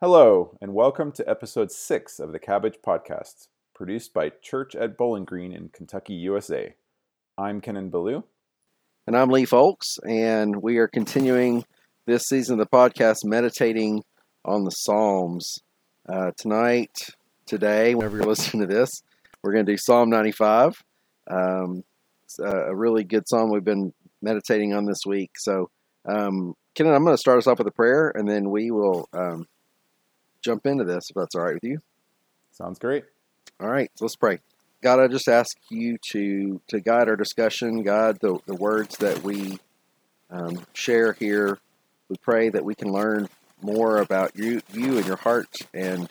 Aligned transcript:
Hello, 0.00 0.56
and 0.60 0.74
welcome 0.74 1.10
to 1.10 1.28
episode 1.28 1.72
six 1.72 2.20
of 2.20 2.30
the 2.30 2.38
Cabbage 2.38 2.76
Podcast, 2.86 3.48
produced 3.74 4.14
by 4.14 4.30
Church 4.40 4.76
at 4.76 4.96
Bowling 4.96 5.24
Green 5.24 5.52
in 5.52 5.70
Kentucky, 5.70 6.14
USA. 6.14 6.76
I'm 7.36 7.60
Kenan 7.60 7.90
Ballou. 7.90 8.22
And 9.08 9.16
I'm 9.16 9.28
Lee 9.30 9.44
Folks, 9.44 9.98
and 10.08 10.62
we 10.62 10.78
are 10.78 10.86
continuing 10.86 11.64
this 12.06 12.28
season 12.28 12.60
of 12.60 12.64
the 12.64 12.76
podcast 12.76 13.24
meditating 13.24 14.04
on 14.44 14.62
the 14.62 14.70
Psalms. 14.70 15.58
Uh, 16.08 16.30
tonight, 16.36 16.96
today, 17.44 17.96
whenever 17.96 18.18
you're 18.18 18.26
listening 18.28 18.68
to 18.68 18.72
this, 18.72 19.02
we're 19.42 19.52
going 19.52 19.66
to 19.66 19.72
do 19.72 19.78
Psalm 19.78 20.10
95. 20.10 20.80
Um, 21.28 21.82
it's 22.22 22.38
a, 22.38 22.72
really 22.72 23.02
good 23.02 23.24
psalm 23.28 23.50
we've 23.50 23.64
been 23.64 23.92
meditating 24.22 24.74
on 24.74 24.84
this 24.84 25.00
week. 25.04 25.32
So, 25.38 25.70
um, 26.08 26.54
Kenan, 26.76 26.94
I'm 26.94 27.02
going 27.02 27.14
to 27.16 27.20
start 27.20 27.38
us 27.38 27.48
off 27.48 27.58
with 27.58 27.66
a 27.66 27.72
prayer, 27.72 28.12
and 28.14 28.28
then 28.28 28.48
we 28.50 28.70
will 28.70 29.08
um, 29.12 29.48
jump 30.48 30.66
into 30.66 30.84
this 30.84 31.10
if 31.10 31.14
that's 31.14 31.34
all 31.34 31.42
right 31.42 31.54
with 31.54 31.64
you. 31.64 31.78
Sounds 32.52 32.78
great. 32.78 33.04
All 33.60 33.68
right, 33.68 33.90
so 33.96 34.06
let's 34.06 34.16
pray. 34.16 34.38
God, 34.80 34.98
I 34.98 35.08
just 35.08 35.28
ask 35.28 35.56
you 35.70 35.98
to 36.12 36.60
to 36.68 36.80
guide 36.80 37.08
our 37.08 37.16
discussion, 37.16 37.82
God, 37.82 38.18
the, 38.20 38.38
the 38.46 38.54
words 38.54 38.96
that 38.98 39.22
we 39.22 39.58
um, 40.30 40.64
share 40.72 41.12
here. 41.12 41.58
We 42.08 42.16
pray 42.16 42.48
that 42.48 42.64
we 42.64 42.74
can 42.74 42.90
learn 42.90 43.28
more 43.60 43.98
about 43.98 44.36
you, 44.36 44.62
you 44.72 44.96
and 44.96 45.06
your 45.06 45.16
heart 45.16 45.54
and 45.74 46.08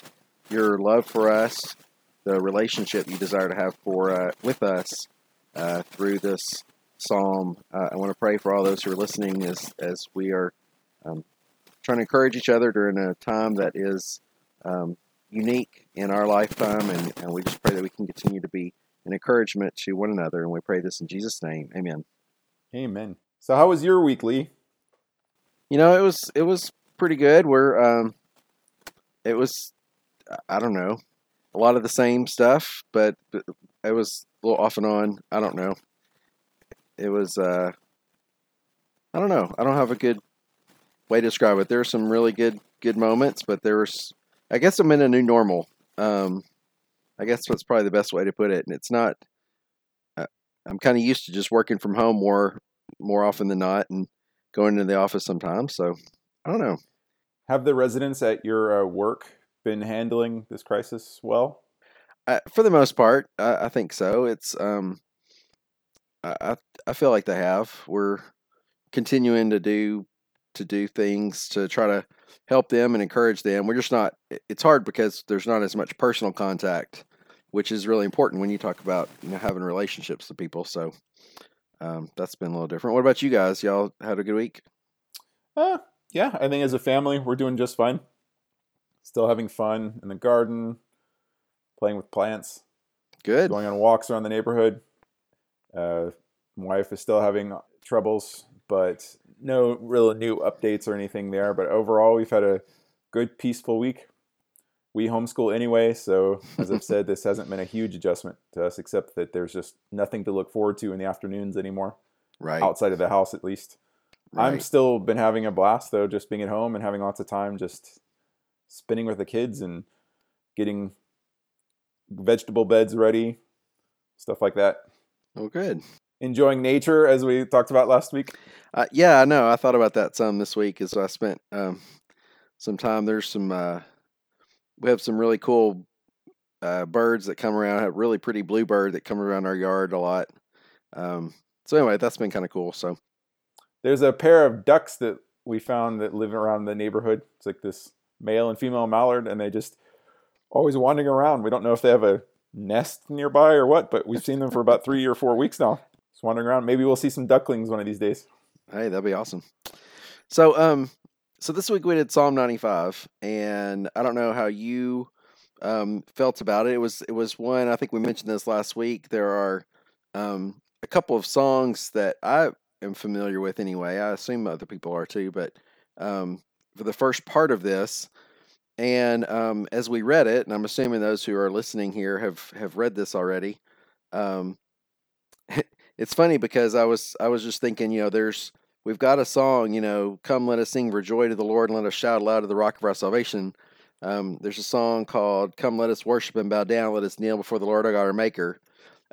your 0.49 0.77
love 0.77 1.07
for 1.07 1.31
us, 1.31 1.75
the 2.23 2.39
relationship 2.39 3.09
you 3.09 3.17
desire 3.17 3.49
to 3.49 3.55
have 3.55 3.75
for 3.83 4.11
uh, 4.11 4.31
with 4.43 4.61
us 4.61 4.85
uh, 5.55 5.81
through 5.81 6.19
this 6.19 6.41
psalm. 6.97 7.57
Uh, 7.73 7.89
I 7.91 7.95
want 7.95 8.11
to 8.11 8.17
pray 8.17 8.37
for 8.37 8.53
all 8.53 8.63
those 8.63 8.83
who 8.83 8.91
are 8.91 8.95
listening 8.95 9.43
as 9.45 9.73
as 9.79 9.97
we 10.13 10.31
are 10.31 10.53
um, 11.05 11.23
trying 11.81 11.97
to 11.97 12.01
encourage 12.01 12.35
each 12.35 12.49
other 12.49 12.71
during 12.71 12.97
a 12.97 13.15
time 13.15 13.55
that 13.55 13.71
is 13.73 14.19
um, 14.67 14.97
unique 15.29 15.87
in 15.95 16.11
our 16.11 16.27
lifetime, 16.27 16.89
and, 16.89 17.13
and 17.17 17.33
we 17.33 17.43
just 17.43 17.61
pray 17.63 17.75
that 17.75 17.83
we 17.83 17.89
can 17.89 18.05
continue 18.05 18.41
to 18.41 18.47
be 18.47 18.73
an 19.05 19.13
encouragement 19.13 19.75
to 19.75 19.93
one 19.93 20.11
another. 20.11 20.41
And 20.41 20.51
we 20.51 20.59
pray 20.59 20.81
this 20.81 20.99
in 21.01 21.07
Jesus' 21.07 21.41
name, 21.41 21.69
Amen. 21.75 22.03
Amen. 22.75 23.15
So, 23.39 23.55
how 23.55 23.69
was 23.69 23.83
your 23.83 24.03
weekly? 24.03 24.49
You 25.69 25.77
know, 25.77 25.97
it 25.97 26.01
was 26.01 26.19
it 26.35 26.43
was 26.43 26.71
pretty 26.97 27.15
good. 27.15 27.45
We're 27.45 27.79
um, 27.81 28.15
it 29.23 29.35
was 29.35 29.73
I 30.49 30.59
don't 30.59 30.73
know 30.73 30.97
a 31.53 31.57
lot 31.57 31.75
of 31.75 31.83
the 31.83 31.89
same 31.89 32.27
stuff, 32.27 32.83
but 32.91 33.15
it 33.33 33.91
was 33.91 34.25
a 34.43 34.47
little 34.47 34.63
off 34.63 34.77
and 34.77 34.85
on. 34.85 35.19
I 35.31 35.39
don't 35.39 35.55
know. 35.55 35.75
It 36.97 37.09
was 37.09 37.37
uh, 37.37 37.71
I 39.13 39.19
don't 39.19 39.29
know. 39.29 39.53
I 39.57 39.63
don't 39.63 39.75
have 39.75 39.91
a 39.91 39.95
good 39.95 40.19
way 41.09 41.21
to 41.21 41.27
describe 41.27 41.57
it. 41.59 41.69
There 41.69 41.79
were 41.79 41.83
some 41.83 42.09
really 42.09 42.31
good 42.31 42.59
good 42.81 42.97
moments, 42.97 43.43
but 43.45 43.63
there 43.63 43.77
was 43.77 44.13
I 44.49 44.57
guess 44.57 44.79
I'm 44.79 44.91
in 44.91 45.01
a 45.01 45.09
new 45.09 45.21
normal. 45.21 45.67
Um, 45.97 46.43
I 47.19 47.25
guess 47.25 47.47
that's 47.47 47.63
probably 47.63 47.85
the 47.85 47.91
best 47.91 48.13
way 48.13 48.23
to 48.23 48.31
put 48.31 48.51
it. 48.51 48.65
And 48.65 48.75
it's 48.75 48.91
not. 48.91 49.17
Uh, 50.15 50.27
I'm 50.65 50.79
kind 50.79 50.97
of 50.97 51.03
used 51.03 51.25
to 51.25 51.31
just 51.31 51.51
working 51.51 51.77
from 51.77 51.95
home 51.95 52.17
more 52.17 52.61
more 52.99 53.23
often 53.23 53.47
than 53.47 53.59
not, 53.59 53.87
and 53.89 54.07
going 54.53 54.77
to 54.77 54.83
the 54.83 54.95
office 54.95 55.25
sometimes. 55.25 55.75
So 55.75 55.95
I 56.45 56.49
don't 56.49 56.61
know. 56.61 56.77
Have 57.49 57.65
the 57.65 57.75
residents 57.75 58.21
at 58.21 58.43
your 58.43 58.81
uh, 58.81 58.85
work 58.85 59.37
been 59.63 59.81
handling 59.81 60.45
this 60.49 60.63
crisis 60.63 61.19
well? 61.23 61.61
Uh, 62.25 62.39
for 62.53 62.63
the 62.63 62.69
most 62.69 62.93
part, 62.93 63.29
I, 63.37 63.65
I 63.65 63.69
think 63.69 63.93
so. 63.93 64.25
It's 64.25 64.59
um, 64.59 64.99
I 66.23 66.55
I 66.85 66.93
feel 66.93 67.11
like 67.11 67.25
they 67.25 67.35
have. 67.35 67.73
We're 67.87 68.19
continuing 68.91 69.49
to 69.51 69.59
do 69.59 70.05
to 70.57 70.65
do 70.65 70.87
things 70.87 71.47
to 71.49 71.67
try 71.67 71.87
to 71.87 72.05
help 72.47 72.69
them 72.69 72.93
and 72.93 73.01
encourage 73.01 73.43
them. 73.43 73.67
We're 73.67 73.75
just 73.75 73.91
not, 73.91 74.15
it's 74.49 74.63
hard 74.63 74.85
because 74.85 75.23
there's 75.27 75.47
not 75.47 75.63
as 75.63 75.75
much 75.75 75.97
personal 75.97 76.31
contact, 76.31 77.03
which 77.51 77.71
is 77.71 77.87
really 77.87 78.05
important 78.05 78.41
when 78.41 78.49
you 78.49 78.57
talk 78.57 78.79
about, 78.79 79.09
you 79.21 79.29
know, 79.29 79.37
having 79.37 79.63
relationships 79.63 80.29
with 80.29 80.37
people. 80.37 80.63
So 80.63 80.93
um, 81.81 82.09
that's 82.15 82.35
been 82.35 82.49
a 82.49 82.53
little 82.53 82.67
different. 82.67 82.93
What 82.93 83.01
about 83.01 83.21
you 83.21 83.29
guys? 83.29 83.63
Y'all 83.63 83.93
had 84.01 84.19
a 84.19 84.23
good 84.23 84.35
week? 84.35 84.61
Uh, 85.55 85.79
yeah, 86.11 86.37
I 86.39 86.47
think 86.47 86.63
as 86.63 86.73
a 86.73 86.79
family, 86.79 87.19
we're 87.19 87.35
doing 87.35 87.57
just 87.57 87.75
fine. 87.75 87.99
Still 89.03 89.27
having 89.27 89.47
fun 89.47 89.99
in 90.01 90.09
the 90.09 90.15
garden, 90.15 90.77
playing 91.79 91.97
with 91.97 92.11
plants. 92.11 92.63
Good. 93.23 93.49
Going 93.49 93.65
on 93.65 93.75
walks 93.75 94.09
around 94.09 94.23
the 94.23 94.29
neighborhood. 94.29 94.81
Uh, 95.75 96.11
my 96.55 96.65
wife 96.77 96.93
is 96.93 97.01
still 97.01 97.21
having 97.21 97.57
troubles, 97.83 98.45
but 98.67 99.15
no 99.41 99.77
real 99.81 100.13
new 100.13 100.37
updates 100.37 100.87
or 100.87 100.95
anything 100.95 101.31
there, 101.31 101.53
but 101.53 101.67
overall, 101.67 102.15
we've 102.15 102.29
had 102.29 102.43
a 102.43 102.61
good, 103.11 103.37
peaceful 103.37 103.79
week. 103.79 104.07
We 104.93 105.07
homeschool 105.07 105.53
anyway, 105.53 105.93
so 105.93 106.41
as 106.57 106.71
I've 106.71 106.83
said, 106.83 107.05
this 107.05 107.23
hasn't 107.23 107.49
been 107.49 107.59
a 107.59 107.65
huge 107.65 107.93
adjustment 107.93 108.37
to 108.53 108.65
us, 108.65 108.79
except 108.79 109.15
that 109.15 109.31
there's 109.31 109.53
just 109.53 109.75
nothing 109.91 110.23
to 110.23 110.31
look 110.31 110.51
forward 110.51 110.77
to 110.79 110.91
in 110.91 110.99
the 110.99 111.05
afternoons 111.05 111.55
anymore. 111.55 111.97
Right. 112.39 112.61
Outside 112.61 112.91
of 112.91 112.97
the 112.97 113.09
house, 113.09 113.33
at 113.33 113.43
least. 113.43 113.77
Right. 114.33 114.53
I'm 114.53 114.59
still 114.59 114.99
been 114.99 115.17
having 115.17 115.45
a 115.45 115.51
blast 115.51 115.91
though, 115.91 116.07
just 116.07 116.29
being 116.29 116.41
at 116.41 116.49
home 116.49 116.75
and 116.75 116.83
having 116.83 117.01
lots 117.01 117.19
of 117.19 117.27
time 117.27 117.57
just 117.57 117.99
spinning 118.67 119.05
with 119.05 119.19
the 119.19 119.25
kids 119.25 119.61
and 119.61 119.83
getting 120.55 120.91
vegetable 122.09 122.65
beds 122.65 122.95
ready, 122.95 123.37
stuff 124.17 124.41
like 124.41 124.55
that. 124.55 124.77
Oh, 125.35 125.47
good 125.47 125.81
enjoying 126.19 126.61
nature 126.61 127.07
as 127.07 127.23
we 127.23 127.45
talked 127.45 127.71
about 127.71 127.87
last 127.87 128.13
week? 128.13 128.35
Uh, 128.73 128.85
yeah, 128.91 129.21
I 129.21 129.25
know. 129.25 129.49
I 129.49 129.55
thought 129.55 129.75
about 129.75 129.93
that 129.95 130.15
some 130.15 130.37
this 130.37 130.55
week 130.55 130.81
as 130.81 130.93
I 130.95 131.07
spent 131.07 131.41
um, 131.51 131.81
some 132.57 132.77
time. 132.77 133.05
There's 133.05 133.27
some 133.27 133.51
uh, 133.51 133.81
we 134.79 134.89
have 134.89 135.01
some 135.01 135.17
really 135.17 135.37
cool 135.37 135.85
uh, 136.61 136.85
birds 136.85 137.25
that 137.27 137.35
come 137.35 137.55
around. 137.55 137.79
I 137.79 137.83
have 137.83 137.95
really 137.95 138.17
pretty 138.17 138.41
bluebird 138.41 138.93
that 138.93 139.03
come 139.05 139.19
around 139.19 139.45
our 139.45 139.55
yard 139.55 139.93
a 139.93 139.99
lot. 139.99 140.27
Um, 140.93 141.33
so 141.65 141.77
anyway, 141.77 141.97
that's 141.97 142.17
been 142.17 142.31
kind 142.31 142.45
of 142.45 142.51
cool. 142.51 142.71
So 142.71 142.97
there's 143.83 144.01
a 144.01 144.13
pair 144.13 144.45
of 144.45 144.65
ducks 144.65 144.97
that 144.97 145.19
we 145.45 145.59
found 145.59 146.01
that 146.01 146.13
live 146.13 146.33
around 146.33 146.65
the 146.65 146.75
neighborhood. 146.75 147.21
It's 147.37 147.45
like 147.45 147.61
this 147.61 147.91
male 148.19 148.49
and 148.49 148.57
female 148.57 148.87
mallard, 148.87 149.27
and 149.27 149.39
they 149.39 149.49
just 149.49 149.77
always 150.49 150.77
wandering 150.77 151.07
around. 151.07 151.43
We 151.43 151.49
don't 151.49 151.63
know 151.63 151.73
if 151.73 151.81
they 151.81 151.89
have 151.89 152.03
a 152.03 152.23
nest 152.53 153.09
nearby 153.09 153.53
or 153.53 153.65
what, 153.65 153.91
but 153.91 154.07
we've 154.07 154.23
seen 154.23 154.39
them 154.39 154.51
for 154.51 154.59
about 154.59 154.83
three 154.83 155.05
or 155.05 155.15
four 155.15 155.35
weeks 155.35 155.59
now. 155.59 155.81
Just 156.17 156.23
wandering 156.23 156.47
around. 156.47 156.65
Maybe 156.65 156.83
we'll 156.83 156.95
see 156.95 157.11
some 157.11 157.27
ducklings 157.27 157.69
one 157.69 157.79
of 157.79 157.85
these 157.85 157.99
days. 157.99 158.25
Hey, 158.71 158.89
that'd 158.89 159.05
be 159.05 159.13
awesome. 159.13 159.43
So, 160.31 160.57
um, 160.57 160.89
so 161.39 161.53
this 161.53 161.69
week 161.69 161.85
we 161.85 161.93
did 161.93 162.11
Psalm 162.11 162.33
95, 162.33 163.07
and 163.21 163.87
I 163.95 164.01
don't 164.01 164.15
know 164.15 164.33
how 164.33 164.47
you 164.47 165.09
um, 165.61 166.03
felt 166.15 166.41
about 166.41 166.65
it. 166.65 166.73
It 166.73 166.79
was 166.79 167.03
it 167.03 167.11
was 167.11 167.37
one 167.37 167.67
I 167.67 167.75
think 167.75 167.93
we 167.93 167.99
mentioned 167.99 168.31
this 168.31 168.47
last 168.47 168.75
week. 168.75 169.09
There 169.09 169.29
are 169.29 169.63
um, 170.15 170.59
a 170.81 170.87
couple 170.87 171.15
of 171.15 171.23
songs 171.23 171.91
that 171.91 172.15
I 172.23 172.49
am 172.81 172.95
familiar 172.95 173.39
with 173.39 173.59
anyway. 173.59 173.99
I 173.99 174.13
assume 174.13 174.47
other 174.47 174.65
people 174.65 174.93
are 174.93 175.05
too, 175.05 175.29
but 175.29 175.53
um, 175.99 176.41
for 176.75 176.83
the 176.83 176.93
first 176.93 177.25
part 177.25 177.51
of 177.51 177.61
this, 177.61 178.09
and 178.79 179.23
um, 179.29 179.67
as 179.71 179.87
we 179.87 180.01
read 180.01 180.25
it, 180.25 180.47
and 180.47 180.55
I'm 180.55 180.65
assuming 180.65 180.99
those 180.99 181.23
who 181.23 181.35
are 181.35 181.51
listening 181.51 181.91
here 181.91 182.17
have 182.17 182.51
have 182.57 182.75
read 182.75 182.95
this 182.95 183.13
already. 183.13 183.59
Um, 184.11 184.57
it's 185.97 186.13
funny 186.13 186.37
because 186.37 186.75
I 186.75 186.85
was 186.85 187.15
I 187.19 187.27
was 187.27 187.43
just 187.43 187.61
thinking, 187.61 187.91
you 187.91 188.01
know, 188.01 188.09
there's 188.09 188.51
we've 188.85 188.99
got 188.99 189.19
a 189.19 189.25
song, 189.25 189.73
you 189.73 189.81
know, 189.81 190.19
come 190.23 190.47
let 190.47 190.59
us 190.59 190.69
sing 190.69 190.91
for 190.91 191.01
joy 191.01 191.27
to 191.27 191.35
the 191.35 191.43
Lord 191.43 191.69
and 191.69 191.77
let 191.77 191.85
us 191.85 191.93
shout 191.93 192.21
aloud 192.21 192.41
to 192.41 192.47
the 192.47 192.55
rock 192.55 192.77
of 192.77 192.83
our 192.83 192.93
salvation. 192.93 193.55
Um, 194.01 194.37
there's 194.41 194.59
a 194.59 194.63
song 194.63 195.05
called 195.05 195.57
"Come 195.57 195.77
Let 195.77 195.89
Us 195.89 196.05
Worship 196.05 196.35
and 196.35 196.49
Bow 196.49 196.63
Down, 196.63 196.93
Let 196.93 197.03
Us 197.03 197.19
Kneel 197.19 197.37
Before 197.37 197.59
the 197.59 197.65
Lord 197.65 197.85
Our 197.85 197.91
God, 197.91 198.01
Our 198.01 198.13
Maker." 198.13 198.59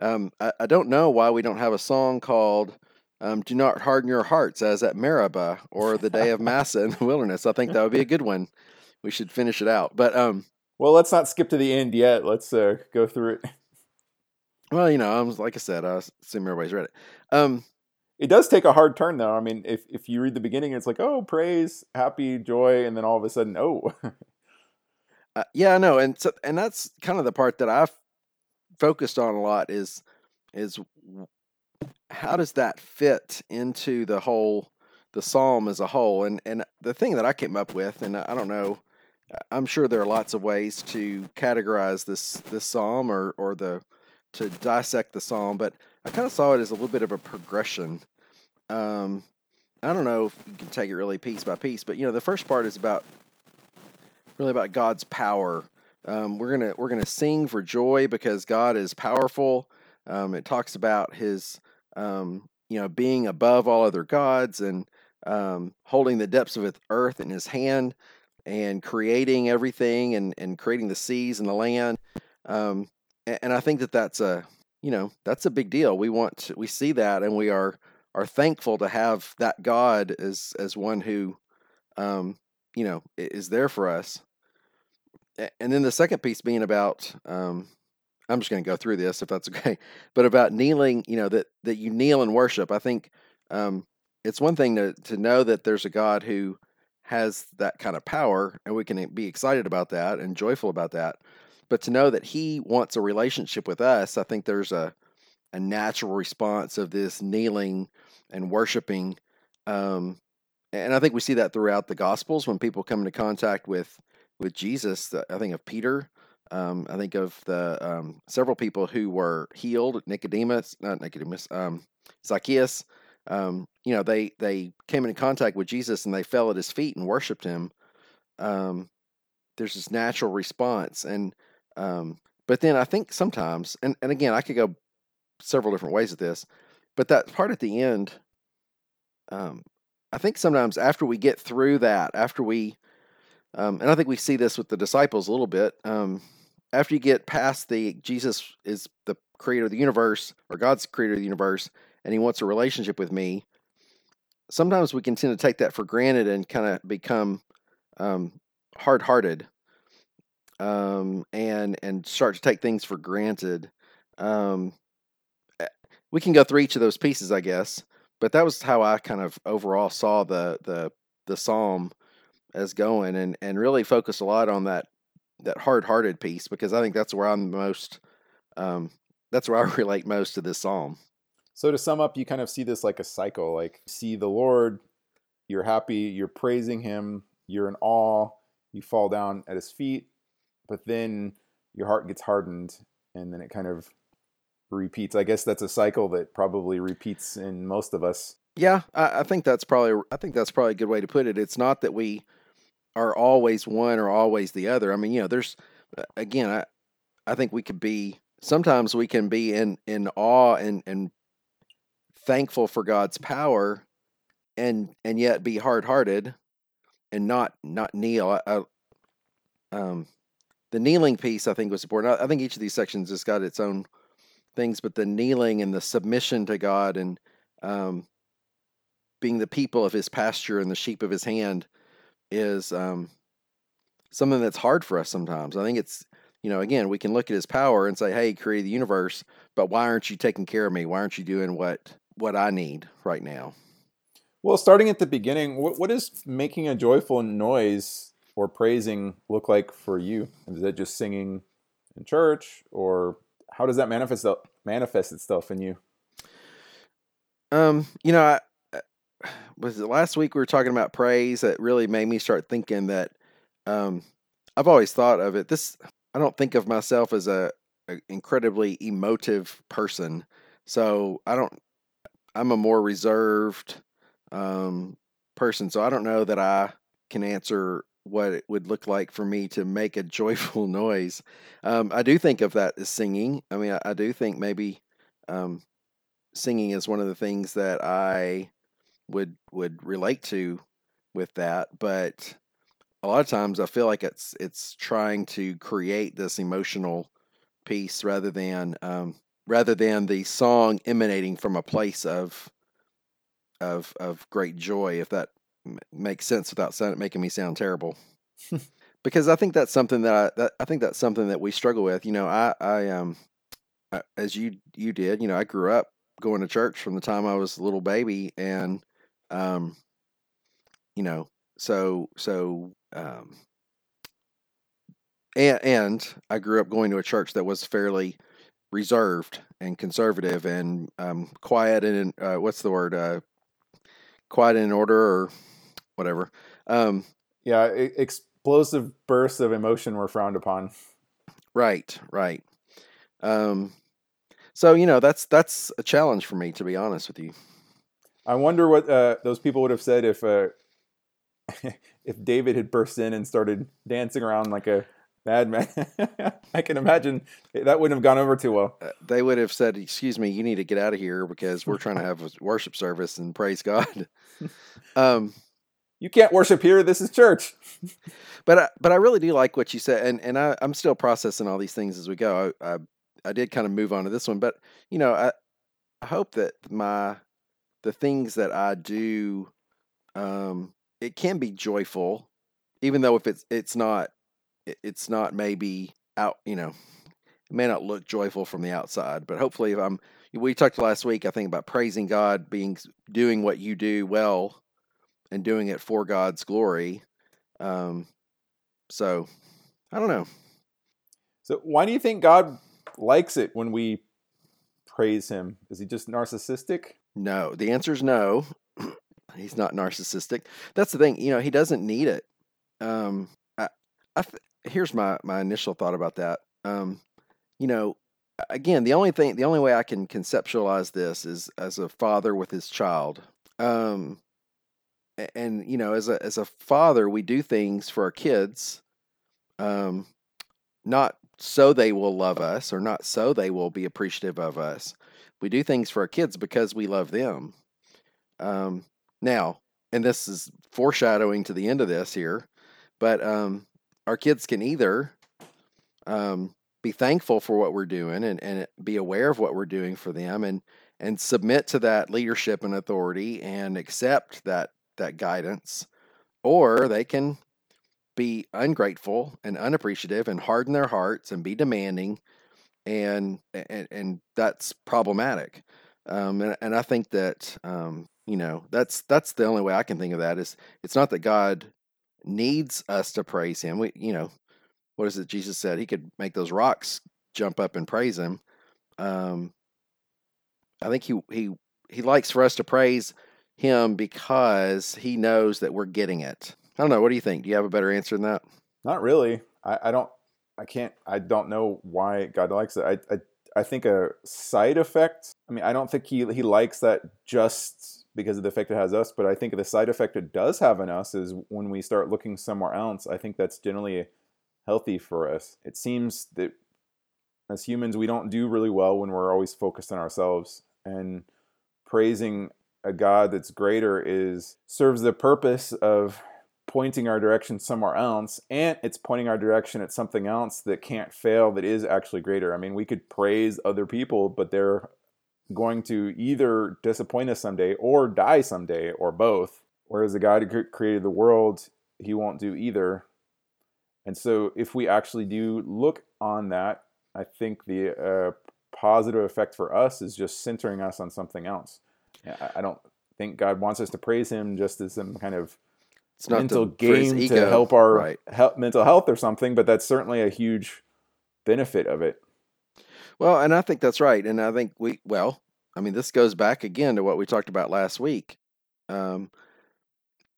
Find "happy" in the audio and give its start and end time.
21.94-22.38, 185.63-185.97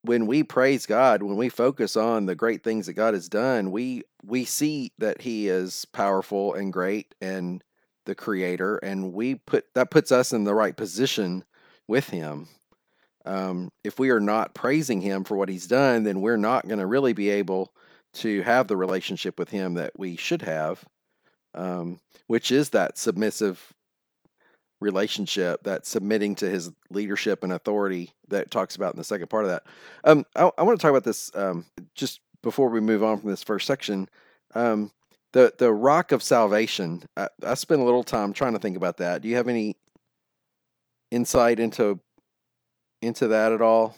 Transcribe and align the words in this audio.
when 0.03 0.27
we 0.27 0.43
praise 0.43 0.87
God, 0.87 1.23
when 1.23 1.37
we 1.37 1.49
focus 1.49 1.97
on 1.97 2.27
the 2.27 2.35
great 2.35 2.63
things 2.63 2.87
that 2.87 2.95
God 2.95 3.15
has 3.15 3.29
done, 3.29 3.71
we 3.71 4.03
we 4.25 4.45
see 4.45 4.93
that 4.99 5.23
He 5.23 5.49
is 5.49 5.85
powerful 5.87 6.55
and 6.55 6.73
great 6.73 7.15
and 7.21 7.63
the 8.07 8.15
Creator, 8.15 8.79
and 8.79 9.13
we 9.13 9.37
put 9.37 9.73
that 9.75 9.91
puts 9.91 10.11
us 10.11 10.33
in 10.33 10.45
the 10.45 10.55
right 10.55 10.77
position 10.77 11.45
with 11.89 12.09
Him 12.11 12.49
um, 13.27 13.73
if 13.83 13.99
we 13.99 14.11
are 14.11 14.21
not 14.21 14.55
praising 14.55 15.01
him 15.01 15.25
for 15.25 15.37
what 15.37 15.49
he's 15.49 15.67
done, 15.67 16.05
then 16.05 16.21
we're 16.21 16.37
not 16.37 16.69
going 16.69 16.79
to 16.79 16.87
really 16.87 17.13
be 17.13 17.29
able 17.29 17.73
to 18.15 18.41
have 18.43 18.69
the 18.69 18.77
relationship 18.77 19.39
with 19.39 19.51
him 19.51 19.75
that 19.75 19.99
we 19.99 20.17
should 20.17 20.43
have, 20.43 20.85
um, 21.55 22.01
which 22.29 22.53
is 22.53 22.71
that 22.71 22.97
submissive 22.97 23.75
relationship, 24.81 25.65
that 25.65 25.87
submitting 25.87 26.37
to 26.37 26.49
his 26.49 26.71
leadership 26.91 27.43
and 27.43 27.53
authority 27.53 28.13
that 28.29 28.51
talks 28.51 28.77
about 28.77 28.95
in 28.95 28.99
the 28.99 29.05
second 29.05 29.29
part 29.29 29.45
of 29.45 29.51
that. 29.51 29.65
Um, 30.05 30.25
I, 30.37 30.51
I, 30.57 30.63
want 30.63 30.79
to 30.79 30.83
talk 30.83 30.91
about 30.91 31.05
this 31.05 31.31
um, 31.35 31.67
just 31.95 32.21
before 32.43 32.69
we 32.69 32.81
move 32.81 33.03
on 33.03 33.19
from 33.19 33.31
this 33.31 33.43
first 33.43 33.67
section. 33.67 34.09
Um, 34.55 34.93
the 35.33 35.53
the 35.59 35.73
rock 35.73 36.13
of 36.13 36.23
salvation. 36.23 37.03
I, 37.17 37.29
I 37.43 37.55
spent 37.55 37.81
a 37.81 37.85
little 37.85 38.05
time 38.05 38.33
trying 38.33 38.53
to 38.53 38.59
think 38.59 38.77
about 38.77 38.99
that. 38.99 39.23
Do 39.23 39.29
you 39.29 39.37
have 39.37 39.49
any 39.49 39.77
insight 41.11 41.61
into 41.61 42.01
into 43.03 43.29
that 43.29 43.53
at 43.53 43.61
all? 43.61 43.97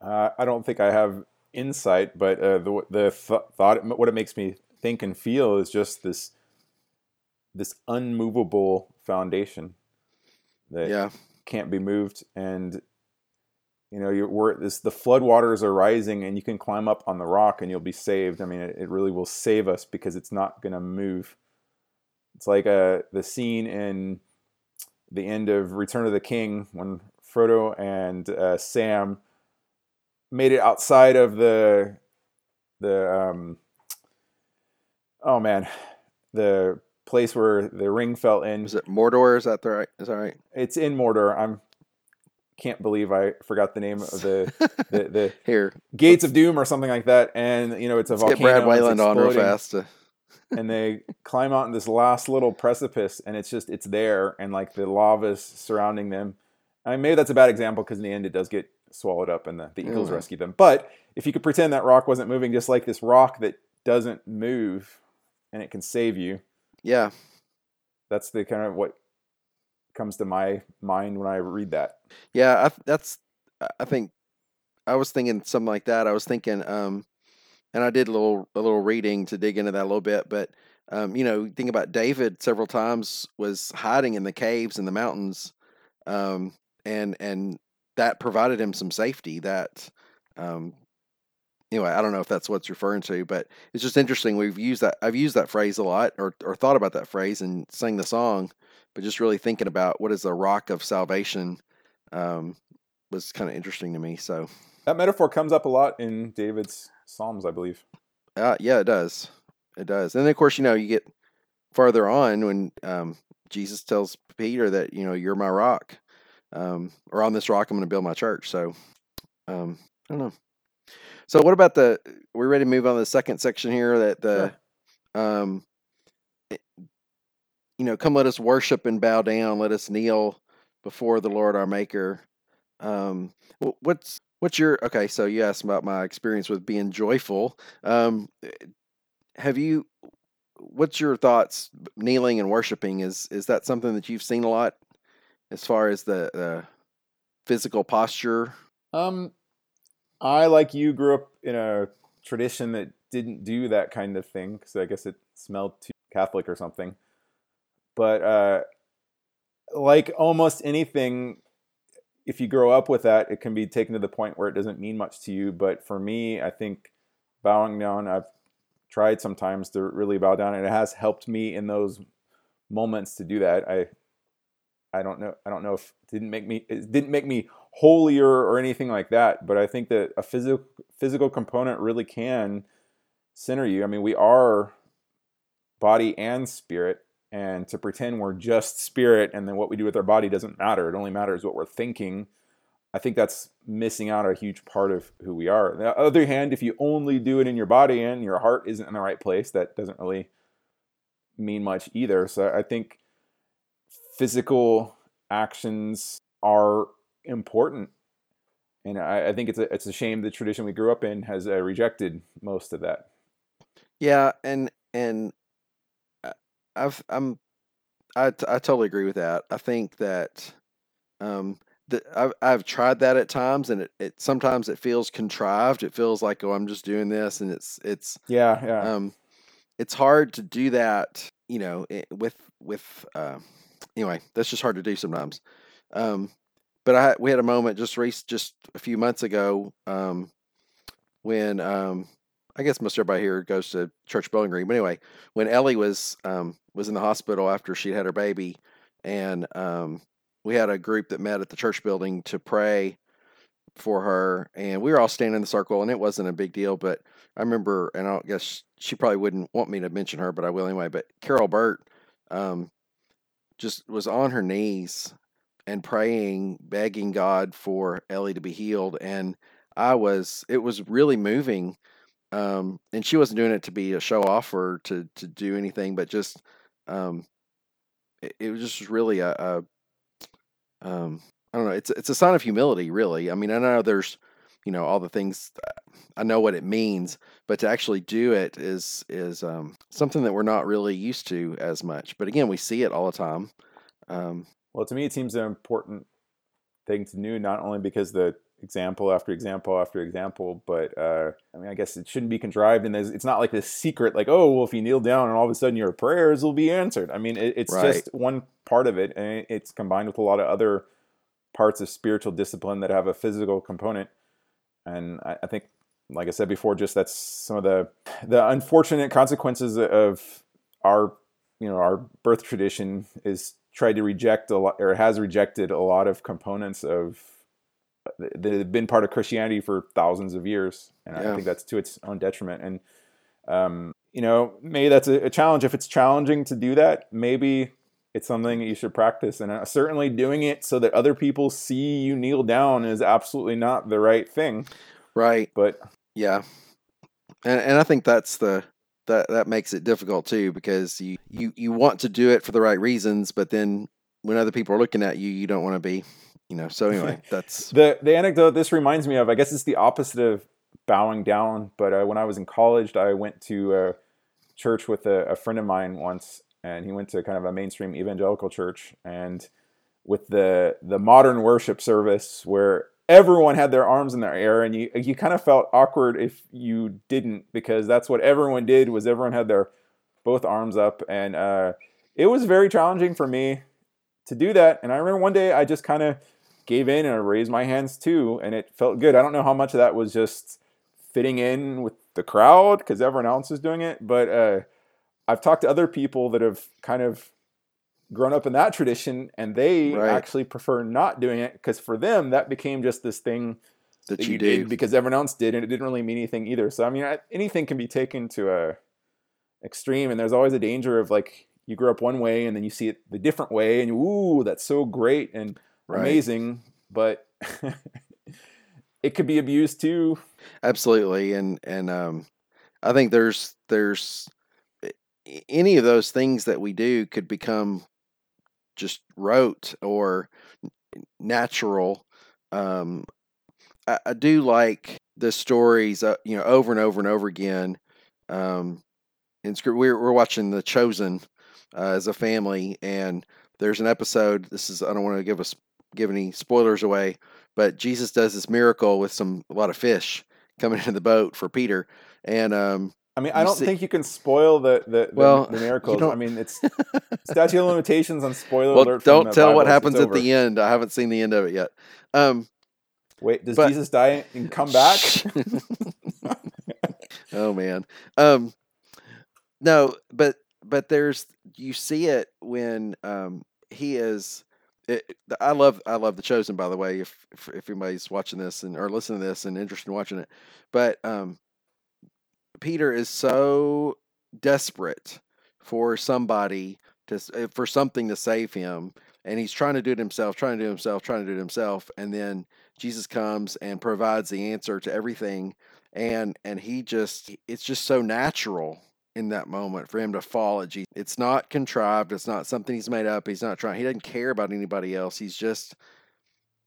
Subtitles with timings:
[0.00, 4.14] Uh, I don't think I have insight, but uh, the the th- thought what it
[4.14, 6.32] makes me think and feel is just this
[7.54, 9.74] this unmovable foundation
[10.70, 11.10] that yeah.
[11.44, 12.80] can't be moved, and
[13.90, 17.18] you know you're we're, this the floodwaters are rising, and you can climb up on
[17.18, 18.40] the rock and you'll be saved.
[18.40, 21.36] I mean, it, it really will save us because it's not going to move.
[22.34, 24.20] It's like uh, the scene in
[25.12, 27.00] the end of Return of the King when
[27.34, 29.18] Frodo and uh, Sam
[30.30, 31.96] made it outside of the
[32.80, 33.58] the um,
[35.22, 35.66] oh man
[36.32, 38.64] the place where the ring fell in.
[38.64, 39.36] Is it Mordor?
[39.36, 39.88] Is that the right?
[39.98, 40.34] Is that right?
[40.54, 41.36] It's in Mordor.
[41.36, 41.60] I'm
[42.56, 44.52] can't believe I forgot the name of the
[44.90, 47.32] the, the Here, Gates of Doom or something like that.
[47.34, 48.40] And you know, it's a let's get.
[48.40, 49.72] Brad Wayland on real fast.
[49.72, 49.86] to-
[50.50, 54.52] and they climb out in this last little precipice, and it's just it's there, and
[54.52, 56.34] like the lava's surrounding them.
[56.84, 59.30] I mean, maybe that's a bad example because in the end it does get swallowed
[59.30, 60.16] up, and the, the Eagles Yeah.
[60.16, 60.54] rescue them.
[60.56, 64.26] But if you could pretend that rock wasn't moving, just like this rock that doesn't
[64.26, 64.98] move,
[65.52, 66.40] and it can save you,
[66.82, 67.10] Yeah,
[68.10, 68.96] that's the kind of what
[69.94, 71.98] comes to my mind when I read that.
[72.32, 72.66] yeah.
[72.66, 73.18] I, that's.
[73.78, 74.10] I think
[74.86, 76.06] I was thinking something like that.
[76.08, 77.04] I was thinking, um,
[77.74, 80.28] and I did a little a little reading to dig into that a little bit.
[80.28, 80.50] But
[80.90, 84.92] um, you know, think about David several times was hiding in the caves and the
[84.92, 85.52] mountains,
[86.06, 86.52] um,
[86.84, 87.58] and and
[87.96, 89.38] that provided him some safety.
[89.40, 89.88] That
[90.36, 90.74] um,
[91.70, 94.36] anyway, I don't know if that's what's referring to, but it's just interesting.
[94.36, 94.96] We've used that.
[95.02, 98.04] I've used that phrase a lot, or or thought about that phrase and sang the
[98.04, 98.50] song,
[98.94, 101.58] but just really thinking about what is the rock of salvation
[102.12, 102.56] um,
[103.10, 104.16] was kind of interesting to me.
[104.16, 104.48] So
[104.84, 107.84] That metaphor comes up a lot in David's Psalms, I believe.
[108.36, 109.28] uh, yeah, it does,
[109.76, 110.14] it does.
[110.14, 111.06] And then of course, you know, you get
[111.72, 113.16] farther on when um,
[113.48, 115.98] Jesus tells Peter that you know you're my rock,
[116.52, 118.48] um, or on this rock I'm going to build my church.
[118.50, 118.74] So
[119.48, 119.78] um,
[120.10, 120.32] I don't know.
[121.26, 122.00] So what about the?
[122.34, 123.98] We're ready to move on to the second section here.
[123.98, 124.52] That the
[125.14, 125.64] um,
[126.50, 126.60] it-
[127.78, 129.58] you know, come let us worship and bow down.
[129.58, 130.38] Let us kneel
[130.84, 132.20] before the Lord our Maker.
[132.80, 133.32] Um,
[133.80, 135.06] what's what's your okay?
[135.06, 137.56] So you asked about my experience with being joyful.
[137.84, 138.50] Um, eh,
[139.36, 139.86] have you?
[140.58, 141.70] What's your thoughts?
[141.96, 144.74] Kneeling and worshiping is is that something that you've seen a lot,
[145.52, 146.66] as far as the
[147.46, 148.54] physical posture?
[148.92, 149.30] Um,
[150.20, 151.88] I like you grew up in a
[152.24, 156.48] tradition that didn't do that kind of thing because I guess it smelled too Catholic
[156.48, 156.96] or something.
[157.94, 158.60] But uh,
[159.72, 161.38] like almost anything,
[162.26, 164.54] if you grow up with that, it can be taken to the point where it
[164.54, 165.52] doesn't mean much to you.
[165.52, 166.92] But for me, I think
[167.42, 168.26] bowing down, I've
[168.90, 172.00] tried sometimes to really bow down, and it has helped me in those
[172.70, 173.68] moments to do that.
[173.68, 173.86] I
[174.94, 175.34] I don't know.
[175.46, 178.88] I don't know if it didn't make me it didn't make me holier or anything
[178.88, 179.46] like that.
[179.46, 180.64] But I think that a physical
[180.98, 182.64] physical component really can
[183.34, 183.82] center you.
[183.82, 184.74] I mean, we are
[185.80, 186.98] body and spirit,
[187.32, 190.58] and to pretend we're just spirit and then what we do with our body doesn't
[190.58, 190.88] matter.
[190.88, 192.26] It only matters what we're thinking.
[192.94, 195.72] I think that's missing out a huge part of who we are.
[195.72, 198.64] On the other hand, if you only do it in your body and your heart
[198.66, 200.28] isn't in the right place, that doesn't really
[201.38, 202.28] mean much either.
[202.28, 202.98] So I think
[204.18, 204.94] physical
[205.30, 206.88] actions are
[207.24, 207.88] important.
[208.84, 211.22] And I, I think it's a, it's a shame the tradition we grew up in
[211.22, 213.08] has uh, rejected most of that.
[214.00, 215.32] Yeah, and and
[216.76, 217.38] I've I'm
[218.16, 219.44] I t- I totally agree with that.
[219.50, 220.54] I think that
[221.20, 221.58] um
[221.88, 225.82] that I've I've tried that at times, and it, it sometimes it feels contrived.
[225.84, 228.90] It feels like oh I'm just doing this, and it's it's Yeah, yeah.
[228.90, 229.14] um
[229.78, 233.38] it's hard to do that you know i- with with uh,
[233.96, 235.40] anyway that's just hard to do sometimes.
[235.92, 236.30] Um,
[236.84, 240.30] but I we had a moment just rec- just a few months ago um
[241.22, 242.08] when um
[242.56, 244.66] I guess most everybody here goes to Church Bowling Green.
[244.66, 244.98] But anyway,
[245.32, 248.56] when Ellie was um, was in the hospital after she had her baby,
[249.04, 250.02] and um,
[250.44, 252.98] we had a group that met at the church building to pray
[253.76, 256.52] for her, and we were all standing in the circle, and it wasn't a big
[256.52, 256.76] deal.
[256.76, 257.00] But
[257.36, 260.50] I remember, and I guess she probably wouldn't want me to mention her, but I
[260.50, 260.88] will anyway.
[260.88, 261.80] But Carol Burt
[262.30, 262.70] um,
[263.56, 265.14] just was on her knees
[265.66, 269.36] and praying, begging God for Ellie to be healed, and
[269.74, 270.44] I was.
[270.50, 271.78] It was really moving
[272.32, 275.56] um, and she wasn't doing it to be a show off or to to do
[275.56, 276.42] anything, but just
[276.88, 277.24] um,
[278.22, 279.64] it, it was just really a, a
[280.82, 281.20] um,
[281.52, 281.72] I don't know.
[281.72, 283.30] It's it's a sign of humility, really.
[283.30, 284.18] I mean, I know there's
[284.64, 285.52] you know all the things.
[286.16, 290.32] I know what it means, but to actually do it is is um, something that
[290.32, 292.16] we're not really used to as much.
[292.18, 293.50] But again, we see it all the time.
[294.08, 296.06] Um, Well, to me, it seems an important
[296.86, 301.58] thing to do, not only because the example after example after example, but uh, I
[301.58, 304.50] mean, I guess it shouldn't be contrived, and it's not like this secret, like, oh,
[304.52, 307.10] well, if you kneel down and all of a sudden your prayers will be answered.
[307.10, 307.92] I mean, it, it's Right.
[307.94, 310.84] just one part of it, and it's combined with a lot of other
[311.54, 314.08] parts of spiritual discipline that have a physical component.
[314.86, 315.64] And I, I think,
[316.08, 317.88] like I said before, just that's some of the
[318.26, 320.42] the unfortunate consequences of
[320.84, 321.14] our
[321.60, 325.78] you know our birth tradition is tried to reject a lot or has rejected a
[325.78, 327.31] lot of components of
[328.18, 331.78] that have been part of Christianity for thousands of years, and I think that's to
[331.78, 332.62] its own detriment.
[332.62, 332.80] And
[333.48, 335.64] um, you know, maybe that's a, a challenge.
[335.64, 337.72] If it's challenging to do that, maybe
[338.14, 339.40] it's something that you should practice.
[339.40, 343.56] And uh, certainly doing it so that other people see you kneel down is absolutely
[343.56, 344.66] not the right thing.
[345.14, 345.50] Right.
[345.54, 345.80] But
[346.14, 346.42] Yeah.
[347.44, 348.64] And and I think that's the
[349.06, 352.52] that that makes it difficult too because you you you want to do it for
[352.52, 353.88] the right reasons, but then
[354.22, 356.04] when other people are looking at you, you don't want to be,
[356.52, 356.68] you know.
[356.68, 360.20] So anyway, that's the the anecdote this reminds me of, I guess it's the opposite
[360.20, 360.44] of
[360.86, 361.70] bowing down.
[361.78, 363.94] But uh, when I was in college, I went to a
[364.54, 367.52] church with a, a friend of mine once, and he went to kind of a
[367.52, 369.48] mainstream evangelical church, and
[370.04, 374.74] with the the modern worship service where everyone had their arms in the air and
[374.74, 379.06] you you kind of felt awkward if you didn't because that's what everyone did was
[379.06, 379.70] everyone had their
[380.24, 381.72] both arms up and uh,
[382.14, 383.62] it was very challenging for me
[384.26, 386.16] to do that and i remember one day i just kind of
[386.66, 389.14] gave in and I raised my hands too and it felt good.
[389.14, 390.60] I don't know how much of that was just
[391.12, 394.60] fitting in with the crowd because everyone else is doing it but uh,
[395.28, 397.30] i've talked to other people that have kind of
[398.12, 400.10] grown up in that tradition and they Right.
[400.10, 403.56] actually prefer not doing it because for them that became just this thing
[404.08, 406.46] that that you you did because everyone else did and it didn't really mean anything
[406.46, 406.70] either.
[406.70, 408.76] So i mean I, anything can be taken to a
[409.64, 412.64] extreme and there's always a danger of like you grew up one way and then
[412.64, 415.58] you see it the different way and you ooh that's so great and
[415.92, 416.00] Right.
[416.00, 417.26] amazing but
[419.02, 420.18] it could be abused too
[420.62, 422.26] Absolutely, and and um,
[422.82, 424.28] I think there's there's
[425.48, 427.84] any of those things that we do could become
[428.76, 430.28] just rote or
[431.20, 432.04] natural.
[432.50, 433.04] Um,
[433.86, 437.76] I, I do like the stories, uh, you know, over and over and over again.
[438.28, 438.82] Um,
[439.44, 441.20] in script, we're we're watching The Chosen
[441.76, 443.24] uh, as a family, and
[443.58, 444.46] there's an episode.
[444.50, 445.54] This is I don't want to give us
[445.94, 447.16] give any spoilers away,
[447.56, 450.24] but Jesus does this miracle with some a lot of fish
[450.60, 451.86] coming into the boat for Peter,
[452.24, 455.46] and um, i mean i don't see- think you can spoil the the, the, Well,
[455.46, 456.58] the miracles i mean it's
[457.30, 460.32] statute of limitations on spoiler well, alert don't tell what Bible, it's happens at the
[460.32, 460.58] end.
[460.58, 461.70] I haven't seen the end of it yet.
[462.14, 462.48] Um,
[463.20, 464.98] wait does but- jesus die and come back
[467.32, 467.84] oh man.
[468.16, 468.52] Um,
[469.60, 471.26] no, but but there's
[471.56, 474.44] you see it when um he is.
[474.88, 478.38] It, I love I love the chosen by the way if, if if anybody's watching
[478.38, 480.28] this and or listening to this and interested in watching it,
[480.72, 481.38] but um,
[482.60, 483.98] Peter is so
[484.40, 485.20] desperate
[485.60, 488.92] for somebody to uh, for something to save him,
[489.24, 491.36] and he's trying to do it himself, trying to do it himself, trying to do
[491.36, 492.46] it himself, and then
[492.78, 495.54] Jesus comes and provides the answer to everything,
[495.92, 498.80] and and he just it's just so natural
[499.14, 500.86] in that moment for him to fall Jesus.
[500.94, 502.12] It's not contrived.
[502.12, 503.26] It's not something he's made up.
[503.26, 503.78] He's not trying.
[503.78, 505.18] He doesn't care about anybody else.
[505.18, 505.74] He's just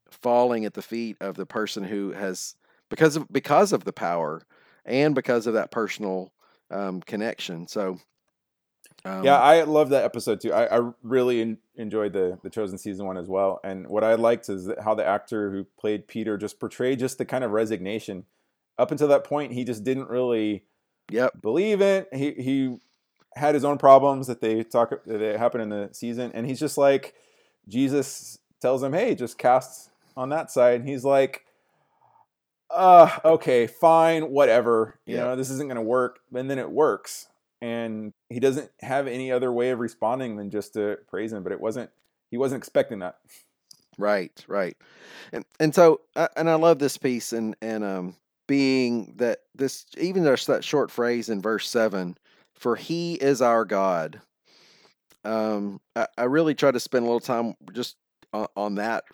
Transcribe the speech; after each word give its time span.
falling 0.09 0.65
at 0.65 0.73
the 0.73 0.81
feet 0.81 1.17
of 1.21 1.35
the 1.35 1.45
person 1.45 1.83
who 1.83 2.11
has 2.11 2.55
because 2.89 3.15
of 3.15 3.31
because 3.31 3.73
of 3.73 3.83
the 3.83 3.93
power 3.93 4.41
and 4.85 5.15
because 5.15 5.47
of 5.47 5.55
that 5.55 5.71
personal 5.71 6.31
um, 6.71 7.01
connection. 7.01 7.67
So, 7.67 7.99
um, 9.03 9.23
yeah, 9.23 9.39
I 9.39 9.63
love 9.63 9.89
that 9.89 10.03
episode 10.03 10.41
too. 10.41 10.53
I, 10.53 10.77
I 10.77 10.91
really 11.01 11.41
en- 11.41 11.57
enjoyed 11.75 12.13
the 12.13 12.39
the 12.43 12.49
chosen 12.49 12.77
season 12.77 13.05
one 13.05 13.17
as 13.17 13.27
well. 13.27 13.59
And 13.63 13.87
what 13.87 14.03
I 14.03 14.15
liked 14.15 14.49
is 14.49 14.69
how 14.83 14.93
the 14.93 15.05
actor 15.05 15.51
who 15.51 15.65
played 15.79 16.07
Peter 16.07 16.37
just 16.37 16.59
portrayed 16.59 16.99
just 16.99 17.17
the 17.17 17.25
kind 17.25 17.43
of 17.43 17.51
resignation. 17.51 18.25
Up 18.77 18.91
until 18.91 19.07
that 19.07 19.23
point, 19.23 19.53
he 19.53 19.63
just 19.63 19.83
didn't 19.83 20.09
really 20.09 20.65
yep, 21.09 21.41
believe 21.41 21.81
it. 21.81 22.07
He 22.13 22.31
he 22.31 22.77
had 23.35 23.53
his 23.53 23.65
own 23.65 23.77
problems 23.77 24.27
that 24.27 24.41
they 24.41 24.63
talk 24.63 24.91
that 25.05 25.37
happen 25.37 25.61
in 25.61 25.69
the 25.69 25.89
season, 25.91 26.31
and 26.33 26.45
he's 26.45 26.59
just 26.59 26.77
like 26.77 27.13
Jesus 27.67 28.37
tells 28.61 28.83
him, 28.83 28.93
"Hey, 28.93 29.15
just 29.15 29.37
cast 29.37 29.89
on 30.15 30.29
that 30.29 30.51
side." 30.51 30.79
And 30.81 30.89
he's 30.89 31.03
like, 31.03 31.45
"Uh, 32.69 33.09
okay, 33.23 33.67
fine, 33.67 34.31
whatever. 34.31 34.99
You 35.05 35.15
Yeah. 35.15 35.23
know, 35.25 35.35
this 35.35 35.49
isn't 35.49 35.67
going 35.67 35.75
to 35.75 35.81
work." 35.81 36.19
And 36.33 36.49
then 36.49 36.59
it 36.59 36.71
works, 36.71 37.27
and 37.61 38.13
he 38.29 38.39
doesn't 38.39 38.71
have 38.81 39.07
any 39.07 39.31
other 39.31 39.51
way 39.51 39.69
of 39.71 39.79
responding 39.79 40.35
than 40.37 40.49
just 40.49 40.73
to 40.73 40.97
praise 41.07 41.31
him. 41.33 41.43
But 41.43 41.51
it 41.51 41.61
wasn't. 41.61 41.89
He 42.31 42.37
wasn't 42.37 42.59
expecting 42.59 42.99
that. 42.99 43.17
right, 43.97 44.43
right, 44.47 44.75
and 45.31 45.45
and 45.59 45.73
so 45.73 46.01
uh, 46.15 46.27
and 46.35 46.49
I 46.49 46.55
love 46.55 46.79
this 46.79 46.97
piece 46.97 47.33
and 47.33 47.55
and 47.61 47.83
um 47.83 48.15
being 48.47 49.13
that 49.17 49.39
this 49.53 49.85
even 49.97 50.23
just 50.23 50.47
that 50.47 50.63
short 50.63 50.91
phrase 50.91 51.29
in 51.29 51.41
verse 51.41 51.69
seven, 51.69 52.17
for 52.53 52.75
He 52.75 53.15
is 53.15 53.41
our 53.41 53.65
God. 53.65 54.21
Um, 55.23 55.81
I, 55.95 56.07
I 56.17 56.23
really 56.23 56.53
try 56.53 56.71
to 56.71 56.79
spend 56.79 57.03
a 57.03 57.07
little 57.07 57.19
time 57.19 57.55
just 57.73 57.95
on, 58.31 58.47
on 58.55 58.75
that 58.75 59.05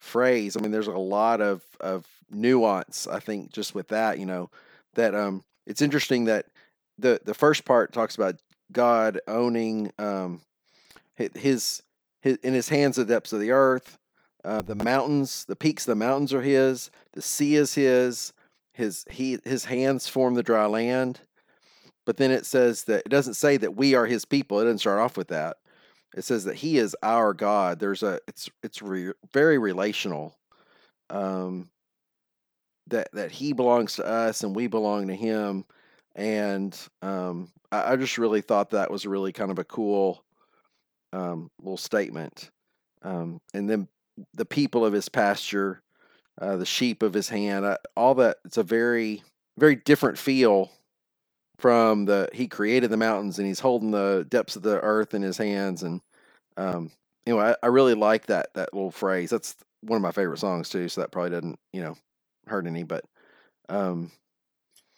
phrase. 0.00 0.56
I 0.56 0.60
mean, 0.60 0.70
there's 0.70 0.86
a 0.86 0.92
lot 0.92 1.40
of 1.40 1.62
of 1.80 2.06
nuance. 2.30 3.06
I 3.06 3.20
think 3.20 3.52
just 3.52 3.74
with 3.74 3.88
that, 3.88 4.18
you 4.18 4.26
know, 4.26 4.50
that 4.94 5.14
um, 5.14 5.44
it's 5.66 5.82
interesting 5.82 6.24
that 6.26 6.46
the 6.98 7.20
the 7.24 7.34
first 7.34 7.64
part 7.64 7.92
talks 7.92 8.14
about 8.14 8.36
God 8.70 9.20
owning 9.26 9.92
um, 9.98 10.40
his 11.14 11.82
his 12.20 12.36
in 12.38 12.54
his 12.54 12.68
hands 12.68 12.96
the 12.96 13.04
depths 13.04 13.32
of 13.32 13.40
the 13.40 13.50
earth, 13.50 13.98
uh, 14.44 14.62
the 14.62 14.74
mountains, 14.74 15.44
the 15.44 15.56
peaks 15.56 15.84
of 15.84 15.92
the 15.92 16.04
mountains 16.04 16.32
are 16.32 16.42
his, 16.42 16.90
the 17.12 17.22
sea 17.22 17.56
is 17.56 17.74
his, 17.74 18.32
his 18.72 19.04
he 19.10 19.38
his 19.44 19.64
hands 19.64 20.08
form 20.08 20.34
the 20.34 20.42
dry 20.42 20.66
land. 20.66 21.20
But 22.04 22.16
then 22.16 22.30
it 22.30 22.46
says 22.46 22.84
that 22.84 23.02
it 23.06 23.10
doesn't 23.10 23.34
say 23.34 23.56
that 23.58 23.76
we 23.76 23.94
are 23.94 24.06
his 24.06 24.24
people. 24.24 24.60
It 24.60 24.64
doesn't 24.64 24.78
start 24.78 25.00
off 25.00 25.16
with 25.16 25.28
that. 25.28 25.58
It 26.16 26.24
says 26.24 26.44
that 26.44 26.56
he 26.56 26.78
is 26.78 26.96
our 27.02 27.32
God. 27.32 27.78
There's 27.78 28.02
a 28.02 28.20
it's 28.26 28.50
it's 28.62 28.82
re, 28.82 29.12
very 29.32 29.58
relational. 29.58 30.36
Um, 31.10 31.70
that 32.88 33.08
that 33.12 33.30
he 33.30 33.52
belongs 33.52 33.96
to 33.96 34.06
us 34.06 34.42
and 34.42 34.56
we 34.56 34.66
belong 34.66 35.06
to 35.08 35.14
him, 35.14 35.64
and 36.16 36.76
um, 37.00 37.50
I, 37.70 37.92
I 37.92 37.96
just 37.96 38.18
really 38.18 38.40
thought 38.40 38.70
that 38.70 38.90
was 38.90 39.06
really 39.06 39.32
kind 39.32 39.50
of 39.50 39.58
a 39.58 39.64
cool 39.64 40.24
um, 41.12 41.50
little 41.60 41.76
statement. 41.76 42.50
Um, 43.02 43.40
and 43.54 43.68
then 43.68 43.88
the 44.34 44.44
people 44.44 44.84
of 44.84 44.92
his 44.92 45.08
pasture, 45.08 45.82
uh, 46.42 46.58
the 46.58 46.66
sheep 46.66 47.02
of 47.04 47.14
his 47.14 47.30
hand, 47.30 47.66
uh, 47.66 47.78
all 47.96 48.16
that. 48.16 48.38
It's 48.46 48.58
a 48.58 48.64
very 48.64 49.24
very 49.58 49.76
different 49.76 50.18
feel 50.18 50.70
from 51.58 52.06
the 52.06 52.28
he 52.34 52.48
created 52.48 52.90
the 52.90 52.98
mountains 52.98 53.38
and 53.38 53.48
he's 53.48 53.60
holding 53.60 53.92
the 53.92 54.26
depths 54.30 54.56
of 54.56 54.62
the 54.62 54.80
earth 54.80 55.14
in 55.14 55.22
his 55.22 55.38
hands 55.38 55.82
and 55.84 56.00
um 56.58 56.90
anyway 57.26 57.54
I, 57.62 57.66
I 57.66 57.68
really 57.68 57.94
like 57.94 58.26
that 58.26 58.54
that 58.54 58.74
little 58.74 58.92
phrase 58.92 59.30
that's 59.30 59.56
one 59.82 59.96
of 59.96 60.02
my 60.02 60.12
favorite 60.12 60.38
songs 60.40 60.68
too 60.70 60.88
so 60.88 61.02
that 61.02 61.12
probably 61.12 61.30
doesn't 61.32 61.58
you 61.72 61.82
know 61.82 61.96
hurt 62.48 62.66
any 62.66 62.84
but 62.84 63.04
um 63.68 64.10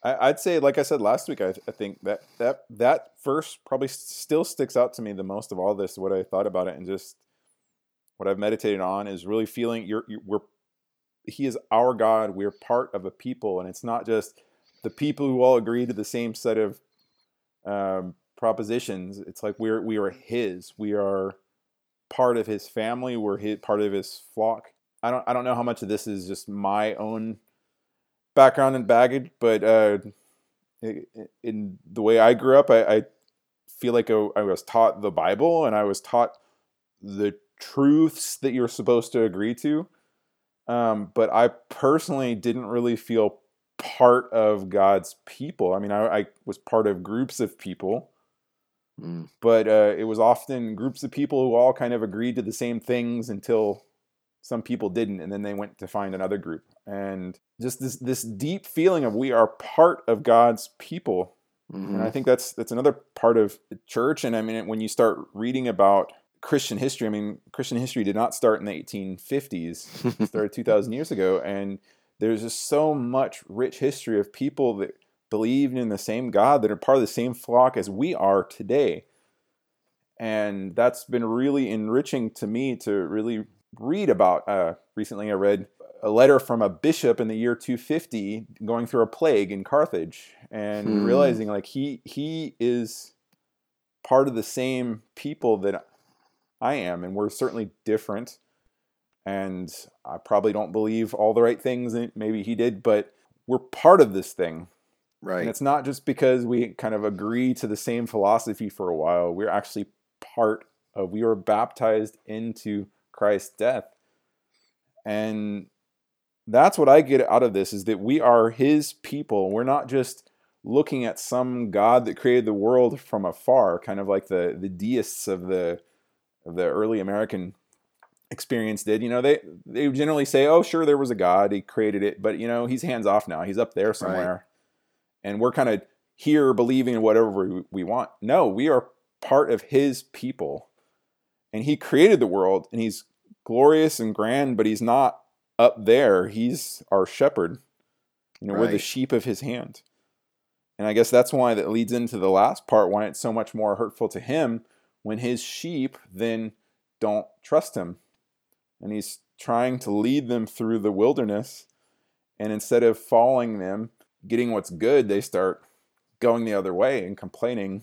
I, 0.04 0.28
I'd 0.30 0.40
say, 0.40 0.60
like 0.60 0.78
I 0.78 0.84
said 0.84 1.02
last 1.02 1.28
week, 1.28 1.42
I, 1.42 1.54
I 1.68 1.72
think 1.72 2.00
that 2.04 2.22
that 2.38 2.62
that 2.70 3.12
verse 3.24 3.58
probably 3.66 3.88
still 3.88 4.44
sticks 4.44 4.76
out 4.78 4.94
to 4.94 5.02
me 5.02 5.12
the 5.12 5.24
most 5.24 5.52
of 5.52 5.60
all 5.60 5.74
this. 5.76 5.98
What 5.98 6.12
I 6.14 6.24
thought 6.24 6.48
about 6.48 6.68
it 6.68 6.78
and 6.78 6.86
just 6.86 7.16
what 8.18 8.28
I've 8.28 8.38
meditated 8.38 8.80
on 8.80 9.08
is 9.08 9.26
really 9.26 9.46
feeling 9.46 9.86
you're, 9.86 10.04
you 10.08 10.20
we're 10.26 10.40
he 11.26 11.46
is 11.46 11.58
our 11.70 11.94
God. 11.94 12.30
We're 12.30 12.50
part 12.50 12.90
of 12.94 13.04
a 13.04 13.10
people, 13.10 13.60
and 13.60 13.68
it's 13.68 13.84
not 13.84 14.06
just 14.06 14.40
the 14.82 14.90
people 14.90 15.26
who 15.26 15.42
all 15.42 15.56
agree 15.56 15.86
to 15.86 15.92
the 15.92 16.04
same 16.04 16.34
set 16.34 16.58
of 16.58 16.80
um, 17.64 18.14
propositions. 18.36 19.18
It's 19.18 19.42
like 19.42 19.58
we're 19.58 19.80
we 19.80 19.96
are 19.96 20.10
His. 20.10 20.74
We 20.76 20.92
are 20.92 21.34
part 22.10 22.36
of 22.36 22.46
His 22.46 22.68
family. 22.68 23.16
We're 23.16 23.38
his, 23.38 23.58
part 23.60 23.80
of 23.80 23.92
His 23.92 24.22
flock. 24.34 24.72
I 25.02 25.10
don't 25.10 25.24
I 25.26 25.32
don't 25.32 25.44
know 25.44 25.54
how 25.54 25.62
much 25.62 25.82
of 25.82 25.88
this 25.88 26.06
is 26.06 26.26
just 26.26 26.48
my 26.48 26.94
own 26.94 27.38
background 28.34 28.76
and 28.76 28.86
baggage, 28.86 29.30
but 29.40 29.64
uh, 29.64 29.98
in 31.42 31.78
the 31.90 32.02
way 32.02 32.18
I 32.18 32.34
grew 32.34 32.58
up, 32.58 32.70
I, 32.70 32.84
I 32.84 33.02
feel 33.68 33.92
like 33.92 34.10
I, 34.10 34.28
I 34.36 34.42
was 34.42 34.62
taught 34.62 35.00
the 35.00 35.10
Bible 35.10 35.64
and 35.64 35.74
I 35.74 35.84
was 35.84 36.00
taught 36.00 36.36
the 37.02 37.34
truths 37.60 38.36
that 38.38 38.52
you're 38.52 38.68
supposed 38.68 39.12
to 39.12 39.22
agree 39.22 39.54
to. 39.56 39.86
Um, 40.66 41.10
but 41.14 41.32
I 41.32 41.48
personally 41.48 42.34
didn't 42.34 42.66
really 42.66 42.96
feel 42.96 43.40
part 43.78 44.32
of 44.32 44.70
God's 44.70 45.16
people. 45.26 45.74
I 45.74 45.78
mean, 45.78 45.92
I, 45.92 46.20
I 46.20 46.26
was 46.46 46.58
part 46.58 46.86
of 46.86 47.02
groups 47.02 47.40
of 47.40 47.58
people, 47.58 48.10
Mm. 49.00 49.28
but 49.40 49.68
uh, 49.68 49.94
it 49.96 50.04
was 50.04 50.18
often 50.18 50.74
groups 50.74 51.02
of 51.02 51.10
people 51.10 51.42
who 51.48 51.54
all 51.54 51.72
kind 51.72 51.92
of 51.92 52.02
agreed 52.02 52.36
to 52.36 52.42
the 52.42 52.52
same 52.52 52.80
things 52.80 53.28
until 53.28 53.84
some 54.42 54.62
people 54.62 54.90
didn't, 54.90 55.20
and 55.20 55.32
then 55.32 55.42
they 55.42 55.54
went 55.54 55.78
to 55.78 55.88
find 55.88 56.14
another 56.14 56.38
group. 56.38 56.64
And 56.86 57.38
just 57.60 57.80
this 57.80 57.96
this 57.96 58.22
deep 58.22 58.66
feeling 58.66 59.04
of 59.04 59.14
we 59.14 59.32
are 59.32 59.48
part 59.48 60.02
of 60.08 60.22
God's 60.22 60.70
people 60.78 61.36
and 61.92 62.02
I 62.02 62.10
Mhm. 62.10 62.12
think 62.12 62.26
that's 62.26 62.52
that's 62.52 62.72
another 62.72 62.92
part 63.14 63.36
of 63.38 63.58
the 63.70 63.78
church. 63.86 64.24
And 64.24 64.36
I 64.36 64.42
mean, 64.42 64.66
when 64.68 64.80
you 64.80 64.88
start 64.88 65.20
reading 65.34 65.68
about 65.68 66.12
Christian 66.44 66.76
history, 66.76 67.06
I 67.06 67.10
mean, 67.10 67.38
Christian 67.52 67.78
history 67.78 68.04
did 68.04 68.14
not 68.14 68.34
start 68.34 68.60
in 68.60 68.66
the 68.66 68.72
1850s; 68.72 70.20
it 70.20 70.28
started 70.28 70.52
2,000 70.52 70.92
years 70.92 71.10
ago. 71.10 71.40
And 71.40 71.78
there's 72.20 72.42
just 72.42 72.68
so 72.68 72.94
much 72.94 73.42
rich 73.48 73.78
history 73.78 74.20
of 74.20 74.30
people 74.30 74.76
that 74.76 74.92
believed 75.30 75.74
in 75.76 75.88
the 75.88 75.96
same 75.98 76.30
God, 76.30 76.60
that 76.60 76.70
are 76.70 76.76
part 76.76 76.96
of 76.96 77.00
the 77.02 77.06
same 77.06 77.32
flock 77.32 77.78
as 77.78 77.88
we 77.88 78.14
are 78.14 78.44
today. 78.44 79.06
And 80.20 80.76
that's 80.76 81.04
been 81.04 81.24
really 81.24 81.70
enriching 81.70 82.30
to 82.32 82.46
me 82.46 82.76
to 82.76 82.92
really 82.92 83.46
read 83.80 84.10
about. 84.10 84.46
Uh, 84.46 84.74
recently, 84.94 85.30
I 85.30 85.34
read 85.34 85.66
a 86.02 86.10
letter 86.10 86.38
from 86.38 86.60
a 86.60 86.68
bishop 86.68 87.20
in 87.20 87.28
the 87.28 87.36
year 87.36 87.54
250 87.56 88.46
going 88.66 88.86
through 88.86 89.00
a 89.02 89.06
plague 89.06 89.50
in 89.50 89.64
Carthage 89.64 90.34
and 90.50 90.86
Hmm. 90.88 91.04
realizing 91.04 91.48
like 91.48 91.64
he 91.66 92.02
he 92.04 92.54
is 92.60 93.14
part 94.06 94.28
of 94.28 94.34
the 94.34 94.42
same 94.42 95.02
people 95.16 95.56
that 95.56 95.86
I 96.60 96.74
am 96.74 97.04
and 97.04 97.14
we're 97.14 97.30
certainly 97.30 97.70
different 97.84 98.38
and 99.26 99.72
I 100.04 100.18
probably 100.18 100.52
don't 100.52 100.72
believe 100.72 101.14
all 101.14 101.34
the 101.34 101.42
right 101.42 101.60
things 101.60 101.92
that 101.92 102.16
maybe 102.16 102.42
he 102.42 102.54
did 102.54 102.82
but 102.82 103.12
we're 103.46 103.58
part 103.58 104.00
of 104.00 104.12
this 104.12 104.32
thing 104.32 104.68
Right. 105.22 105.40
and 105.40 105.48
it's 105.48 105.60
not 105.62 105.84
just 105.84 106.04
because 106.04 106.44
we 106.44 106.68
kind 106.68 106.94
of 106.94 107.04
agree 107.04 107.54
to 107.54 107.66
the 107.66 107.76
same 107.76 108.06
philosophy 108.06 108.68
for 108.68 108.90
a 108.90 108.96
while 108.96 109.32
we're 109.32 109.48
actually 109.48 109.86
part 110.20 110.66
of 110.94 111.10
we 111.10 111.24
were 111.24 111.34
baptized 111.34 112.18
into 112.26 112.86
Christ's 113.12 113.54
death 113.56 113.84
and 115.04 115.66
that's 116.46 116.78
what 116.78 116.88
I 116.88 117.00
get 117.00 117.26
out 117.28 117.42
of 117.42 117.52
this 117.52 117.72
is 117.72 117.84
that 117.84 118.00
we 118.00 118.20
are 118.20 118.50
his 118.50 118.92
people. 118.92 119.50
We're 119.50 119.64
not 119.64 119.88
just 119.88 120.30
looking 120.62 121.04
at 121.04 121.18
some 121.18 121.70
God 121.70 122.04
that 122.04 122.16
created 122.16 122.44
the 122.44 122.52
world 122.52 123.00
from 123.00 123.24
afar, 123.24 123.78
kind 123.78 124.00
of 124.00 124.08
like 124.08 124.26
the 124.28 124.56
the 124.58 124.68
deists 124.68 125.28
of 125.28 125.46
the 125.46 125.80
the 126.44 126.66
early 126.66 127.00
American 127.00 127.54
experience 128.30 128.82
did. 128.82 129.02
You 129.02 129.08
know, 129.08 129.20
they 129.20 129.40
they 129.66 129.88
generally 129.90 130.24
say, 130.24 130.46
"Oh, 130.46 130.62
sure, 130.62 130.84
there 130.84 130.98
was 130.98 131.10
a 131.10 131.14
God, 131.14 131.52
he 131.52 131.60
created 131.60 132.02
it, 132.02 132.20
but 132.20 132.38
you 132.38 132.48
know, 132.48 132.66
he's 132.66 132.82
hands 132.82 133.06
off 133.06 133.28
now. 133.28 133.42
He's 133.42 133.58
up 133.58 133.74
there 133.74 133.94
somewhere." 133.94 134.46
And 135.22 135.40
we're 135.40 135.52
kind 135.52 135.68
of 135.70 135.82
here 136.14 136.52
believing 136.52 136.94
in 136.94 137.02
whatever 137.02 137.30
we, 137.30 137.62
we 137.70 137.84
want. 137.84 138.10
No, 138.20 138.46
we 138.46 138.68
are 138.68 138.88
part 139.20 139.50
of 139.50 139.62
his 139.62 140.02
people. 140.02 140.68
And 141.52 141.64
he 141.64 141.76
created 141.76 142.20
the 142.20 142.26
world 142.26 142.66
and 142.72 142.80
he's 142.80 143.04
glorious 143.44 144.00
and 144.00 144.14
grand, 144.14 144.56
but 144.56 144.66
he's 144.66 144.82
not 144.82 145.20
up 145.58 145.84
there. 145.84 146.28
He's 146.28 146.82
our 146.90 147.06
shepherd. 147.06 147.58
You 148.40 148.48
know, 148.48 148.54
we're 148.54 148.70
the 148.70 148.78
sheep 148.78 149.12
of 149.12 149.24
his 149.24 149.40
hand. 149.40 149.82
And 150.78 150.88
I 150.88 150.92
guess 150.92 151.10
that's 151.10 151.32
why 151.32 151.54
that 151.54 151.70
leads 151.70 151.92
into 151.92 152.18
the 152.18 152.30
last 152.30 152.66
part, 152.66 152.90
why 152.90 153.06
it's 153.06 153.20
so 153.20 153.32
much 153.32 153.54
more 153.54 153.76
hurtful 153.76 154.08
to 154.08 154.20
him 154.20 154.62
when 155.04 155.18
his 155.18 155.40
sheep 155.40 155.96
then 156.12 156.50
don't 156.98 157.26
trust 157.44 157.76
him. 157.76 157.98
And 158.80 158.92
he's 158.92 159.20
trying 159.38 159.78
to 159.80 159.92
lead 159.92 160.26
them 160.26 160.46
through 160.46 160.80
the 160.80 160.90
wilderness. 160.90 161.66
And 162.40 162.52
instead 162.52 162.82
of 162.82 162.98
following 162.98 163.58
them, 163.60 163.90
getting 164.26 164.50
what's 164.50 164.70
good, 164.70 165.08
they 165.08 165.20
start 165.20 165.62
going 166.18 166.44
the 166.44 166.54
other 166.54 166.74
way 166.74 167.06
and 167.06 167.16
complaining. 167.16 167.82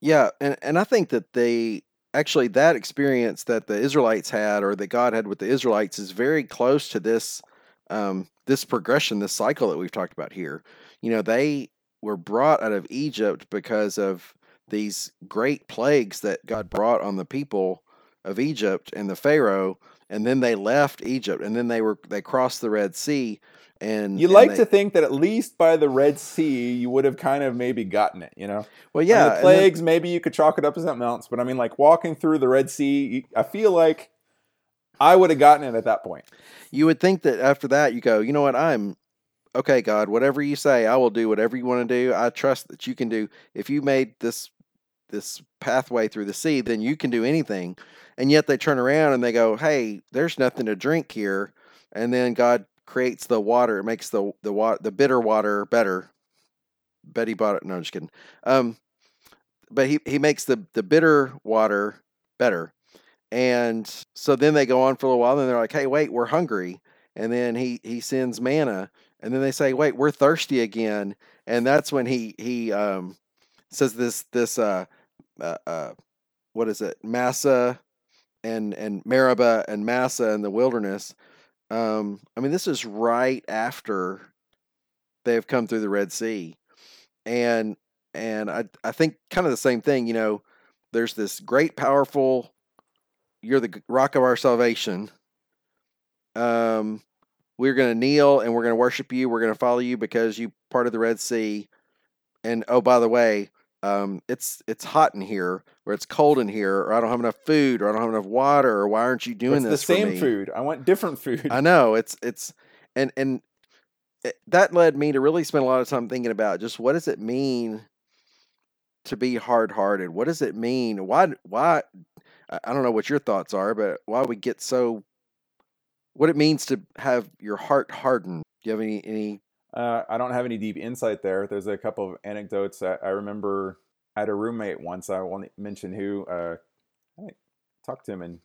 Yeah, 0.00 0.30
and 0.40 0.56
and 0.62 0.78
I 0.78 0.84
think 0.84 1.08
that 1.10 1.32
they 1.32 1.82
actually 2.14 2.48
that 2.48 2.76
experience 2.76 3.44
that 3.44 3.66
the 3.66 3.76
Israelites 3.76 4.30
had 4.30 4.62
or 4.62 4.76
that 4.76 4.86
God 4.86 5.14
had 5.14 5.26
with 5.26 5.40
the 5.40 5.48
Israelites 5.48 5.98
is 5.98 6.12
very 6.12 6.44
close 6.44 6.88
to 6.90 7.00
this 7.00 7.42
um 7.90 8.28
this 8.46 8.64
progression, 8.64 9.18
this 9.18 9.32
cycle 9.32 9.68
that 9.70 9.78
we've 9.78 9.90
talked 9.90 10.12
about 10.12 10.32
here. 10.32 10.62
You 11.00 11.10
know, 11.10 11.22
they 11.22 11.70
were 12.02 12.16
brought 12.16 12.62
out 12.62 12.72
of 12.72 12.86
Egypt 12.88 13.46
because 13.50 13.98
of 13.98 14.34
these 14.68 15.12
great 15.28 15.68
plagues 15.68 16.20
that 16.20 16.44
God 16.46 16.70
brought 16.70 17.00
on 17.00 17.16
the 17.16 17.24
people 17.24 17.82
of 18.24 18.38
Egypt 18.38 18.90
and 18.96 19.08
the 19.10 19.16
Pharaoh, 19.16 19.78
and 20.08 20.26
then 20.26 20.40
they 20.40 20.54
left 20.54 21.04
Egypt 21.04 21.42
and 21.42 21.54
then 21.54 21.68
they 21.68 21.80
were 21.80 21.98
they 22.08 22.22
crossed 22.22 22.60
the 22.60 22.70
Red 22.70 22.94
Sea 22.94 23.40
and 23.80 24.18
You 24.20 24.28
like 24.28 24.50
they- 24.50 24.56
to 24.58 24.64
think 24.64 24.92
that 24.94 25.02
at 25.02 25.12
least 25.12 25.58
by 25.58 25.76
the 25.76 25.88
Red 25.88 26.18
Sea, 26.18 26.72
you 26.72 26.88
would 26.90 27.04
have 27.04 27.16
kind 27.16 27.42
of 27.42 27.54
maybe 27.56 27.84
gotten 27.84 28.22
it, 28.22 28.32
you 28.36 28.46
know? 28.46 28.64
well 28.92 29.04
yeah 29.04 29.24
the 29.24 29.24
and 29.24 29.34
then- 29.36 29.42
plagues, 29.42 29.82
maybe 29.82 30.08
you 30.08 30.20
could 30.20 30.32
chalk 30.32 30.56
it 30.58 30.64
up 30.64 30.76
as 30.78 30.84
something 30.84 31.06
else. 31.06 31.28
But 31.28 31.40
I 31.40 31.44
mean, 31.44 31.56
like 31.56 31.78
walking 31.78 32.14
through 32.14 32.38
the 32.38 32.48
Red 32.48 32.70
Sea, 32.70 33.26
I 33.36 33.42
feel 33.42 33.72
like 33.72 34.10
I 35.00 35.16
would 35.16 35.30
have 35.30 35.38
gotten 35.38 35.66
it 35.66 35.76
at 35.76 35.84
that 35.84 36.04
point. 36.04 36.24
you 36.70 36.86
would 36.86 37.00
think 37.00 37.22
that 37.22 37.40
after 37.40 37.68
that 37.68 37.94
you 37.94 38.00
go, 38.00 38.20
you 38.20 38.32
know 38.32 38.42
what, 38.42 38.56
I'm 38.56 38.96
okay, 39.56 39.82
God, 39.82 40.08
whatever 40.08 40.40
you 40.42 40.56
say, 40.56 40.86
I 40.86 40.96
will 40.96 41.10
do 41.10 41.28
whatever 41.28 41.56
you 41.56 41.64
want 41.66 41.88
to 41.88 41.94
do. 41.94 42.12
I 42.14 42.30
trust 42.30 42.68
that 42.68 42.86
you 42.86 42.94
can 42.94 43.08
do. 43.08 43.28
If 43.54 43.68
you 43.70 43.82
made 43.82 44.14
this 44.20 44.50
this 45.14 45.42
pathway 45.60 46.08
through 46.08 46.26
the 46.26 46.34
sea, 46.34 46.60
then 46.60 46.80
you 46.80 46.96
can 46.96 47.10
do 47.10 47.24
anything. 47.24 47.76
And 48.18 48.30
yet 48.30 48.46
they 48.46 48.56
turn 48.56 48.78
around 48.78 49.12
and 49.14 49.22
they 49.22 49.32
go, 49.32 49.56
"Hey, 49.56 50.00
there's 50.12 50.38
nothing 50.38 50.66
to 50.66 50.76
drink 50.76 51.12
here." 51.12 51.52
And 51.92 52.12
then 52.12 52.34
God 52.34 52.66
creates 52.86 53.26
the 53.26 53.40
water. 53.40 53.78
It 53.78 53.84
makes 53.84 54.10
the 54.10 54.32
the 54.42 54.52
water 54.52 54.78
the 54.82 54.92
bitter 54.92 55.20
water 55.20 55.64
better. 55.66 56.10
Betty 57.04 57.34
bought 57.34 57.56
it. 57.56 57.64
No, 57.64 57.74
I'm 57.74 57.82
just 57.82 57.92
kidding. 57.92 58.10
Um, 58.44 58.76
but 59.70 59.88
he 59.88 60.00
he 60.06 60.18
makes 60.18 60.44
the 60.44 60.64
the 60.74 60.82
bitter 60.82 61.32
water 61.44 62.02
better. 62.38 62.72
And 63.30 63.90
so 64.14 64.36
then 64.36 64.54
they 64.54 64.66
go 64.66 64.82
on 64.82 64.96
for 64.96 65.06
a 65.06 65.08
little 65.10 65.20
while, 65.20 65.38
and 65.38 65.48
they're 65.48 65.58
like, 65.58 65.72
"Hey, 65.72 65.86
wait, 65.86 66.12
we're 66.12 66.26
hungry." 66.26 66.80
And 67.16 67.32
then 67.32 67.54
he 67.54 67.80
he 67.82 68.00
sends 68.00 68.40
manna, 68.40 68.90
and 69.20 69.32
then 69.32 69.40
they 69.40 69.52
say, 69.52 69.72
"Wait, 69.72 69.96
we're 69.96 70.10
thirsty 70.10 70.60
again." 70.60 71.16
And 71.46 71.66
that's 71.66 71.92
when 71.92 72.06
he 72.06 72.34
he 72.38 72.72
um 72.72 73.16
says 73.70 73.94
this 73.94 74.24
this 74.32 74.58
uh 74.58 74.86
uh, 75.40 75.56
uh 75.66 75.92
what 76.52 76.68
is 76.68 76.80
it 76.80 76.96
Massah 77.02 77.80
and 78.44 78.74
and 78.74 79.04
Meribah 79.04 79.64
and 79.66 79.84
Massah 79.84 80.32
in 80.32 80.42
the 80.42 80.50
wilderness. 80.50 81.14
Um, 81.70 82.20
I 82.36 82.40
mean, 82.40 82.52
this 82.52 82.68
is 82.68 82.84
right 82.84 83.44
after 83.48 84.20
they 85.24 85.34
have 85.34 85.46
come 85.46 85.66
through 85.66 85.80
the 85.80 85.88
Red 85.88 86.12
Sea, 86.12 86.56
and 87.26 87.76
and 88.12 88.50
I 88.50 88.66
I 88.84 88.92
think 88.92 89.16
kind 89.30 89.46
of 89.46 89.50
the 89.50 89.56
same 89.56 89.80
thing. 89.80 90.06
You 90.06 90.14
know, 90.14 90.42
there's 90.92 91.14
this 91.14 91.40
great, 91.40 91.74
powerful. 91.74 92.52
You're 93.42 93.60
the 93.60 93.82
rock 93.88 94.14
of 94.14 94.22
our 94.22 94.36
salvation. 94.36 95.10
Um, 96.36 97.02
we're 97.58 97.74
going 97.74 97.90
to 97.90 97.98
kneel 97.98 98.40
and 98.40 98.52
we're 98.52 98.62
going 98.62 98.72
to 98.72 98.76
worship 98.76 99.12
you. 99.12 99.28
We're 99.28 99.40
going 99.40 99.52
to 99.52 99.58
follow 99.58 99.78
you 99.78 99.96
because 99.96 100.38
you 100.38 100.52
part 100.70 100.86
of 100.86 100.92
the 100.92 100.98
Red 100.98 101.20
Sea. 101.20 101.68
And 102.42 102.64
oh, 102.68 102.80
by 102.80 102.98
the 102.98 103.08
way, 103.08 103.50
um, 103.84 104.22
it's 104.28 104.62
it's 104.66 104.82
hot 104.82 105.14
in 105.14 105.20
here, 105.20 105.62
or 105.84 105.92
it's 105.92 106.06
cold 106.06 106.38
in 106.38 106.48
here, 106.48 106.78
or 106.78 106.94
I 106.94 107.00
don't 107.00 107.10
have 107.10 107.20
enough 107.20 107.36
food, 107.44 107.82
or 107.82 107.88
I 107.88 107.92
don't 107.92 108.00
have 108.00 108.10
enough 108.10 108.24
water, 108.24 108.70
or 108.70 108.88
why 108.88 109.02
aren't 109.02 109.26
you 109.26 109.34
doing 109.34 109.62
this? 109.62 109.74
it's 109.74 109.86
the 109.86 109.92
this? 109.92 109.98
for 109.98 110.06
same 110.06 110.14
me? 110.14 110.20
food. 110.20 110.50
I 110.54 110.62
want 110.62 110.86
different 110.86 111.18
food. 111.18 111.48
I 111.50 111.60
know 111.60 111.94
it's 111.94 112.16
it's 112.22 112.54
and 112.96 113.12
and 113.14 113.42
it, 114.24 114.38
that 114.48 114.72
led 114.72 114.96
me 114.96 115.12
to 115.12 115.20
really 115.20 115.44
spend 115.44 115.64
a 115.64 115.66
lot 115.66 115.82
of 115.82 115.88
time 115.88 116.08
thinking 116.08 116.30
about 116.30 116.60
just 116.60 116.78
what 116.78 116.94
does 116.94 117.08
it 117.08 117.18
mean 117.18 117.82
to 119.04 119.18
be 119.18 119.36
hard-hearted? 119.36 120.08
What 120.08 120.28
does 120.28 120.40
it 120.40 120.54
mean? 120.54 121.06
Why 121.06 121.34
why 121.42 121.82
I 122.50 122.58
I 122.64 122.72
don't 122.72 122.84
know 122.84 122.90
what 122.90 123.10
your 123.10 123.18
thoughts 123.18 123.52
are, 123.52 123.74
but 123.74 124.00
why 124.06 124.22
we 124.22 124.36
get 124.36 124.62
so 124.62 125.04
what 126.14 126.30
it 126.30 126.36
means 126.36 126.64
to 126.66 126.80
have 126.96 127.28
your 127.38 127.58
heart 127.58 127.90
hardened. 127.90 128.44
Do 128.62 128.70
you 128.70 128.72
have 128.72 128.80
any 128.80 129.04
any 129.04 129.40
Uh, 129.74 130.04
I 130.08 130.18
don't 130.18 130.32
have 130.32 130.44
any 130.44 130.56
deep 130.56 130.76
insight 130.76 131.22
there. 131.22 131.46
There's 131.46 131.66
a 131.66 131.76
couple 131.76 132.12
of 132.12 132.18
anecdotes. 132.22 132.80
I, 132.82 132.96
I 133.02 133.08
remember 133.08 133.80
I 134.16 134.20
had 134.20 134.28
a 134.28 134.34
roommate 134.34 134.80
once. 134.80 135.10
I 135.10 135.20
won't 135.20 135.50
mention 135.58 135.92
who. 135.92 136.24
Uh, 136.26 136.56
I 137.18 137.20
haven't 137.20 137.36
talked 137.84 138.06
to 138.06 138.12
him 138.12 138.22
in 138.22 138.38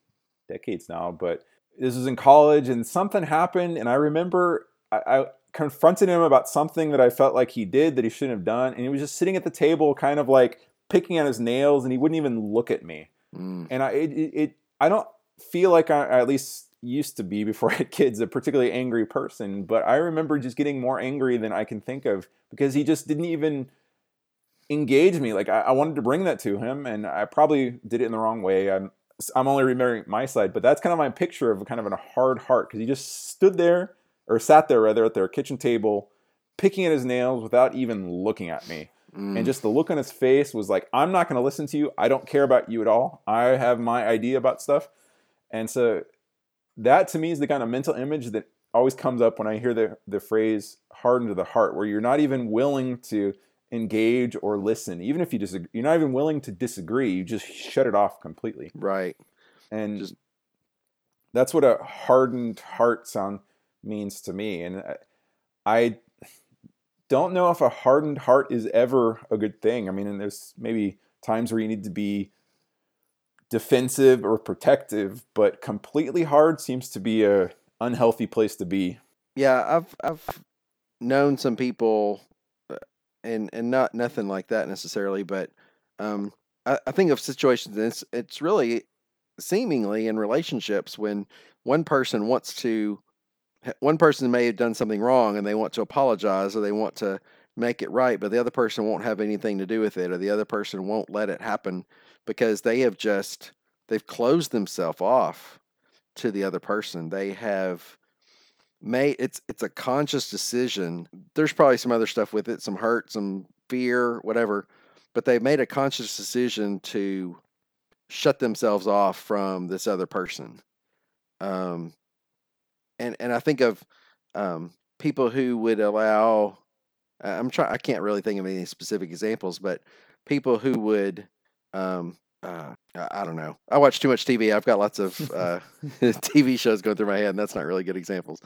decades 0.47 0.89
now, 0.89 1.11
but 1.11 1.43
this 1.77 1.95
was 1.95 2.07
in 2.07 2.15
college, 2.15 2.67
and 2.67 2.85
something 2.85 3.23
happened. 3.23 3.77
And 3.77 3.87
I 3.87 3.93
remember 3.93 4.67
I, 4.91 5.01
I 5.05 5.25
confronted 5.53 6.09
him 6.09 6.21
about 6.21 6.49
something 6.49 6.91
that 6.91 7.01
I 7.01 7.09
felt 7.09 7.35
like 7.35 7.51
he 7.51 7.65
did 7.65 7.95
that 7.95 8.03
he 8.03 8.09
shouldn't 8.09 8.37
have 8.39 8.45
done, 8.45 8.73
and 8.73 8.81
he 8.81 8.89
was 8.89 9.01
just 9.01 9.15
sitting 9.15 9.35
at 9.35 9.43
the 9.43 9.51
table, 9.51 9.93
kind 9.93 10.19
of 10.19 10.27
like 10.27 10.59
picking 10.89 11.19
at 11.19 11.27
his 11.27 11.39
nails, 11.39 11.85
and 11.85 11.91
he 11.91 11.97
wouldn't 11.97 12.17
even 12.17 12.53
look 12.53 12.71
at 12.71 12.83
me. 12.83 13.09
Mm. 13.35 13.67
And 13.69 13.83
I, 13.83 13.91
it, 13.91 14.07
it, 14.33 14.55
I 14.81 14.89
don't 14.89 15.07
feel 15.39 15.69
like 15.69 15.91
I 15.91 16.19
at 16.19 16.27
least 16.27 16.68
used 16.81 17.17
to 17.17 17.23
be 17.23 17.43
before 17.43 17.71
I 17.73 17.75
had 17.75 17.91
kids, 17.91 18.19
a 18.19 18.27
particularly 18.27 18.71
angry 18.71 19.05
person. 19.05 19.63
But 19.63 19.87
I 19.87 19.95
remember 19.95 20.39
just 20.39 20.57
getting 20.57 20.79
more 20.79 20.99
angry 20.99 21.37
than 21.37 21.51
I 21.51 21.63
can 21.63 21.81
think 21.81 22.05
of 22.05 22.27
because 22.49 22.73
he 22.73 22.83
just 22.83 23.07
didn't 23.07 23.25
even 23.25 23.69
engage 24.69 25.19
me. 25.19 25.33
Like 25.33 25.49
I, 25.49 25.61
I 25.61 25.71
wanted 25.71 25.95
to 25.95 26.01
bring 26.01 26.23
that 26.25 26.39
to 26.39 26.57
him, 26.57 26.85
and 26.85 27.05
I 27.05 27.25
probably 27.25 27.79
did 27.87 28.01
it 28.01 28.05
in 28.05 28.11
the 28.11 28.19
wrong 28.19 28.41
way. 28.41 28.71
I'm 28.71 28.91
I'm 29.35 29.47
only 29.47 29.63
remembering 29.63 30.05
my 30.07 30.25
side, 30.25 30.53
but 30.53 30.63
that's 30.63 30.79
kind 30.79 30.93
of 30.93 30.97
my 30.97 31.09
picture 31.09 31.51
of 31.51 31.65
kind 31.65 31.79
of 31.79 31.91
a 31.91 31.95
hard 31.95 32.39
heart 32.39 32.69
because 32.69 32.79
he 32.79 32.85
just 32.85 33.27
stood 33.27 33.57
there 33.57 33.95
or 34.27 34.39
sat 34.39 34.67
there 34.67 34.81
rather 34.81 35.03
at 35.05 35.13
their 35.13 35.27
kitchen 35.27 35.57
table, 35.57 36.09
picking 36.57 36.85
at 36.85 36.91
his 36.91 37.03
nails 37.03 37.43
without 37.43 37.75
even 37.75 38.09
looking 38.09 38.49
at 38.49 38.67
me. 38.69 38.89
Mm. 39.15 39.37
And 39.37 39.45
just 39.45 39.61
the 39.61 39.69
look 39.69 39.89
on 39.89 39.97
his 39.97 40.11
face 40.11 40.53
was 40.53 40.69
like, 40.69 40.87
I'm 40.93 41.11
not 41.11 41.27
going 41.27 41.35
to 41.35 41.41
listen 41.43 41.65
to 41.67 41.77
you. 41.77 41.91
I 41.97 42.07
don't 42.07 42.27
care 42.27 42.43
about 42.43 42.69
you 42.69 42.81
at 42.81 42.87
all. 42.87 43.23
I 43.27 43.43
have 43.43 43.79
my 43.79 44.07
idea 44.07 44.37
about 44.37 44.61
stuff. 44.61 44.87
And 45.51 45.69
so 45.69 46.03
that 46.79 47.07
to 47.09 47.19
me 47.19 47.31
is 47.31 47.39
the 47.39 47.47
kind 47.47 47.61
of 47.63 47.69
mental 47.69 47.93
image 47.93 48.27
that 48.31 48.47
always 48.73 48.93
comes 48.93 49.21
up 49.21 49.39
when 49.39 49.47
I 49.47 49.57
hear 49.57 49.73
the, 49.73 49.97
the 50.07 50.19
phrase 50.19 50.77
hardened 50.93 51.29
to 51.29 51.35
the 51.35 51.43
heart, 51.43 51.75
where 51.75 51.85
you're 51.85 52.01
not 52.01 52.19
even 52.19 52.49
willing 52.51 52.99
to 52.99 53.33
engage 53.71 54.35
or 54.41 54.57
listen. 54.57 55.01
Even 55.01 55.21
if 55.21 55.31
you 55.33 55.39
disagree, 55.39 55.69
you're 55.73 55.83
not 55.83 55.95
even 55.95 56.13
willing 56.13 56.41
to 56.41 56.51
disagree. 56.51 57.11
You 57.11 57.23
just 57.23 57.45
shut 57.45 57.87
it 57.87 57.95
off 57.95 58.21
completely. 58.21 58.71
right. 58.75 59.15
And 59.71 59.99
Just- 59.99 60.15
that's 61.33 61.53
what 61.53 61.63
a 61.63 61.77
hardened 61.83 62.59
heart 62.59 63.07
sound 63.07 63.39
means 63.83 64.21
to 64.21 64.33
me. 64.33 64.63
And 64.63 64.77
I, 64.77 64.95
I 65.65 65.97
don't 67.07 67.33
know 67.33 67.51
if 67.51 67.61
a 67.61 67.69
hardened 67.69 68.17
heart 68.19 68.51
is 68.51 68.65
ever 68.67 69.19
a 69.29 69.37
good 69.37 69.61
thing. 69.61 69.87
I 69.87 69.91
mean, 69.91 70.07
and 70.07 70.19
there's 70.19 70.53
maybe 70.57 70.97
times 71.23 71.51
where 71.51 71.61
you 71.61 71.67
need 71.67 71.83
to 71.83 71.89
be 71.91 72.31
defensive 73.49 74.23
or 74.23 74.37
protective, 74.37 75.25
but 75.33 75.61
completely 75.61 76.23
hard 76.23 76.61
seems 76.61 76.89
to 76.89 76.99
be 76.99 77.23
a 77.23 77.51
unhealthy 77.81 78.27
place 78.27 78.55
to 78.57 78.65
be. 78.65 78.99
Yeah, 79.35 79.63
I've 79.65 79.95
I've 80.03 80.43
known 81.01 81.37
some 81.37 81.55
people, 81.55 82.21
uh, 82.69 82.77
and 83.23 83.49
and 83.53 83.71
not 83.71 83.93
nothing 83.93 84.27
like 84.27 84.47
that 84.47 84.67
necessarily, 84.67 85.23
but 85.23 85.51
um, 85.97 86.33
I, 86.65 86.79
I 86.87 86.91
think 86.91 87.11
of 87.11 87.19
situations. 87.19 87.77
It's 87.77 88.03
it's 88.11 88.41
really 88.41 88.83
seemingly 89.39 90.07
in 90.07 90.19
relationships 90.19 90.97
when 90.97 91.25
one 91.63 91.83
person 91.83 92.27
wants 92.27 92.53
to, 92.55 92.99
one 93.79 93.97
person 93.97 94.29
may 94.31 94.45
have 94.47 94.57
done 94.57 94.73
something 94.73 94.99
wrong 94.99 95.37
and 95.37 95.47
they 95.47 95.55
want 95.55 95.73
to 95.73 95.81
apologize 95.81 96.55
or 96.55 96.61
they 96.61 96.73
want 96.73 96.95
to 96.95 97.19
make 97.55 97.81
it 97.81 97.91
right, 97.91 98.19
but 98.19 98.31
the 98.31 98.39
other 98.39 98.51
person 98.51 98.85
won't 98.85 99.03
have 99.03 99.19
anything 99.19 99.57
to 99.57 99.65
do 99.65 99.79
with 99.81 99.97
it, 99.97 100.11
or 100.11 100.17
the 100.17 100.29
other 100.29 100.45
person 100.45 100.87
won't 100.87 101.09
let 101.09 101.29
it 101.29 101.41
happen 101.41 101.85
because 102.25 102.61
they 102.61 102.81
have 102.81 102.97
just 102.97 103.51
they've 103.87 104.05
closed 104.05 104.51
themselves 104.51 105.01
off 105.01 105.59
to 106.15 106.31
the 106.31 106.43
other 106.43 106.59
person. 106.59 107.09
They 107.09 107.31
have 107.31 107.97
made 108.81 109.15
it's 109.19 109.41
it's 109.47 109.63
a 109.63 109.69
conscious 109.69 110.29
decision. 110.29 111.07
There's 111.35 111.53
probably 111.53 111.77
some 111.77 111.91
other 111.91 112.07
stuff 112.07 112.33
with 112.33 112.47
it, 112.47 112.61
some 112.61 112.75
hurt, 112.75 113.11
some 113.11 113.45
fear, 113.69 114.19
whatever, 114.19 114.67
but 115.13 115.25
they've 115.25 115.41
made 115.41 115.59
a 115.59 115.65
conscious 115.65 116.15
decision 116.17 116.79
to 116.81 117.37
shut 118.09 118.39
themselves 118.39 118.87
off 118.87 119.17
from 119.17 119.67
this 119.67 119.87
other 119.87 120.05
person. 120.05 120.61
Um 121.41 121.93
and 122.99 123.15
and 123.19 123.33
I 123.33 123.39
think 123.39 123.61
of 123.61 123.83
um 124.35 124.71
people 124.99 125.29
who 125.29 125.57
would 125.57 125.79
allow 125.79 126.57
I'm 127.21 127.49
trying 127.49 127.71
I 127.71 127.77
can't 127.77 128.01
really 128.01 128.21
think 128.21 128.39
of 128.39 128.45
any 128.45 128.65
specific 128.65 129.09
examples, 129.09 129.59
but 129.59 129.81
people 130.25 130.57
who 130.57 130.79
would 130.79 131.27
um 131.73 132.17
uh, 132.41 132.73
I 132.95 133.25
don't 133.25 133.35
know. 133.35 133.57
I 133.69 133.77
watch 133.77 133.99
too 133.99 134.07
much 134.07 134.25
TV. 134.25 134.55
I've 134.55 134.65
got 134.65 134.79
lots 134.79 134.99
of 134.99 135.19
uh, 135.31 135.59
TV 136.01 136.57
shows 136.57 136.81
going 136.81 136.95
through 136.95 137.07
my 137.07 137.17
head, 137.17 137.31
and 137.31 137.39
that's 137.39 137.55
not 137.55 137.65
really 137.65 137.83
good 137.83 137.97
examples. 137.97 138.41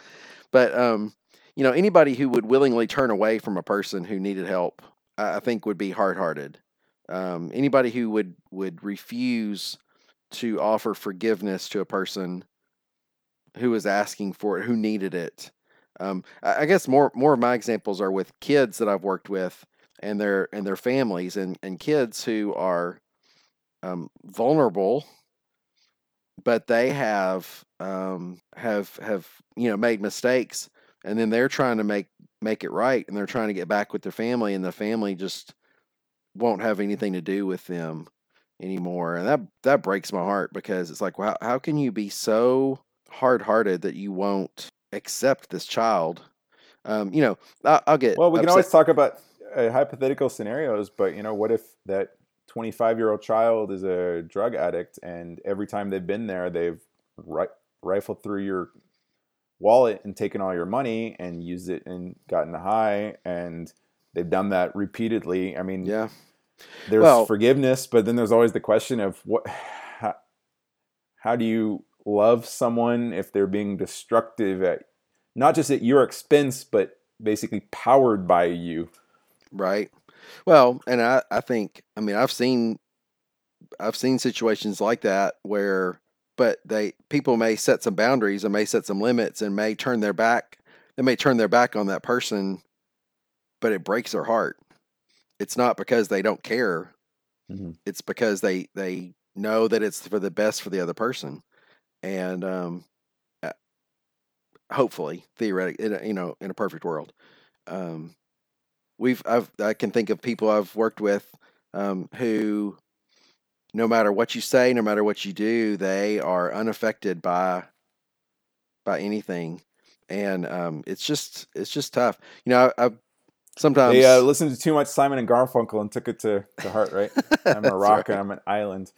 But 0.52 0.78
um, 0.78 1.14
you 1.56 1.64
know, 1.64 1.72
anybody 1.72 2.16
who 2.16 2.30
would 2.30 2.46
willingly 2.46 2.88
turn 2.88 3.12
away 3.12 3.40
from 3.40 3.58
a 3.58 3.64
person 3.64 4.04
who 4.04 4.20
needed 4.20 4.48
help, 4.48 4.82
I 5.18 5.36
I 5.36 5.40
think 5.40 5.66
would 5.66 5.78
be 5.78 5.92
hard-hearted. 5.92 6.60
Um, 7.10 7.52
anybody 7.54 7.92
who 7.92 8.10
would 8.12 8.36
would 8.52 8.84
refuse 8.84 9.78
to 10.32 10.60
offer 10.60 10.94
forgiveness 10.94 11.70
to 11.70 11.80
a 11.80 11.86
person 11.86 12.44
who 13.58 13.70
was 13.70 13.86
asking 13.86 14.34
for 14.34 14.58
it, 14.58 14.66
who 14.66 14.76
needed 14.76 15.14
it. 15.14 15.52
Um, 16.00 16.24
I 16.42 16.62
I 16.62 16.66
guess 16.66 16.88
more 16.88 17.12
more 17.14 17.34
of 17.34 17.40
my 17.40 17.54
examples 17.54 18.02
are 18.02 18.12
with 18.12 18.40
kids 18.40 18.80
that 18.80 18.90
I've 18.90 19.04
worked 19.04 19.30
with 19.30 19.66
and 20.00 20.20
their 20.20 20.50
and 20.52 20.66
their 20.66 20.76
families 20.76 21.38
and 21.38 21.60
and 21.62 21.80
kids 21.80 22.24
who 22.26 22.56
are 22.56 23.00
um, 23.84 24.10
vulnerable, 24.26 25.06
but 26.44 26.68
they 26.68 26.90
have 26.90 27.64
um, 27.80 28.40
have 28.56 28.96
have 28.98 29.28
you 29.56 29.70
know 29.70 29.78
made 29.78 30.02
mistakes, 30.02 30.70
and 31.04 31.20
then 31.20 31.30
they're 31.30 31.50
trying 31.50 31.78
to 31.78 31.84
make 31.84 32.08
make 32.42 32.64
it 32.64 32.72
right, 32.72 33.06
and 33.08 33.16
they're 33.16 33.26
trying 33.26 33.50
to 33.50 33.54
get 33.54 33.68
back 33.68 33.94
with 33.94 34.02
their 34.02 34.12
family, 34.12 34.54
and 34.54 34.64
the 34.64 34.72
family 34.72 35.16
just 35.16 35.54
won't 36.36 36.62
have 36.62 36.80
anything 36.80 37.14
to 37.14 37.22
do 37.22 37.46
with 37.46 37.68
them 37.68 38.08
anymore, 38.62 39.18
and 39.18 39.28
that 39.28 39.42
that 39.64 39.84
breaks 39.84 40.14
my 40.14 40.24
heart 40.24 40.52
because 40.54 40.90
it's 40.90 41.02
like, 41.02 41.20
wow, 41.20 41.36
how 41.42 41.60
can 41.60 41.78
you 41.78 41.92
be 41.92 42.10
so 42.10 42.80
hard 43.10 43.42
hearted 43.42 43.82
that 43.82 43.96
you 43.96 44.12
won't 44.12 44.70
accept 44.94 45.50
this 45.50 45.66
child? 45.66 46.22
Um, 46.86 47.14
you 47.14 47.22
know, 47.22 47.38
I, 47.66 47.82
I'll 47.86 47.98
get 47.98 48.18
Well, 48.18 48.32
we 48.32 48.40
can 48.40 48.50
always 48.50 48.70
talk 48.70 48.88
about 48.88 49.20
uh, 49.56 49.70
hypothetical 49.70 50.30
scenarios, 50.30 50.90
but 50.90 51.16
you 51.16 51.24
know, 51.24 51.34
what 51.34 51.52
if 51.52 51.62
that 51.86 52.12
25 52.54 52.98
year 53.00 53.12
old 53.12 53.22
child 53.22 53.72
is 53.72 53.84
a 53.84 54.22
drug 54.22 54.54
addict 54.54 55.00
and 55.02 55.42
every 55.44 55.66
time 55.66 55.90
they've 55.90 56.06
been 56.06 56.28
there, 56.28 56.52
they've 56.52 56.80
ri- 57.18 57.48
rifled 57.82 58.22
through 58.22 58.44
your 58.44 58.70
wallet 59.60 60.02
and 60.04 60.16
taken 60.16 60.40
all 60.40 60.54
your 60.54 60.68
money 60.68 61.16
and 61.20 61.44
used 61.44 61.68
it 61.70 61.82
and 61.88 62.16
gotten 62.30 62.54
high 62.54 63.16
and 63.26 63.74
they've 64.14 64.30
done 64.30 64.50
that 64.50 64.76
repeatedly. 64.76 65.58
I 65.58 65.64
mean, 65.64 65.86
yeah. 65.86 66.10
there's 66.90 67.02
Well- 67.02 67.26
forgiveness, 67.26 67.88
but 67.88 68.06
then 68.06 68.16
there's 68.16 68.32
always 68.32 68.52
the 68.52 68.60
question 68.60 69.00
of 69.00 69.20
what, 69.26 69.48
how, 69.48 70.16
how 71.18 71.36
do 71.36 71.46
you 71.46 71.86
love 72.06 72.46
someone 72.46 73.14
if 73.14 73.32
they're 73.32 73.48
being 73.48 73.78
destructive 73.78 74.62
at 74.62 74.84
not 75.36 75.56
just 75.56 75.72
at 75.72 75.82
your 75.82 76.04
expense, 76.04 76.64
but 76.64 77.00
basically 77.22 77.62
powered 77.72 78.28
by 78.28 78.46
you? 78.46 78.90
Right. 79.52 79.90
Well, 80.46 80.82
and 80.88 81.02
I, 81.02 81.24
I 81.32 81.42
think 81.42 81.84
I 81.98 82.02
mean 82.02 82.16
I've 82.16 82.32
seen 82.32 82.80
I've 83.80 83.96
seen 83.96 84.20
situations 84.20 84.82
like 84.82 85.02
that 85.02 85.36
where 85.44 86.00
but 86.38 86.60
they 86.66 86.94
people 87.10 87.38
may 87.38 87.56
set 87.56 87.84
some 87.84 87.96
boundaries 87.96 88.44
and 88.44 88.54
may 88.54 88.66
set 88.66 88.86
some 88.86 89.00
limits 89.02 89.42
and 89.42 89.56
may 89.56 89.76
turn 89.76 90.00
their 90.00 90.14
back 90.14 90.58
they 90.96 91.04
may 91.04 91.16
turn 91.16 91.38
their 91.38 91.48
back 91.48 91.76
on 91.76 91.88
that 91.88 92.04
person 92.04 92.62
but 93.62 93.72
it 93.72 93.84
breaks 93.84 94.12
their 94.12 94.24
heart. 94.24 94.58
It's 95.40 95.58
not 95.58 95.78
because 95.78 96.08
they 96.08 96.22
don't 96.22 96.44
care. 96.44 96.94
Mhm. 97.50 97.74
It's 97.86 98.02
because 98.02 98.42
they 98.42 98.68
they 98.76 99.14
know 99.36 99.68
that 99.68 99.84
it's 99.84 100.08
for 100.08 100.20
the 100.20 100.32
best 100.32 100.62
for 100.62 100.70
the 100.70 100.80
other 100.82 100.94
person. 100.94 101.44
And 102.04 102.44
um 102.44 102.86
hopefully 104.72 105.26
theoretically 105.38 106.08
you 106.08 106.14
know 106.14 106.36
in 106.42 106.50
a 106.50 106.54
perfect 106.54 106.84
world 106.86 107.14
um 107.68 108.16
we've 109.04 109.22
I've 109.26 109.52
I 109.60 109.74
can 109.74 109.92
think 109.92 110.10
of 110.10 110.22
people 110.22 110.50
I've 110.50 110.74
worked 110.76 111.02
with 111.02 111.30
um, 111.74 112.10
who, 112.16 112.78
no 113.74 113.86
matter 113.86 114.12
what 114.12 114.34
you 114.34 114.40
say, 114.40 114.74
no 114.74 114.82
matter 114.82 115.04
what 115.04 115.26
you 115.26 115.34
do, 115.34 115.76
they 115.76 116.20
are 116.20 116.54
unaffected 116.54 117.22
by 117.22 117.66
by 118.86 119.02
anything, 119.02 119.62
and 120.08 120.48
um, 120.48 120.84
it's 120.88 121.06
just 121.06 121.48
it's 121.54 121.70
just 121.70 121.94
tough. 121.94 122.18
You 122.46 122.52
know, 122.52 122.72
I, 122.78 122.86
I 122.86 122.92
sometimes 123.58 123.94
They 123.94 124.06
uh, 124.06 124.22
listened 124.22 124.56
to 124.56 124.58
too 124.58 124.74
much 124.74 124.88
Simon 124.88 125.20
and 125.20 125.28
Garfunkel 125.28 125.82
and 125.82 125.92
took 125.92 126.08
it 126.08 126.20
to, 126.20 126.46
to 126.62 126.72
heart, 126.72 126.94
right? 126.94 127.12
I'm 127.46 127.66
a 127.66 127.76
rock 127.76 128.08
right. 128.08 128.10
and 128.10 128.20
I'm 128.20 128.32
an 128.32 128.40
island. 128.48 128.92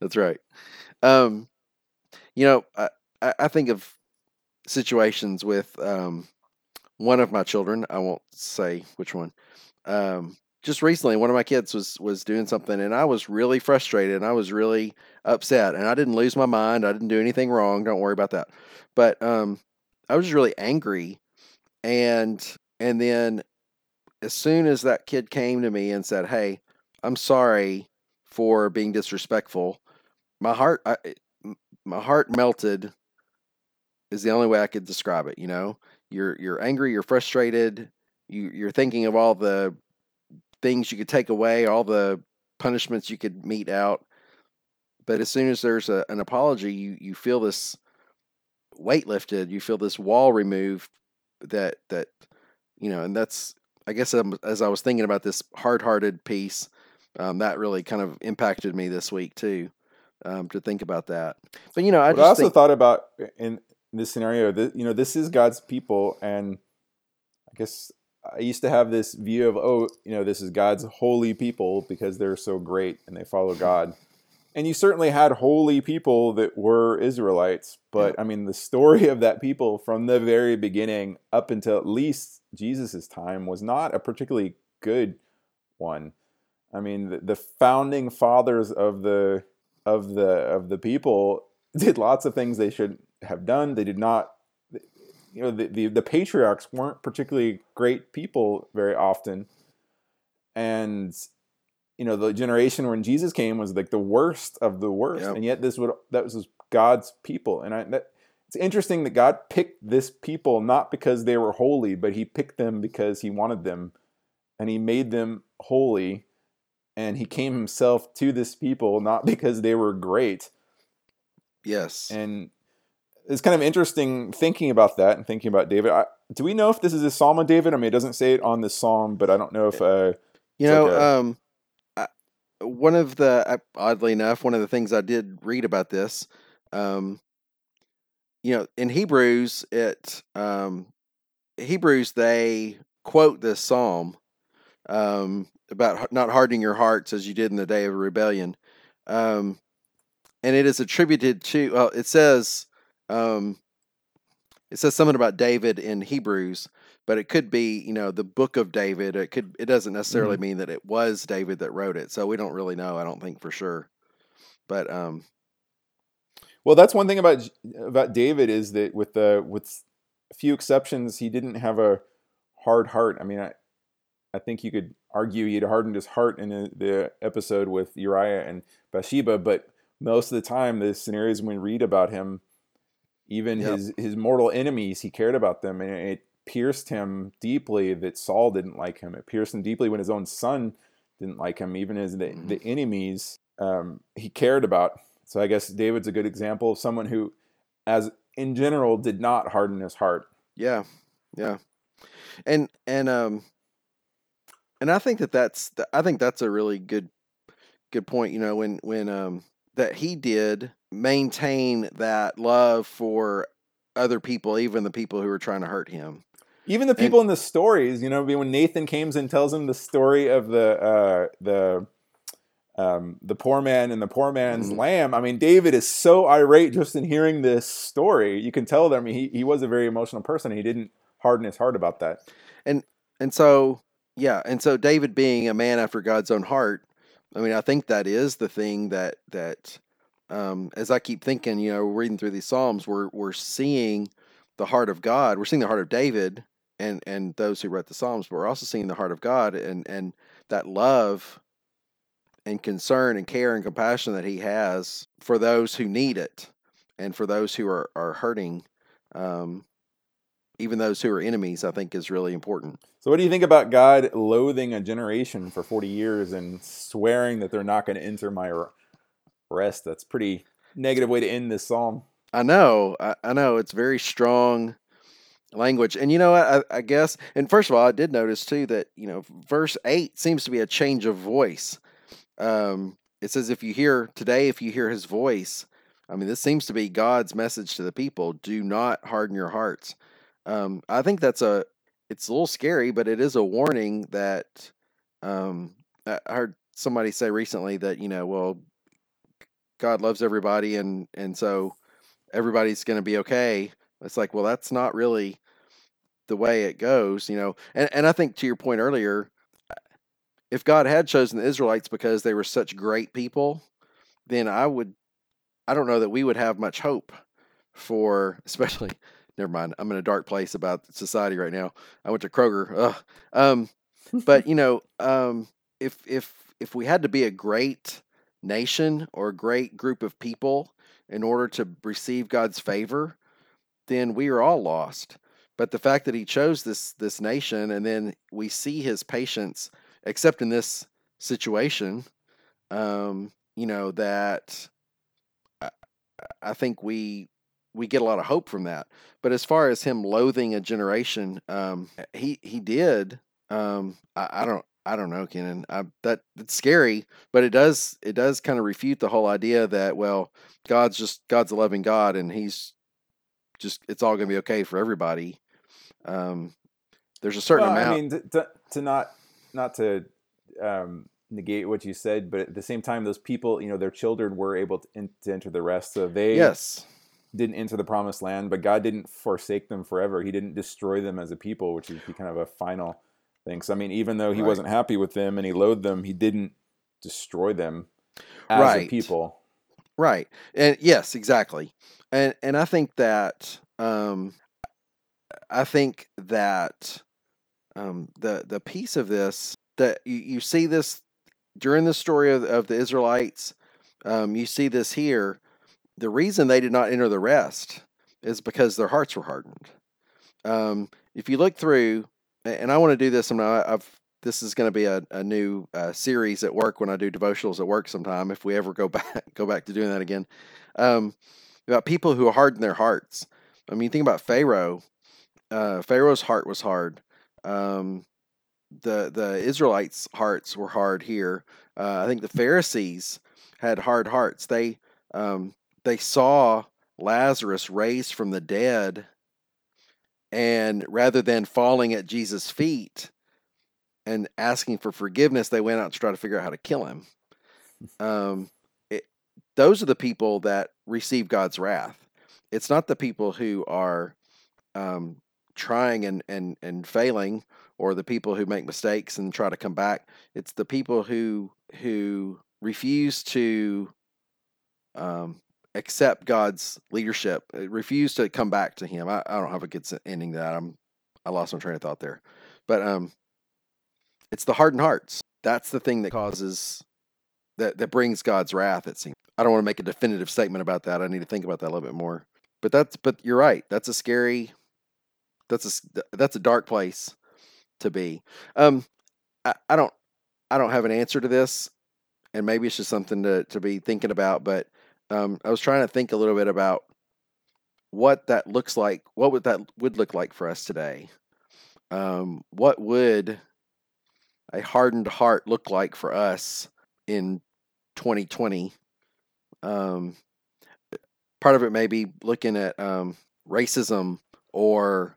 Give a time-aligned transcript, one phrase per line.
[0.00, 0.38] That's right.
[1.02, 1.48] Um,
[2.36, 2.88] you know, I,
[3.20, 3.96] I I think of
[4.68, 6.28] situations with um,
[6.98, 7.84] one of my children.
[7.90, 9.32] I won't say which one.
[9.86, 13.58] Um, just recently, one of my kids was was doing something, and I was really
[13.58, 16.86] frustrated, and I was really upset, and I didn't lose my mind.
[16.86, 17.84] I didn't do anything wrong.
[17.84, 18.48] Don't worry about that.
[18.96, 19.60] But um,
[20.08, 21.18] I was just really angry,
[21.82, 23.42] and and then
[24.22, 26.60] as soon as that kid came to me and said, "Hey,
[27.02, 27.88] I'm sorry
[28.24, 29.80] for being disrespectful,"
[30.40, 30.96] my heart, I,
[31.84, 32.92] my heart melted.
[34.10, 35.38] Is the only way I could describe it.
[35.38, 35.76] You know,
[36.14, 37.90] you're you're angry, you're frustrated,
[38.28, 39.74] you you're thinking of all the
[40.62, 42.20] things you could take away, all the
[42.58, 44.04] punishments you could mete out.
[45.06, 47.76] But as soon as there's a, an apology, you you feel this
[48.78, 49.50] weight lifted.
[49.50, 50.88] You feel this wall removed.
[51.40, 52.08] That that
[52.78, 53.54] you know, and that's
[53.86, 56.70] I guess um, as I was thinking about this hard-hearted piece,
[57.18, 59.70] um, that really kind of impacted me this week too.
[60.24, 61.36] Um, to think about that,
[61.74, 63.60] but you know, I, I also think, thought about in
[63.96, 66.58] this scenario that you know this is God's people, and
[67.50, 67.92] I guess
[68.34, 71.86] I used to have this view of oh you know this is God's holy people
[71.88, 73.94] because they're so great and they follow God,
[74.54, 79.20] and you certainly had holy people that were Israelites, but I mean the story of
[79.20, 84.00] that people from the very beginning up until at least Jesus' time was not a
[84.00, 85.16] particularly good
[85.78, 86.12] one.
[86.72, 89.44] I mean the, the founding fathers of the
[89.86, 93.74] of the of the people did lots of things they should have done.
[93.74, 94.30] They did not
[95.34, 99.46] you know the, the, the patriarchs weren't particularly great people very often.
[100.54, 101.12] And
[101.98, 105.24] you know the generation when jesus came was like the worst of the worst.
[105.24, 105.36] Yep.
[105.36, 107.62] and yet this would that was god's people.
[107.62, 108.06] And i that
[108.46, 112.56] it's interesting that god picked this people not because they were holy but he picked
[112.56, 113.92] them because he wanted them.
[114.60, 116.26] And he made them holy.
[116.96, 120.50] And he came himself to this people not because they were great.
[121.64, 122.50] Yes, and
[123.26, 125.90] it's kind of interesting thinking about that and thinking about David.
[125.90, 127.72] I, do we know if this is a psalm of David?
[127.74, 129.80] I mean, it doesn't say it on the psalm, but I don't know if.
[129.80, 130.12] Uh,
[130.58, 131.36] You know, like a- um,
[131.96, 132.06] I,
[132.60, 136.28] one of the oddly enough, one of the things I did read about this,
[136.72, 137.20] um,
[138.42, 140.86] you know, in Hebrews, it um,
[141.56, 144.16] Hebrews they quote this psalm
[144.88, 148.56] um, about not hardening your hearts as you did in the day of rebellion,
[149.06, 149.58] um,
[150.42, 151.72] and it is attributed to.
[151.72, 152.66] Well, it says.
[153.08, 153.58] Um,
[154.70, 156.68] it says something about David in Hebrews,
[157.06, 159.14] but it could be, you know, the book of David.
[159.14, 162.10] It could it doesn't necessarily mean that it was David that wrote it.
[162.10, 163.88] So we don't really know, I don't think for sure.
[164.68, 165.24] But um
[166.64, 167.48] well, that's one thing about
[167.78, 169.82] about David is that with the with
[170.30, 172.00] a few exceptions, he didn't have a
[172.64, 173.18] hard heart.
[173.20, 173.52] I mean, I
[174.32, 178.44] I think you could argue he'd hardened his heart in the- the episode with Uriah
[178.44, 179.68] and Bathsheba, but
[180.00, 182.40] most of the time, the scenarios when we read about him,
[183.28, 183.72] even Yep.
[183.72, 188.50] his his mortal enemies, he cared about them, and it pierced him deeply that Saul
[188.50, 189.14] didn't like him.
[189.14, 190.74] It pierced him deeply when his own son
[191.18, 192.48] didn't like him, even as the, Mhm.
[192.48, 195.00] the enemies um, he cared about.
[195.24, 197.32] So I guess David's a good example of someone who,
[197.86, 200.26] as in general, did not harden his heart.
[200.56, 200.84] yeah.
[201.36, 201.58] Yeah.
[202.46, 203.44] And and um
[204.80, 207.08] and I think that that's th- I think that's a really good
[207.92, 209.44] good point, you know, when when um
[209.76, 213.46] that he did maintain that love for
[213.96, 216.24] other people, even the people who are trying to hurt him.
[216.66, 219.74] Even the people in the stories, you know, when Nathan comes and tells him the
[219.74, 221.86] story of the uh, the
[222.76, 224.78] um, the poor man and the poor man's Mhm.
[224.78, 225.14] lamb.
[225.14, 228.40] I mean, David is so irate just in hearing this story.
[228.40, 228.96] You can tell that.
[228.96, 230.50] I mean, he, he was a very emotional person.
[230.50, 232.18] He didn't harden his heart about that.
[232.66, 232.82] And
[233.20, 233.80] and so,
[234.16, 236.84] yeah, and so David being a man after God's own heart,
[237.36, 239.78] I mean, I think that is the thing that that
[240.34, 244.08] um, as I keep thinking, you know, reading through these Psalms, we're we're seeing
[244.56, 245.38] the heart of God.
[245.38, 246.42] We're seeing the heart of David
[246.78, 249.54] and and those who wrote the Psalms, but we're also seeing the heart of God
[249.54, 250.12] and and
[250.48, 251.40] that love
[252.44, 256.50] and concern and care and compassion that he has for those who need it
[256.98, 258.64] and for those who are are hurting.
[259.14, 259.64] Um,
[260.58, 262.78] even those who are enemies, I think, is really important.
[263.00, 267.40] So, what do you think about God loathing a generation for 40 years and swearing
[267.40, 268.48] that they're not going to enter my
[269.54, 269.84] rest?
[269.84, 270.44] That's pretty
[270.74, 272.02] negative way to end this psalm.
[272.32, 273.56] I know, I, I know.
[273.58, 274.74] It's very strong
[275.52, 277.16] language, and you know, I, I guess.
[277.34, 280.50] And first of all, I did notice too that you know, verse eight seems to
[280.50, 281.78] be a change of voice.
[282.38, 285.66] Um, it says, "If you hear today, if you hear His voice."
[286.08, 289.50] I mean, this seems to be God's message to the people: Do not harden your
[289.50, 289.94] hearts.
[290.44, 291.64] Um, I think that's a.
[292.10, 294.72] It's a little scary, but it is a warning that.
[295.22, 295.74] Um,
[296.06, 298.58] I I heard somebody say recently that you know, well,
[299.78, 301.76] God loves everybody, and and so
[302.32, 303.72] everybody's going to be okay.
[304.02, 305.38] It's like, well, that's not really
[306.26, 307.56] the way it goes, you know.
[307.74, 309.30] And and I think to your point earlier,
[310.50, 313.62] if God had chosen the Israelites because they were such great people,
[314.26, 314.94] then I would
[315.66, 317.12] I don't know that we would have much hope
[317.72, 318.90] for especially
[319.36, 319.74] never mind.
[319.78, 321.72] I'm in a dark place about society right now.
[322.04, 322.94] I went to Kroger.
[323.32, 323.68] Um,
[324.24, 325.48] but you know, um,
[325.80, 328.02] if if if we had to be a great
[328.44, 330.72] nation or great group of people
[331.08, 333.16] in order to receive God's favor,
[333.88, 335.18] then we are all lost.
[335.56, 339.70] But the fact that He chose this this nation, and then we see His patience,
[340.04, 340.86] except in this
[341.18, 342.04] situation,
[342.70, 344.68] um, you know that
[345.60, 345.70] I,
[346.42, 347.28] I think we
[347.74, 348.86] we get a lot of hope from that.
[349.22, 353.18] But as far as him loathing a generation, um, he he did.
[353.50, 355.64] Um, I, I don't I don't know, Kenan.
[355.68, 359.66] I, that it's scary, but it does it does kind of refute the whole idea
[359.66, 360.30] that well,
[360.68, 362.74] God's just God's a loving God, and He's
[363.58, 365.40] just it's all going to be okay for everybody.
[366.04, 366.54] Um,
[367.22, 367.92] there's a certain well, amount.
[367.92, 369.10] I mean, to, to, to not
[369.52, 370.04] not to
[370.60, 373.90] um, negate what you said, but at the same time, those people, you know, their
[373.90, 376.86] children were able to, in, to enter the rest, so they yes
[377.34, 380.22] didn't enter the promised land, but God didn't forsake them forever.
[380.22, 383.00] He didn't destroy them as a people, which is kind of a final
[383.44, 383.62] thing.
[383.62, 384.48] So I mean, even though he Right.
[384.48, 386.52] wasn't happy with them and he loathed them, he didn't
[387.02, 387.86] destroy them
[388.48, 388.90] as a Right.
[388.90, 389.40] people.
[389.96, 390.28] Right.
[390.54, 391.72] And yes, exactly.
[392.10, 394.34] And and I think that um
[395.50, 397.02] I think that
[397.76, 401.02] um the the piece of this that you, you see this
[401.58, 403.54] during the story of, of the Israelites,
[404.04, 405.40] um, you see this here.
[405.96, 407.82] The reason they did not enter the rest
[408.22, 409.70] is because their hearts were hardened.
[410.44, 412.06] Um, if you look through,
[412.44, 413.88] and I want to do this, and I- I've
[414.22, 417.10] this is going to be a, a new uh, series at work when I do
[417.10, 418.30] devotionals at work sometime.
[418.30, 420.26] If we ever go back go back to doing that again,
[420.76, 421.14] um,
[421.68, 423.26] about people who harden their hearts.
[423.70, 424.82] I mean, think about Pharaoh.
[425.50, 427.00] Uh, Pharaoh's heart was hard.
[427.44, 428.04] Um,
[428.82, 431.44] the the Israelites' hearts were hard here.
[431.76, 433.20] Uh, I think the Pharisees
[433.58, 434.46] had hard hearts.
[434.46, 434.78] They
[435.12, 436.64] um, they saw
[436.98, 439.06] Lazarus raised from the dead,
[440.34, 443.10] and rather than falling at Jesus' feet
[444.04, 446.84] and asking for forgiveness, they went out to try to figure out how to kill
[446.84, 447.06] him.
[448.00, 448.50] Um,
[448.90, 449.04] it,
[449.54, 451.96] those are the people that receive God's wrath.
[452.50, 454.16] It's not the people who are
[454.74, 455.18] um,
[455.54, 457.44] trying and, and, and failing
[457.78, 460.08] or the people who make mistakes and try to come back.
[460.34, 463.92] It's the people who who refuse to
[464.96, 465.40] um,
[465.74, 469.08] accept God's leadership, uh, refuse to come back to Him.
[469.08, 470.54] I, I don't have a good ending to that.
[470.54, 470.76] I'm
[471.26, 472.20] I lost my train of thought there,
[472.68, 473.12] but um,
[474.30, 475.20] it's the hardened hearts.
[475.42, 476.82] That's the thing that causes
[477.58, 478.86] that that brings God's wrath.
[478.86, 479.14] It seems.
[479.36, 481.02] I don't want to make a definitive statement about that.
[481.02, 482.24] I need to think about that a little bit more.
[482.62, 483.64] But that's but you're right.
[483.68, 484.52] That's a scary.
[485.48, 487.14] That's a that's a dark place
[487.80, 488.22] to be.
[488.56, 488.84] Um,
[489.44, 489.92] I, I don't
[490.50, 491.70] I don't have an answer to this,
[492.32, 494.44] and maybe it's just something to to be thinking about.
[494.44, 494.68] But
[495.10, 496.84] um, I was trying to think a little bit about
[497.90, 499.02] what that looks like.
[499.14, 501.08] What would that would look like for us today?
[501.90, 503.38] Um, what would
[504.52, 506.68] a hardened heart look like for us
[507.06, 507.40] in
[507.96, 508.72] 2020?
[509.62, 510.16] Um,
[511.40, 513.16] part of it may be looking at um,
[513.48, 514.18] racism
[514.52, 515.16] or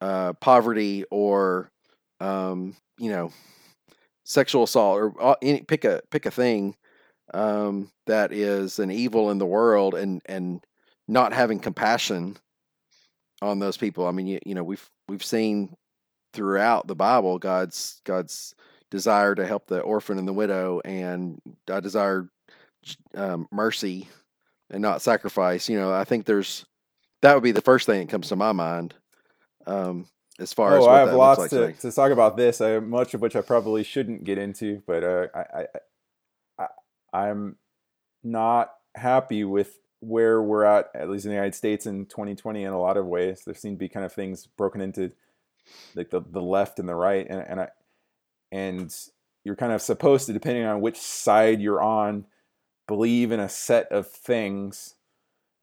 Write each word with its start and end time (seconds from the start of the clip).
uh, 0.00 0.34
poverty 0.34 1.04
or 1.10 1.70
um, 2.20 2.76
you 2.98 3.10
know 3.10 3.32
sexual 4.24 4.64
assault 4.64 4.98
or 4.98 5.20
all- 5.20 5.36
any, 5.42 5.62
pick 5.62 5.84
a 5.84 6.02
pick 6.10 6.26
a 6.26 6.30
thing 6.30 6.76
um, 7.32 7.90
that 8.06 8.32
is 8.32 8.78
an 8.78 8.90
evil 8.90 9.30
in 9.30 9.38
the 9.38 9.46
world 9.46 9.94
and 9.94 10.20
and 10.26 10.64
not 11.08 11.32
having 11.32 11.58
compassion 11.58 12.36
on 13.42 13.58
those 13.58 13.76
people. 13.76 14.06
I 14.06 14.10
mean, 14.10 14.26
you, 14.26 14.40
you 14.44 14.54
know, 14.54 14.64
we've 14.64 14.88
we've 15.08 15.24
seen 15.24 15.76
throughout 16.32 16.86
the 16.86 16.96
Bible 16.96 17.38
God's 17.38 18.00
God's 18.04 18.54
desire 18.90 19.34
to 19.34 19.46
help 19.46 19.66
the 19.66 19.80
orphan 19.80 20.18
and 20.18 20.28
the 20.28 20.32
widow, 20.32 20.80
and 20.84 21.40
I 21.70 21.80
desire 21.80 22.28
um, 23.14 23.48
mercy 23.50 24.08
and 24.70 24.82
not 24.82 25.02
sacrifice. 25.02 25.68
You 25.68 25.78
know, 25.78 25.92
I 25.92 26.04
think 26.04 26.26
there's 26.26 26.66
that 27.22 27.34
would 27.34 27.42
be 27.42 27.52
the 27.52 27.62
first 27.62 27.86
thing 27.86 28.00
that 28.00 28.10
comes 28.10 28.28
to 28.28 28.36
my 28.36 28.52
mind. 28.52 28.94
Um, 29.66 30.06
as 30.38 30.52
far 30.52 30.76
as 30.76 30.82
Oh, 30.82 30.86
what 30.86 30.94
I 30.94 30.98
have 31.00 31.10
that 31.10 31.16
lots 31.16 31.40
like 31.40 31.50
to, 31.50 31.72
to 31.72 31.92
talk 31.92 32.10
about 32.10 32.36
this. 32.36 32.60
I, 32.60 32.80
much 32.80 33.14
of 33.14 33.20
which 33.20 33.36
I 33.36 33.40
probably 33.40 33.84
shouldn't 33.84 34.24
get 34.24 34.36
into, 34.36 34.82
but 34.86 35.04
uh, 35.04 35.26
I, 35.34 35.40
I, 35.60 35.66
I'm 37.14 37.56
not 38.22 38.72
happy 38.96 39.44
with 39.44 39.78
where 40.00 40.42
we're 40.42 40.64
at, 40.64 40.90
at 40.94 41.08
least 41.08 41.24
in 41.24 41.30
the 41.30 41.36
United 41.36 41.54
States 41.54 41.86
in 41.86 42.06
2020. 42.06 42.64
In 42.64 42.72
a 42.72 42.80
lot 42.80 42.96
of 42.96 43.06
ways, 43.06 43.42
there 43.44 43.54
seem 43.54 43.74
to 43.74 43.78
be 43.78 43.88
kind 43.88 44.04
of 44.04 44.12
things 44.12 44.46
broken 44.46 44.80
into, 44.80 45.12
like 45.94 46.10
the 46.10 46.20
the 46.20 46.42
left 46.42 46.78
and 46.78 46.88
the 46.88 46.94
right, 46.94 47.26
and 47.28 47.40
and 47.40 47.60
I, 47.60 47.68
and 48.52 48.94
you're 49.44 49.56
kind 49.56 49.72
of 49.72 49.80
supposed 49.80 50.26
to, 50.26 50.32
depending 50.32 50.64
on 50.64 50.80
which 50.80 50.98
side 50.98 51.60
you're 51.60 51.82
on, 51.82 52.26
believe 52.86 53.30
in 53.32 53.40
a 53.40 53.48
set 53.48 53.90
of 53.92 54.08
things, 54.08 54.94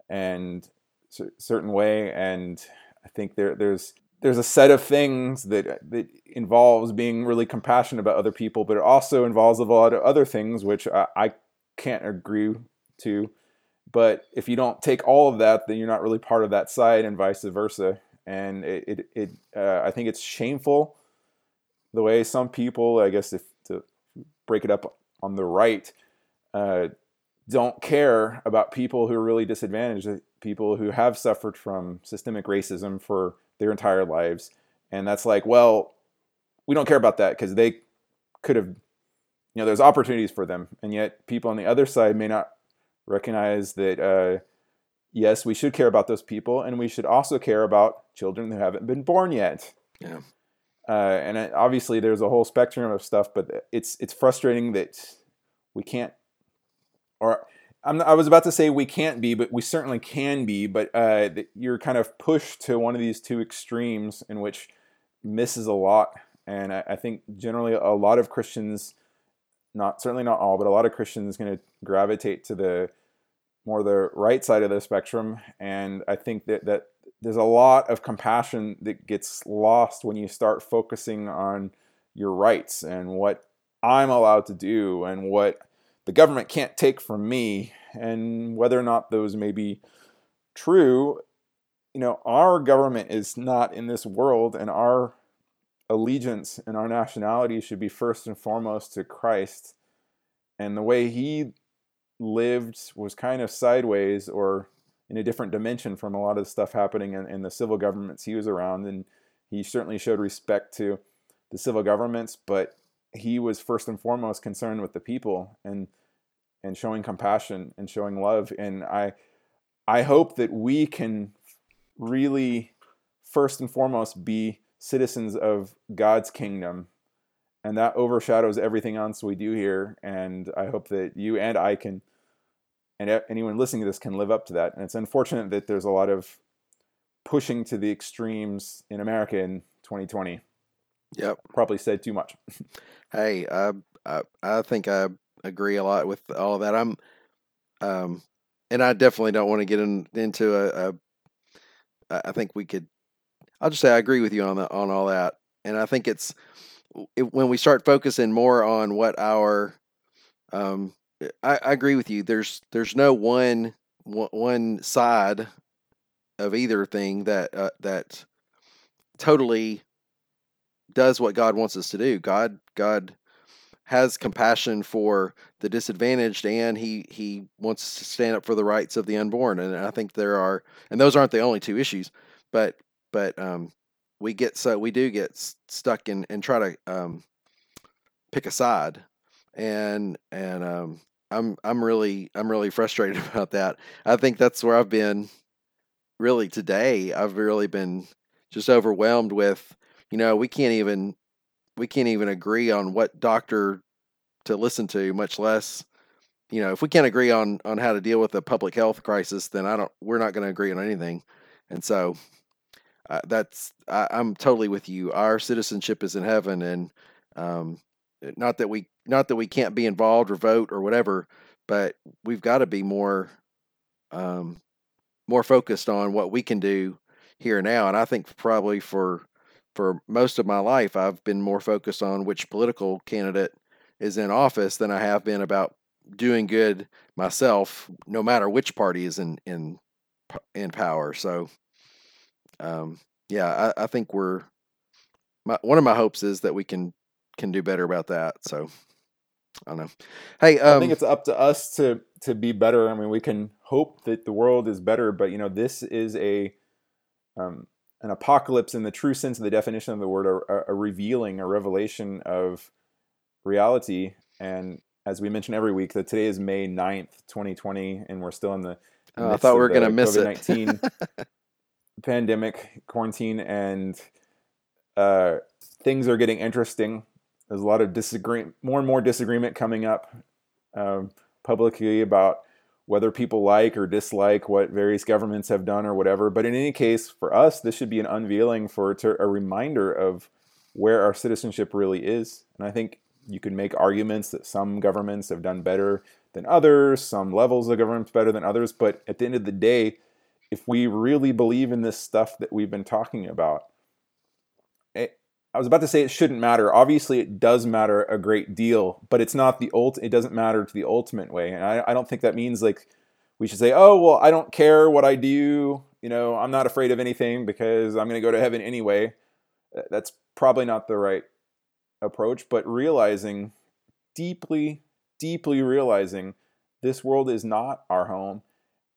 and 0.10 0.68
cer- 1.10 1.34
certain 1.38 1.72
way, 1.72 2.12
and 2.14 2.64
I 3.06 3.10
think 3.10 3.36
there 3.36 3.56
there's 3.56 3.94
there's 4.22 4.38
a 4.38 4.44
set 4.44 4.72
of 4.72 4.82
things 4.82 5.44
that 5.44 5.80
that 5.90 6.08
involves 6.26 6.92
being 6.92 7.26
really 7.26 7.46
compassionate 7.46 8.00
about 8.00 8.16
other 8.16 8.32
people, 8.32 8.64
but 8.66 8.78
it 8.78 8.84
also 8.84 9.26
involves 9.26 9.60
a 9.60 9.64
lot 9.64 9.94
of 9.94 10.02
other 10.02 10.26
things 10.26 10.64
which 10.64 10.88
I, 10.88 11.08
I 11.16 11.34
can't 11.82 12.06
agree 12.06 12.56
to. 13.00 13.30
But 13.92 14.26
if 14.34 14.48
you 14.48 14.56
don't 14.56 14.82
take 14.82 15.08
all 15.08 15.28
of 15.28 15.40
that, 15.40 15.68
then 15.68 15.78
you're 15.78 15.88
not 15.88 16.02
really 16.02 16.20
part 16.20 16.44
of 16.44 16.52
that 16.52 16.70
side, 16.70 17.04
and 17.04 17.18
vice 17.18 17.44
versa. 17.44 18.00
And 18.26 18.64
it, 18.64 18.84
it, 18.88 19.10
it 19.16 19.30
uh, 19.56 19.82
I 19.84 19.92
think 19.92 20.08
it's 20.08 20.22
shameful 20.22 20.96
the 21.94 22.02
way 22.02 22.24
some 22.24 22.50
people, 22.50 23.00
I 23.00 23.10
guess, 23.10 23.34
if 23.34 23.44
to 23.66 23.84
break 24.48 24.64
it 24.64 24.72
up 24.72 24.98
on 25.22 25.36
the 25.36 25.44
right, 25.44 25.92
uh, 26.54 26.88
don't 27.50 27.82
care 27.82 28.42
about 28.46 28.72
people 28.72 29.08
who 29.08 29.14
are 29.14 29.24
really 29.24 29.46
disadvantaged, 29.46 30.22
people 30.40 30.78
who 30.78 30.92
have 30.92 31.18
suffered 31.18 31.58
from 31.58 32.00
systemic 32.04 32.46
racism 32.46 33.02
for 33.02 33.36
their 33.60 33.72
entire 33.72 34.06
lives. 34.06 34.52
And 34.92 35.08
that's 35.08 35.26
like, 35.26 35.46
well, 35.46 35.94
we 36.66 36.76
don't 36.76 36.88
care 36.88 36.98
about 36.98 37.18
that 37.18 37.32
because 37.32 37.56
they 37.56 37.80
could 38.42 38.56
have, 38.56 38.70
you 39.54 39.62
know, 39.62 39.66
there's 39.66 39.82
opportunities 39.82 40.32
for 40.32 40.46
them. 40.46 40.68
And 40.82 40.94
yet 40.94 41.26
people 41.28 41.52
on 41.52 41.58
the 41.58 41.66
other 41.66 41.86
side 41.86 42.16
may 42.16 42.28
not 42.28 42.50
recognize 43.06 43.74
that, 43.74 44.00
uh, 44.00 44.44
yes, 45.12 45.46
we 45.46 45.54
should 45.54 45.74
care 45.74 45.88
about 45.88 46.08
those 46.08 46.22
people, 46.22 46.62
and 46.62 46.80
we 46.80 46.88
should 46.88 47.06
also 47.06 47.38
care 47.38 47.64
about 47.64 48.14
children 48.16 48.52
who 48.52 48.58
haven't 48.58 48.88
been 48.88 49.04
born 49.04 49.32
yet. 49.32 49.74
Yeah. 50.00 50.22
Uh, 50.88 51.20
and 51.24 51.38
it, 51.38 51.54
obviously, 51.54 52.00
there's 52.00 52.22
a 52.22 52.30
whole 52.30 52.46
spectrum 52.46 52.92
of 52.92 53.02
stuff, 53.02 53.34
but 53.34 53.68
it's 53.72 53.98
it's 54.00 54.14
frustrating 54.14 54.72
that 54.74 54.98
we 55.74 55.84
can't, 55.84 56.12
or 57.20 57.46
I'm, 57.84 58.02
i 58.02 58.14
was 58.14 58.28
about 58.28 58.44
to 58.44 58.52
say 58.52 58.70
we 58.70 58.86
can't 58.86 59.22
be, 59.22 59.34
but 59.34 59.52
we 59.52 59.62
certainly 59.62 60.00
can 60.00 60.46
be. 60.46 60.68
But 60.68 60.90
uh, 60.94 61.30
you're 61.56 61.78
kind 61.78 61.98
of 61.98 62.18
pushed 62.18 62.62
to 62.62 62.80
one 62.80 62.96
of 62.96 63.02
these 63.02 63.22
two 63.22 63.40
extremes 63.40 64.24
in 64.28 64.42
which 64.42 64.70
misses 65.24 65.68
a 65.68 65.74
lot, 65.74 66.14
and 66.48 66.74
I, 66.74 66.84
I 66.90 66.96
think 66.96 67.22
generally 67.38 67.74
a 67.74 67.92
lot 67.92 68.18
of 68.18 68.30
Christians, 68.30 68.96
not 69.74 70.02
certainly 70.02 70.24
not 70.24 70.40
all, 70.40 70.58
but 70.58 70.68
a 70.68 70.72
lot 70.72 70.86
of 70.86 70.92
Christians, 70.92 71.38
going 71.38 71.58
to 71.58 71.64
gravitate 71.84 72.44
to 72.46 72.56
the 72.56 72.90
more 73.66 73.84
the 73.84 74.10
right 74.14 74.44
side 74.44 74.64
of 74.64 74.70
the 74.70 74.82
spectrum. 74.82 75.40
And 75.60 76.04
I 76.08 76.16
think 76.16 76.46
that, 76.46 76.66
that 76.66 76.88
there's 77.22 77.36
a 77.36 77.44
lot 77.44 77.90
of 77.90 78.02
compassion 78.02 78.76
that 78.82 79.06
gets 79.06 79.46
lost 79.46 80.04
when 80.04 80.18
you 80.18 80.28
start 80.28 80.64
focusing 80.64 81.30
on 81.30 81.72
your 82.14 82.32
rights 82.32 82.84
and 82.84 83.10
what 83.10 83.44
I'm 83.84 84.10
allowed 84.10 84.46
to 84.48 84.54
do 84.54 85.06
and 85.06 85.30
what 85.30 85.60
the 86.06 86.12
government 86.12 86.50
can't 86.50 86.76
take 86.76 87.00
from 87.00 87.30
me 87.30 87.74
and 87.94 88.56
whether 88.56 88.80
or 88.80 88.84
not 88.84 89.12
those 89.12 89.36
may 89.36 89.52
be 89.52 89.80
true. 90.56 91.20
You 91.94 92.00
know, 92.00 92.20
our 92.26 92.60
government 92.60 93.12
is 93.12 93.38
not 93.38 93.74
in 93.74 93.88
this 93.88 94.06
world 94.06 94.56
and 94.56 94.70
our 94.70 95.14
allegiance 95.92 96.60
and 96.66 96.78
our 96.78 96.88
nationality 96.88 97.60
should 97.60 97.80
be 97.80 97.90
first 97.90 98.26
and 98.26 98.38
foremost 98.38 98.94
to 98.94 99.04
Christ. 99.04 99.76
And 100.58 100.78
the 100.78 100.82
way 100.82 101.10
he 101.10 101.52
lived 102.20 102.94
was 102.96 103.14
kind 103.14 103.42
of 103.42 103.52
sideways 103.52 104.30
or 104.30 104.70
in 105.10 105.18
a 105.18 105.24
different 105.24 105.52
dimension 105.52 105.98
from 105.98 106.14
a 106.16 106.22
lot 106.22 106.38
of 106.38 106.46
the 106.46 106.50
stuff 106.50 106.72
happening 106.72 107.14
in, 107.14 107.28
in 107.28 107.42
the 107.42 107.52
civil 107.52 107.78
governments 107.78 108.24
he 108.24 108.36
was 108.36 108.48
around. 108.48 108.88
And 108.88 109.04
he 109.50 109.64
certainly 109.64 109.98
showed 109.98 110.20
respect 110.20 110.76
to 110.78 111.00
the 111.52 111.58
civil 111.58 111.84
governments, 111.84 112.38
but 112.46 112.76
he 113.14 113.38
was 113.40 113.60
first 113.60 113.90
and 113.90 114.00
foremost 114.00 114.42
concerned 114.42 114.82
with 114.82 114.94
the 114.94 115.02
people 115.02 115.60
and 115.66 115.88
and 116.64 116.78
showing 116.78 117.02
compassion 117.04 117.74
and 117.78 117.90
showing 117.90 118.22
love. 118.22 118.54
And 118.58 118.84
I 118.86 119.14
I 119.88 120.04
hope 120.04 120.38
that 120.38 120.54
we 120.54 120.88
can 120.88 121.34
really 121.98 122.72
first 123.26 123.60
and 123.60 123.70
foremost 123.70 124.24
be 124.24 124.62
citizens 124.82 125.36
of 125.36 125.76
God's 125.94 126.32
kingdom 126.32 126.88
and 127.64 127.78
that 127.78 127.96
overshadows 127.96 128.58
everything 128.58 128.96
else 128.96 129.22
we 129.22 129.36
do 129.36 129.54
here 129.54 129.96
and 130.02 130.52
i 130.58 130.66
hope 130.66 130.88
that 130.88 131.12
you 131.16 131.38
and 131.38 131.56
i 131.56 131.76
can 131.76 132.02
and 133.02 133.24
anyone 133.32 133.58
listening 133.58 133.82
to 133.82 133.88
this 133.88 133.98
can 133.98 134.14
live 134.14 134.30
up 134.30 134.46
to 134.46 134.54
that. 134.54 134.76
And 134.76 134.84
it's 134.84 134.94
unfortunate 134.94 135.50
that 135.50 135.66
there's 135.66 135.86
a 135.86 135.90
lot 135.90 136.10
of 136.10 136.38
pushing 137.26 137.64
to 137.66 137.78
the 137.80 137.90
extremes 137.90 138.84
in 138.92 139.02
America 139.02 139.40
in 139.40 139.62
2020. 139.84 140.40
Yep, 141.18 141.40
probably 141.50 141.80
said 141.80 142.04
too 142.04 142.14
much. 142.14 142.36
hey, 143.12 143.48
I, 143.52 143.72
I 144.06 144.22
I 144.44 144.62
think 144.62 144.88
I 144.88 145.08
agree 145.44 145.78
a 145.78 145.84
lot 145.84 146.06
with 146.06 146.22
all 146.30 146.54
of 146.54 146.62
that. 146.62 146.76
I'm, 146.76 146.96
um, 147.82 148.22
and 148.70 148.84
I 148.84 148.94
definitely 148.94 149.32
don't 149.32 149.50
want 149.50 149.62
to 149.62 149.66
get 149.66 149.80
in, 149.80 150.08
into 150.14 150.56
a, 150.56 150.90
a. 150.90 152.22
I 152.24 152.32
think 152.34 152.52
we 152.54 152.66
could. 152.66 152.86
I'll 153.62 153.70
just 153.70 153.82
say 153.82 153.94
I 153.94 154.00
agree 154.00 154.22
with 154.22 154.34
you 154.34 154.44
on 154.44 154.60
on 154.60 154.90
all 154.90 155.08
that, 155.08 155.36
and 155.64 155.78
I 155.78 155.86
think 155.86 156.08
it's 156.08 156.34
it, 157.16 157.34
when 157.34 157.48
we 157.48 157.58
start 157.58 157.86
focusing 157.86 158.32
more 158.32 158.64
on 158.64 158.96
what 158.96 159.18
our 159.20 159.76
um, 160.52 160.94
I, 161.44 161.60
I 161.64 161.72
agree 161.72 161.96
with 161.96 162.10
you. 162.10 162.24
There's 162.24 162.62
there's 162.72 162.96
no 162.96 163.14
one 163.14 163.76
one 164.04 164.82
side 164.82 165.48
of 166.40 166.56
either 166.56 166.86
thing 166.86 167.26
that 167.26 167.54
uh, 167.56 167.70
that 167.80 168.26
totally 169.18 169.84
does 170.92 171.22
what 171.22 171.36
God 171.36 171.56
wants 171.56 171.78
us 171.78 171.90
to 171.90 171.98
do. 171.98 172.20
God 172.20 172.60
God 172.76 173.16
has 173.86 174.18
compassion 174.18 174.82
for 174.84 175.36
the 175.60 175.70
disadvantaged 175.70 176.46
and 176.46 176.78
he 176.78 177.06
he 177.10 177.44
wants 177.60 178.00
to 178.00 178.06
stand 178.06 178.36
up 178.36 178.46
for 178.46 178.56
the 178.56 178.64
rights 178.64 178.96
of 178.96 179.06
the 179.06 179.18
unborn 179.18 179.60
and 179.60 179.76
I 179.76 179.92
think 179.92 180.14
there 180.14 180.38
are 180.38 180.64
and 180.90 181.00
those 181.00 181.16
aren't 181.16 181.32
the 181.32 181.42
only 181.42 181.60
two 181.60 181.78
issues 181.78 182.10
but 182.54 182.78
but 183.12 183.38
um 183.40 183.72
we 184.20 184.34
get 184.34 184.58
so 184.58 184.78
we 184.78 184.92
do 184.92 185.10
get 185.10 185.32
stuck 185.68 186.08
in 186.10 186.26
and 186.30 186.44
try 186.44 186.60
to 186.60 186.78
um 186.88 187.24
pick 188.32 188.46
a 188.46 188.52
side 188.52 189.04
and 189.56 190.18
and 190.32 190.64
um 190.64 191.02
I'm 191.32 191.56
I'm 191.64 191.84
really 191.84 192.30
I'm 192.36 192.52
really 192.52 192.70
frustrated 192.70 193.18
about 193.32 193.52
that. 193.52 193.78
I 194.06 194.18
think 194.18 194.38
that's 194.38 194.64
where 194.64 194.76
I've 194.76 194.90
been 194.90 195.30
really 196.20 196.50
today. 196.50 197.14
I've 197.14 197.38
really 197.38 197.68
been 197.68 198.08
just 198.52 198.70
overwhelmed 198.70 199.32
with, 199.32 199.76
you 200.12 200.18
know, 200.18 200.36
we 200.36 200.48
can't 200.48 200.74
even 200.74 201.16
we 201.78 201.88
can't 201.88 202.10
even 202.10 202.28
agree 202.28 202.70
on 202.70 202.94
what 202.94 203.20
doctor 203.20 203.82
to 204.46 204.58
listen 204.58 204.88
to, 204.88 205.14
much 205.14 205.40
less, 205.40 205.86
you 206.50 206.62
know, 206.62 206.74
if 206.74 206.82
we 206.82 206.90
can't 206.90 207.08
agree 207.08 207.32
on 207.32 207.60
on 207.64 207.78
how 207.78 207.94
to 207.94 208.02
deal 208.02 208.20
with 208.20 208.36
a 208.36 208.42
public 208.42 208.76
health 208.76 209.04
crisis, 209.04 209.48
then 209.48 209.66
I 209.66 209.78
don't 209.78 209.92
we're 210.02 210.18
not 210.18 210.34
going 210.34 210.44
to 210.44 210.52
agree 210.52 210.72
on 210.72 210.84
anything. 210.84 211.24
And 211.70 211.84
so 211.84 212.18
uh, 213.12 213.20
that's 213.28 213.74
I, 213.90 214.08
am 214.10 214.36
totally 214.36 214.70
with 214.70 214.88
you. 214.88 215.12
Our 215.12 215.38
citizenship 215.38 216.02
is 216.02 216.16
in 216.16 216.24
heaven, 216.24 216.62
and 216.62 216.92
um, 217.36 217.78
not 218.38 218.58
that 218.60 218.70
we 218.70 218.88
not 219.06 219.28
that 219.28 219.36
we 219.36 219.48
can't 219.48 219.76
be 219.76 219.86
involved 219.86 220.32
or 220.32 220.36
vote 220.36 220.72
or 220.72 220.82
whatever, 220.82 221.28
but 221.68 221.98
we've 222.24 222.40
got 222.40 222.60
to 222.60 222.66
be 222.66 222.84
more 222.84 223.30
um, 224.12 224.62
more 225.28 225.44
focused 225.44 225.90
on 225.90 226.14
what 226.14 226.32
we 226.32 226.42
can 226.42 226.62
do 226.62 227.00
here 227.38 227.58
and 227.58 227.66
now. 227.66 227.90
And 227.90 227.98
I 227.98 228.06
think 228.06 228.34
probably 228.38 228.80
for 228.80 229.26
for 229.76 230.02
most 230.08 230.40
of 230.40 230.46
my 230.46 230.60
life, 230.60 230.96
I've 230.96 231.22
been 231.26 231.42
more 231.42 231.60
focused 231.60 232.02
on 232.02 232.24
which 232.24 232.50
political 232.50 233.02
candidate 233.06 233.52
is 234.00 234.18
in 234.18 234.32
office 234.32 234.78
than 234.78 234.90
I 234.90 235.02
have 235.02 235.26
been 235.26 235.42
about 235.42 235.76
doing 236.16 236.48
good 236.48 236.88
myself, 237.18 237.92
no 238.08 238.24
matter 238.24 238.50
which 238.50 238.74
party 238.74 239.04
is 239.04 239.20
in 239.20 239.38
in 239.46 239.80
in 240.56 240.72
power. 240.72 241.14
So, 241.14 241.50
um, 242.62 243.00
yeah, 243.30 243.72
I, 243.78 243.84
I 243.84 243.88
think 243.88 244.14
we're 244.14 244.44
my, 245.46 245.58
one 245.62 245.78
of 245.78 245.84
my 245.84 245.96
hopes 245.96 246.24
is 246.24 246.42
that 246.42 246.54
we 246.54 246.64
can 246.64 246.94
can 247.38 247.52
do 247.52 247.64
better 247.64 247.84
about 247.84 248.08
that. 248.08 248.36
So 248.48 248.70
I 249.66 249.72
don't 249.72 249.78
know. 249.78 249.90
Hey, 250.40 250.60
um, 250.60 250.78
I 250.78 250.80
think 250.80 250.92
it's 250.92 251.04
up 251.04 251.26
to 251.26 251.38
us 251.38 251.76
to 251.76 252.02
to 252.22 252.36
be 252.36 252.52
better. 252.52 252.90
I 252.90 252.94
mean, 252.94 253.10
we 253.10 253.20
can 253.20 253.50
hope 253.64 254.04
that 254.06 254.26
the 254.26 254.34
world 254.34 254.68
is 254.68 254.80
better, 254.80 255.12
but 255.12 255.32
you 255.32 255.38
know, 255.38 255.50
this 255.50 255.84
is 255.84 256.16
a 256.16 256.54
um, 257.38 257.68
an 258.02 258.12
apocalypse 258.12 258.74
in 258.74 258.84
the 258.84 258.92
true 258.92 259.14
sense 259.14 259.38
of 259.38 259.44
the 259.44 259.50
definition 259.50 259.94
of 259.94 260.00
the 260.00 260.08
word, 260.08 260.26
a, 260.26 260.72
a 260.72 260.74
revealing, 260.74 261.40
a 261.40 261.48
revelation 261.48 262.22
of 262.26 262.72
reality. 263.44 264.14
And 264.40 264.82
as 265.06 265.22
we 265.22 265.30
mention 265.30 265.54
every 265.54 265.72
week, 265.72 265.94
that 265.94 266.08
today 266.08 266.26
is 266.26 266.40
May 266.40 266.68
9th, 266.68 267.10
2020, 267.28 268.04
and 268.10 268.22
we're 268.22 268.32
still 268.32 268.54
in 268.54 268.62
the. 268.62 268.78
Oh, 269.18 269.32
I 269.32 269.38
thought 269.38 269.56
we 269.56 269.60
were 269.60 269.70
going 269.70 269.84
to 269.84 269.92
miss 269.92 270.16
COVID-19 270.16 270.84
it. 271.18 271.28
pandemic, 272.04 272.82
quarantine, 272.88 273.40
and 273.40 274.00
uh, 274.98 275.38
things 275.84 276.08
are 276.08 276.18
getting 276.18 276.40
interesting. 276.40 277.04
There's 277.48 277.62
a 277.62 277.68
lot 277.68 277.82
of 277.82 277.94
disagreement, 277.94 278.56
more 278.62 278.80
and 278.80 278.88
more 278.88 279.02
disagreement 279.02 279.56
coming 279.56 279.86
up 279.86 280.16
um, 280.76 281.12
publicly 281.44 282.02
about 282.02 282.40
whether 282.86 283.12
people 283.12 283.44
like 283.44 283.78
or 283.78 283.88
dislike 283.88 284.50
what 284.50 284.70
various 284.70 285.04
governments 285.04 285.50
have 285.50 285.66
done 285.66 285.86
or 285.86 285.94
whatever. 285.94 286.30
But 286.30 286.46
in 286.46 286.54
any 286.54 286.72
case, 286.72 287.10
for 287.10 287.34
us, 287.34 287.62
this 287.62 287.76
should 287.76 287.90
be 287.90 288.00
an 288.00 288.06
unveiling 288.06 288.68
for 288.68 288.92
a 288.92 289.28
reminder 289.28 289.92
of 289.92 290.30
where 290.74 291.04
our 291.04 291.14
citizenship 291.14 291.74
really 291.74 292.06
is. 292.06 292.46
And 292.58 292.68
I 292.68 292.72
think 292.72 293.00
you 293.28 293.40
can 293.40 293.56
make 293.56 293.74
arguments 293.80 294.32
that 294.32 294.46
some 294.46 294.80
governments 294.80 295.30
have 295.30 295.42
done 295.42 295.62
better 295.62 296.04
than 296.34 296.46
others, 296.46 297.02
some 297.02 297.34
levels 297.34 297.70
of 297.70 297.78
governments 297.78 298.12
better 298.12 298.32
than 298.32 298.44
others. 298.44 298.72
But 298.72 299.04
at 299.08 299.20
the 299.20 299.26
end 299.26 299.36
of 299.36 299.46
the 299.46 299.52
day, 299.52 299.98
if 300.52 300.68
we 300.68 300.86
really 300.86 301.32
believe 301.32 301.72
in 301.72 301.82
this 301.82 301.98
stuff 301.98 302.38
that 302.40 302.52
we've 302.52 302.70
been 302.70 302.84
talking 302.84 303.26
about, 303.26 303.64
eh, 304.94 305.08
I 305.54 305.58
was 305.58 305.66
about 305.66 305.82
to 305.82 305.88
say 305.88 306.04
it 306.04 306.12
shouldn't 306.12 306.40
matter. 306.40 306.74
Obviously, 306.74 307.20
it 307.20 307.40
does 307.40 307.66
matter 307.66 308.04
a 308.04 308.18
great 308.18 308.54
deal, 308.54 309.02
but 309.10 309.22
it's 309.22 309.34
not 309.34 309.60
the 309.60 309.72
ult. 309.74 309.98
It 310.02 310.10
doesn't 310.10 310.34
matter 310.34 310.66
to 310.66 310.74
the 310.74 310.84
ultimate 310.84 311.32
way, 311.32 311.52
and 311.52 311.64
I, 311.64 311.84
I 311.88 311.94
don't 311.94 312.08
think 312.08 312.22
that 312.22 312.36
means 312.36 312.62
like 312.62 312.88
we 313.40 313.48
should 313.48 313.60
say, 313.60 313.72
"Oh, 313.74 314.00
well, 314.00 314.18
I 314.18 314.30
don't 314.30 314.52
care 314.52 314.90
what 314.90 315.06
I 315.06 315.16
do. 315.16 315.84
You 316.02 316.10
know, 316.10 316.36
I'm 316.36 316.52
not 316.52 316.68
afraid 316.68 316.92
of 316.92 317.00
anything 317.00 317.46
because 317.46 317.96
I'm 317.96 318.08
going 318.08 318.22
to 318.22 318.26
go 318.26 318.32
to 318.32 318.40
heaven 318.40 318.62
anyway." 318.62 319.14
That's 319.90 320.12
probably 320.36 320.66
not 320.66 320.88
the 320.88 320.98
right 320.98 321.24
approach. 322.02 322.50
But 322.50 322.68
realizing 322.68 323.54
deeply, 324.16 324.84
deeply 325.20 325.62
realizing 325.62 326.34
this 326.82 327.04
world 327.04 327.30
is 327.30 327.46
not 327.46 327.84
our 327.90 328.08
home, 328.08 328.42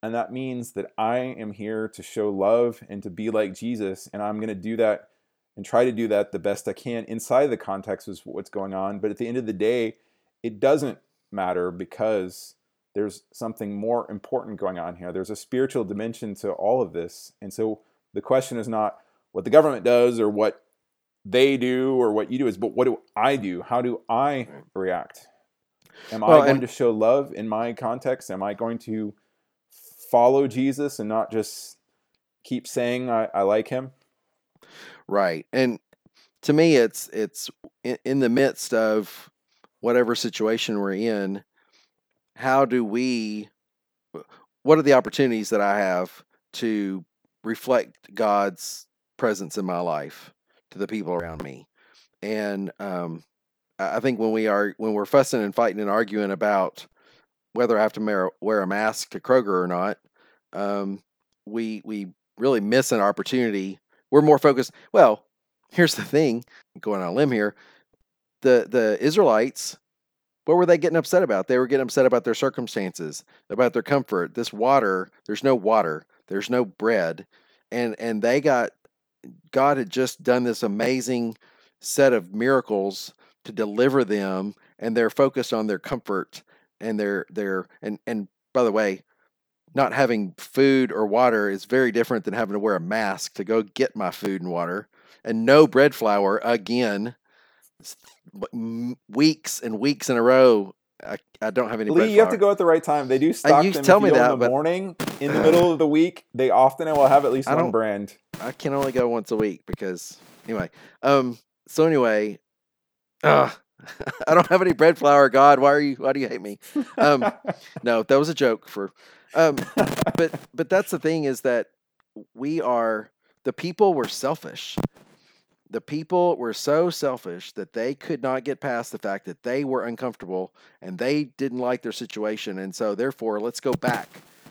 and 0.05 0.15
that 0.15 0.31
means 0.31 0.73
that 0.73 0.93
I 0.99 1.17
am 1.17 1.53
here 1.53 1.89
to 1.89 2.03
show 2.03 2.29
love 2.29 2.83
and 2.91 3.03
to 3.05 3.09
be 3.09 3.31
like 3.31 3.55
Jesus, 3.55 4.07
and 4.13 4.21
I'm 4.21 4.37
going 4.37 4.49
to 4.49 4.55
do 4.55 4.77
that 4.77 5.09
and 5.57 5.65
try 5.65 5.87
to 5.87 5.93
do 5.93 6.09
that 6.09 6.31
the 6.31 6.39
best 6.39 6.69
I 6.69 6.75
can 6.75 7.07
inside 7.07 7.47
the 7.47 7.57
context 7.57 8.07
of 8.07 8.21
what's 8.25 8.51
going 8.51 8.75
on. 8.75 8.99
But 8.99 9.13
at 9.13 9.17
the 9.17 9.27
end 9.27 9.39
of 9.39 9.47
the 9.47 9.55
day, 9.55 9.97
it 10.43 10.61
doesn't 10.61 10.99
matter 11.33 11.71
because 11.71 12.57
there's 12.95 13.23
something 13.33 13.75
more 13.75 14.07
important 14.11 14.61
going 14.61 14.79
on 14.79 14.97
here. 14.97 15.11
There's 15.11 15.31
a 15.31 15.37
spiritual 15.37 15.85
dimension 15.85 16.35
to 16.37 16.51
all 16.51 16.83
of 16.83 16.93
this. 16.93 17.33
And 17.41 17.51
so 17.51 17.81
the 18.13 18.21
question 18.21 18.59
is 18.59 18.69
not 18.69 18.99
what 19.33 19.45
the 19.45 19.51
government 19.51 19.87
does 19.87 20.21
or 20.21 20.29
what 20.29 20.65
they 21.25 21.57
do 21.57 21.95
or 21.95 22.13
what 22.13 22.31
you 22.31 22.39
do 22.39 22.47
is 22.47 22.59
but 22.59 22.75
what 22.75 22.85
do 22.85 22.99
I 23.17 23.37
do? 23.37 23.63
How 23.63 23.81
do 23.81 24.03
I 24.07 24.49
react? 24.75 25.29
Am 26.13 26.21
well, 26.21 26.43
I 26.43 26.47
going 26.47 26.61
to 26.61 26.67
show 26.67 26.91
love 26.91 27.33
in 27.33 27.49
my 27.49 27.73
context? 27.73 28.31
Am 28.31 28.43
I 28.43 28.53
going 28.53 28.77
to 28.81 29.15
follow 30.15 30.47
Jesus 30.47 31.01
and 31.01 31.09
not 31.09 31.33
just 31.33 31.77
keep 32.45 32.69
saying 32.69 33.11
I, 33.11 33.29
I 33.35 33.43
like 33.43 33.67
him? 33.67 33.91
Right. 35.09 35.45
And 35.53 35.81
to 36.43 36.53
me 36.53 36.77
it's 36.77 37.09
it's 37.09 37.51
in, 37.83 37.99
in 38.05 38.21
the 38.21 38.29
midst 38.29 38.73
of 38.73 39.29
whatever 39.81 40.15
situation 40.15 40.79
we're 40.79 40.95
in, 40.95 41.43
how 42.37 42.65
do 42.65 42.85
we 42.85 43.49
what 44.63 44.79
are 44.79 44.83
the 44.83 44.93
opportunities 44.93 45.51
that 45.51 45.61
I 45.61 45.81
have 45.81 46.23
to 46.55 47.05
reflect 47.43 48.15
God's 48.15 48.87
presence 49.17 49.59
in 49.59 49.65
my 49.65 49.81
life 49.81 50.33
to 50.71 50.79
the 50.79 50.87
people 50.87 51.13
around 51.13 51.43
me? 51.43 51.67
And 52.23 52.71
um, 52.79 53.25
I 53.81 53.99
think 53.99 54.21
when 54.21 54.31
we 54.31 54.47
are 54.47 54.75
when 54.77 54.93
we're 54.93 55.07
fussing 55.07 55.43
and 55.43 55.53
fighting 55.53 55.81
and 55.81 55.91
arguing 55.91 56.31
about 56.31 56.87
whether 57.55 57.79
I 57.79 57.83
have 57.83 57.93
to 57.95 58.31
wear 58.41 58.63
a 58.63 58.67
mask 58.67 59.11
to 59.11 59.21
Kroger 59.21 59.63
or 59.63 59.67
not, 59.67 59.99
um, 60.53 61.03
we 61.47 61.81
we 61.85 62.09
really 62.37 62.61
miss 62.61 62.93
an 62.93 63.01
opportunity. 63.01 63.79
We're 64.11 64.23
more 64.23 64.39
focused. 64.39 64.73
Well, 64.93 65.25
here's 65.71 65.95
the 65.95 66.05
thing: 66.05 66.45
going 66.81 67.01
on 67.01 67.09
a 67.09 67.13
limb 67.13 67.33
here, 67.33 67.55
the 68.43 68.67
the 68.69 68.99
Israelites, 69.01 69.79
what 70.45 70.57
were 70.57 70.67
they 70.67 70.79
getting 70.79 70.99
upset 70.99 71.23
about? 71.23 71.47
They 71.47 71.59
were 71.59 71.67
getting 71.67 71.85
upset 71.85 72.07
about 72.07 72.25
their 72.25 72.35
circumstances, 72.35 73.25
about 73.49 73.73
their 73.73 73.83
comfort. 73.83 74.35
This 74.35 74.53
water, 74.53 75.09
there's 75.27 75.45
no 75.45 75.55
water, 75.55 76.05
there's 76.29 76.51
no 76.51 76.65
bread, 76.65 77.27
and 77.71 77.97
and 77.99 78.21
they 78.21 78.41
got 78.41 78.71
God 79.53 79.79
had 79.79 79.91
just 79.91 80.23
done 80.23 80.45
this 80.45 80.63
amazing 80.63 81.37
set 81.81 82.13
of 82.13 82.35
miracles 82.35 83.15
to 83.45 83.53
deliver 83.53 84.05
them 84.05 84.55
and 84.79 84.97
they're 84.97 85.11
focused 85.11 85.53
on 85.53 85.67
their 85.67 85.79
comfort 85.79 86.43
and 86.85 87.01
their 87.01 87.27
their 87.31 87.67
and 87.83 87.99
and 88.07 88.29
by 88.53 88.63
the 88.63 88.73
way 88.73 89.03
not 89.75 89.93
having 89.93 90.35
food 90.39 90.93
or 90.93 91.07
water 91.07 91.51
is 91.51 91.65
very 91.65 91.91
different 91.91 92.25
than 92.25 92.35
having 92.35 92.53
to 92.53 92.61
wear 92.61 92.77
a 92.77 92.81
mask 92.81 93.35
to 93.35 93.45
go 93.45 93.63
get 93.63 93.97
my 93.97 94.11
food 94.11 94.41
and 94.41 94.51
water 94.51 94.89
and 95.25 95.45
no 95.45 95.67
bread 95.67 95.95
flour 95.95 96.41
again 96.45 97.17
weeks 99.09 99.61
and 99.61 99.79
weeks 99.81 100.09
in 100.09 100.17
a 100.17 100.23
row 100.23 100.75
I, 101.05 101.19
I 101.43 101.51
don't 101.51 101.71
have 101.71 101.81
any. 101.81 101.91
Lee, 101.91 102.15
you 102.15 102.21
have 102.21 102.31
to 102.31 102.37
go 102.37 102.51
at 102.51 102.57
the 102.57 102.65
right 102.65 102.83
time. 102.83 103.09
They 103.09 103.19
do 103.19 103.33
stock 103.33 103.65
you 103.65 103.73
them 103.73 103.85
tell 103.85 104.01
me 104.01 104.11
that, 104.11 104.33
in 104.33 104.39
the 104.39 104.49
morning. 104.49 104.97
In 105.21 105.33
the 105.33 105.41
middle 105.43 105.73
of 105.73 105.79
the 105.79 105.87
week, 105.87 106.25
they 106.33 106.51
often 106.51 106.87
will 106.89 107.09
have 107.09 107.25
at 107.25 107.33
least 107.33 107.49
one 107.49 107.71
brand. 107.71 108.17
I 108.41 108.53
can 108.53 108.73
only 108.73 108.93
go 108.93 109.09
once 109.09 109.31
a 109.31 109.37
week 109.37 109.63
because 109.67 110.19
anyway. 110.49 110.71
Um. 111.03 111.39
So 111.67 111.85
anyway, 111.85 112.39
uh, 113.23 113.51
I 114.29 114.35
don't 114.35 114.47
have 114.49 114.63
any 114.63 114.73
bread 114.73 114.99
flour. 114.99 115.29
God, 115.29 115.59
why 115.59 115.73
are 115.73 115.81
you? 115.81 115.97
Why 115.97 116.13
do 116.13 116.21
you 116.21 116.29
hate 116.29 116.43
me? 116.43 116.59
Um, 116.99 117.25
no, 117.83 118.03
that 118.03 118.19
was 118.19 118.29
a 118.29 118.35
joke 118.35 118.69
for. 118.69 118.93
Um, 119.35 119.57
but 120.17 120.33
but 120.55 120.69
that's 120.69 120.91
the 120.91 120.99
thing 120.99 121.25
is 121.25 121.43
that 121.43 121.69
we 122.35 122.61
are 122.61 123.11
the 123.45 123.53
people 123.53 123.95
were 123.95 124.09
selfish. 124.09 124.77
The 125.71 125.81
people 125.81 126.37
were 126.37 126.53
so 126.53 126.89
selfish 126.91 127.53
that 127.53 127.73
they 127.73 127.95
could 127.95 128.23
not 128.23 128.45
get 128.45 128.61
past 128.61 128.93
the 128.93 128.99
fact 128.99 129.25
that 129.27 129.43
they 129.43 129.65
were 129.65 129.85
uncomfortable 129.85 130.53
and 130.81 130.99
they 130.99 131.25
didn't 131.25 131.59
like 131.59 131.83
their 131.83 131.93
situation, 131.93 132.59
and 132.59 132.75
so 132.75 132.95
therefore, 132.95 133.41
let's 133.41 133.61
go 133.61 133.73
back 133.73 134.09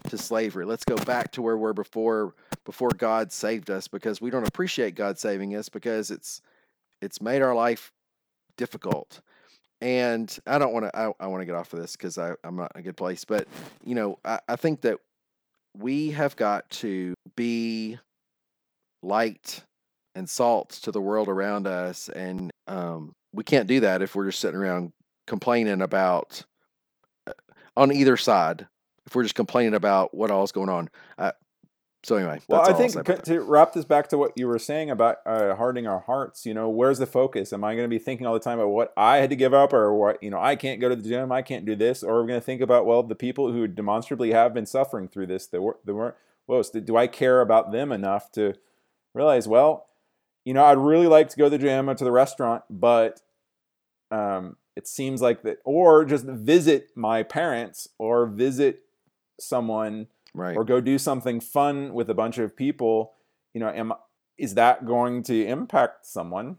to 0.10 0.18
slavery. 0.18 0.66
Let's 0.66 0.84
go 0.84 0.96
back 0.98 1.32
to 1.34 1.42
where 1.42 1.58
we're 1.58 1.74
before 1.74 2.34
before 2.66 2.90
God 2.90 3.32
saved 3.32 3.70
us 3.70 3.88
because 3.88 4.22
we 4.22 4.30
don't 4.30 4.48
appreciate 4.48 4.96
God 4.96 5.18
saving 5.18 5.56
us 5.56 5.70
because 5.70 6.12
it's 6.12 6.42
it's 7.02 7.22
made 7.22 7.42
our 7.42 7.56
life 7.56 7.92
difficult. 8.58 9.22
And 9.82 10.36
I 10.48 10.60
don't 10.60 10.74
want 10.74 10.86
to, 10.86 10.98
I, 10.98 11.12
I 11.20 11.28
want 11.28 11.42
to 11.42 11.46
get 11.46 11.56
off 11.56 11.74
of 11.74 11.80
this 11.80 11.94
because 11.94 12.18
I'm 12.18 12.56
not 12.56 12.72
in 12.74 12.80
a 12.80 12.84
good 12.84 12.96
place. 12.96 13.26
But, 13.26 13.48
you 13.84 13.96
know, 13.96 14.18
I, 14.24 14.40
I 14.48 14.56
think 14.56 14.82
that 14.82 15.00
we 15.76 16.12
have 16.12 16.36
got 16.36 16.70
to 16.70 17.16
be 17.36 18.00
light 19.02 19.64
and 20.16 20.30
salt 20.30 20.70
to 20.84 20.92
the 20.92 21.02
world 21.02 21.28
around 21.28 21.68
us. 21.68 22.08
And 22.08 22.52
um, 22.68 23.14
we 23.34 23.44
can't 23.44 23.68
do 23.68 23.82
that 23.82 24.02
if 24.02 24.16
we're 24.16 24.28
just 24.28 24.40
sitting 24.40 24.60
around 24.60 24.94
complaining 25.28 25.82
about 25.82 26.46
uh, 27.28 27.34
on 27.76 27.92
either 27.92 28.16
side. 28.16 28.68
If 29.06 29.16
we're 29.16 29.24
just 29.24 29.36
complaining 29.36 29.74
about 29.74 30.14
what 30.14 30.32
all 30.32 30.46
is 30.46 30.54
going 30.54 30.70
on, 30.70 30.90
so 32.04 32.18
anyway, 32.18 32.42
well, 32.50 32.62
I 32.62 32.74
think 32.74 33.24
to 33.24 33.42
wrap 33.42 33.72
this 33.72 33.86
back 33.86 34.10
to 34.10 34.18
what 34.18 34.34
you 34.36 34.46
were 34.48 34.60
saying 34.60 34.92
about 34.92 35.18
uh, 35.26 35.56
hardening 35.56 35.88
our 35.88 36.02
hearts, 36.02 36.46
you 36.46 36.54
know, 36.54 36.68
where's 36.68 37.00
the 37.00 37.06
focus? 37.06 37.54
Am 37.54 37.64
I 37.64 37.76
going 37.76 37.86
to 37.86 37.90
be 37.90 37.98
thinking 37.98 38.28
all 38.28 38.34
the 38.34 38.42
time 38.42 38.60
about 38.60 38.72
what 38.72 38.94
I 38.98 39.18
had 39.18 39.30
to 39.30 39.38
give 39.38 39.54
up, 39.54 39.72
or 39.72 39.94
what 39.96 40.22
you 40.22 40.30
know, 40.30 40.40
I 40.40 40.58
can't 40.58 40.82
go 40.82 40.90
to 40.90 40.98
the 40.98 41.08
gym, 41.08 41.32
I 41.32 41.42
can't 41.42 41.66
do 41.66 41.78
this, 41.78 42.04
or 42.04 42.18
are 42.18 42.22
we 42.22 42.28
going 42.28 42.40
to 42.40 42.46
think 42.46 42.60
about 42.60 42.86
well, 42.86 43.04
the 43.04 43.16
people 43.16 43.54
who 43.54 43.68
demonstrably 43.68 44.32
have 44.34 44.54
been 44.54 44.66
suffering 44.66 45.08
through 45.08 45.28
this, 45.28 45.48
that 45.48 45.62
were, 45.62 45.78
that 45.86 45.94
weren't. 45.94 46.16
Well, 46.46 46.62
do 46.62 46.98
I 46.98 47.08
care 47.08 47.40
about 47.40 47.72
them 47.72 47.94
enough 47.94 48.30
to 48.34 48.56
realize? 49.14 49.48
Well, 49.48 49.88
you 50.44 50.54
know, 50.54 50.66
I'd 50.66 50.78
really 50.78 51.08
like 51.08 51.30
to 51.30 51.38
go 51.38 51.46
to 51.46 51.50
the 51.50 51.58
gym 51.58 51.90
or 51.90 51.96
to 51.96 52.04
the 52.04 52.12
restaurant, 52.12 52.64
but 52.70 53.22
um, 54.12 54.58
it 54.76 54.90
seems 54.90 55.22
like 55.22 55.44
that, 55.44 55.60
or 55.64 56.04
just 56.04 56.26
visit 56.26 56.90
my 56.96 57.24
parents 57.24 57.88
or 57.98 58.26
visit 58.26 58.82
someone 59.40 60.08
right. 60.34 60.56
or 60.56 60.64
go 60.64 60.82
do 60.82 60.98
something 60.98 61.40
fun 61.40 61.94
with 61.94 62.10
a 62.10 62.14
bunch 62.14 62.38
of 62.38 62.56
people, 62.56 63.14
you 63.54 63.60
know, 63.60 63.70
am 63.70 63.94
is 64.38 64.56
that 64.56 64.86
going 64.86 65.24
to 65.24 65.46
impact 65.46 66.06
someone? 66.06 66.58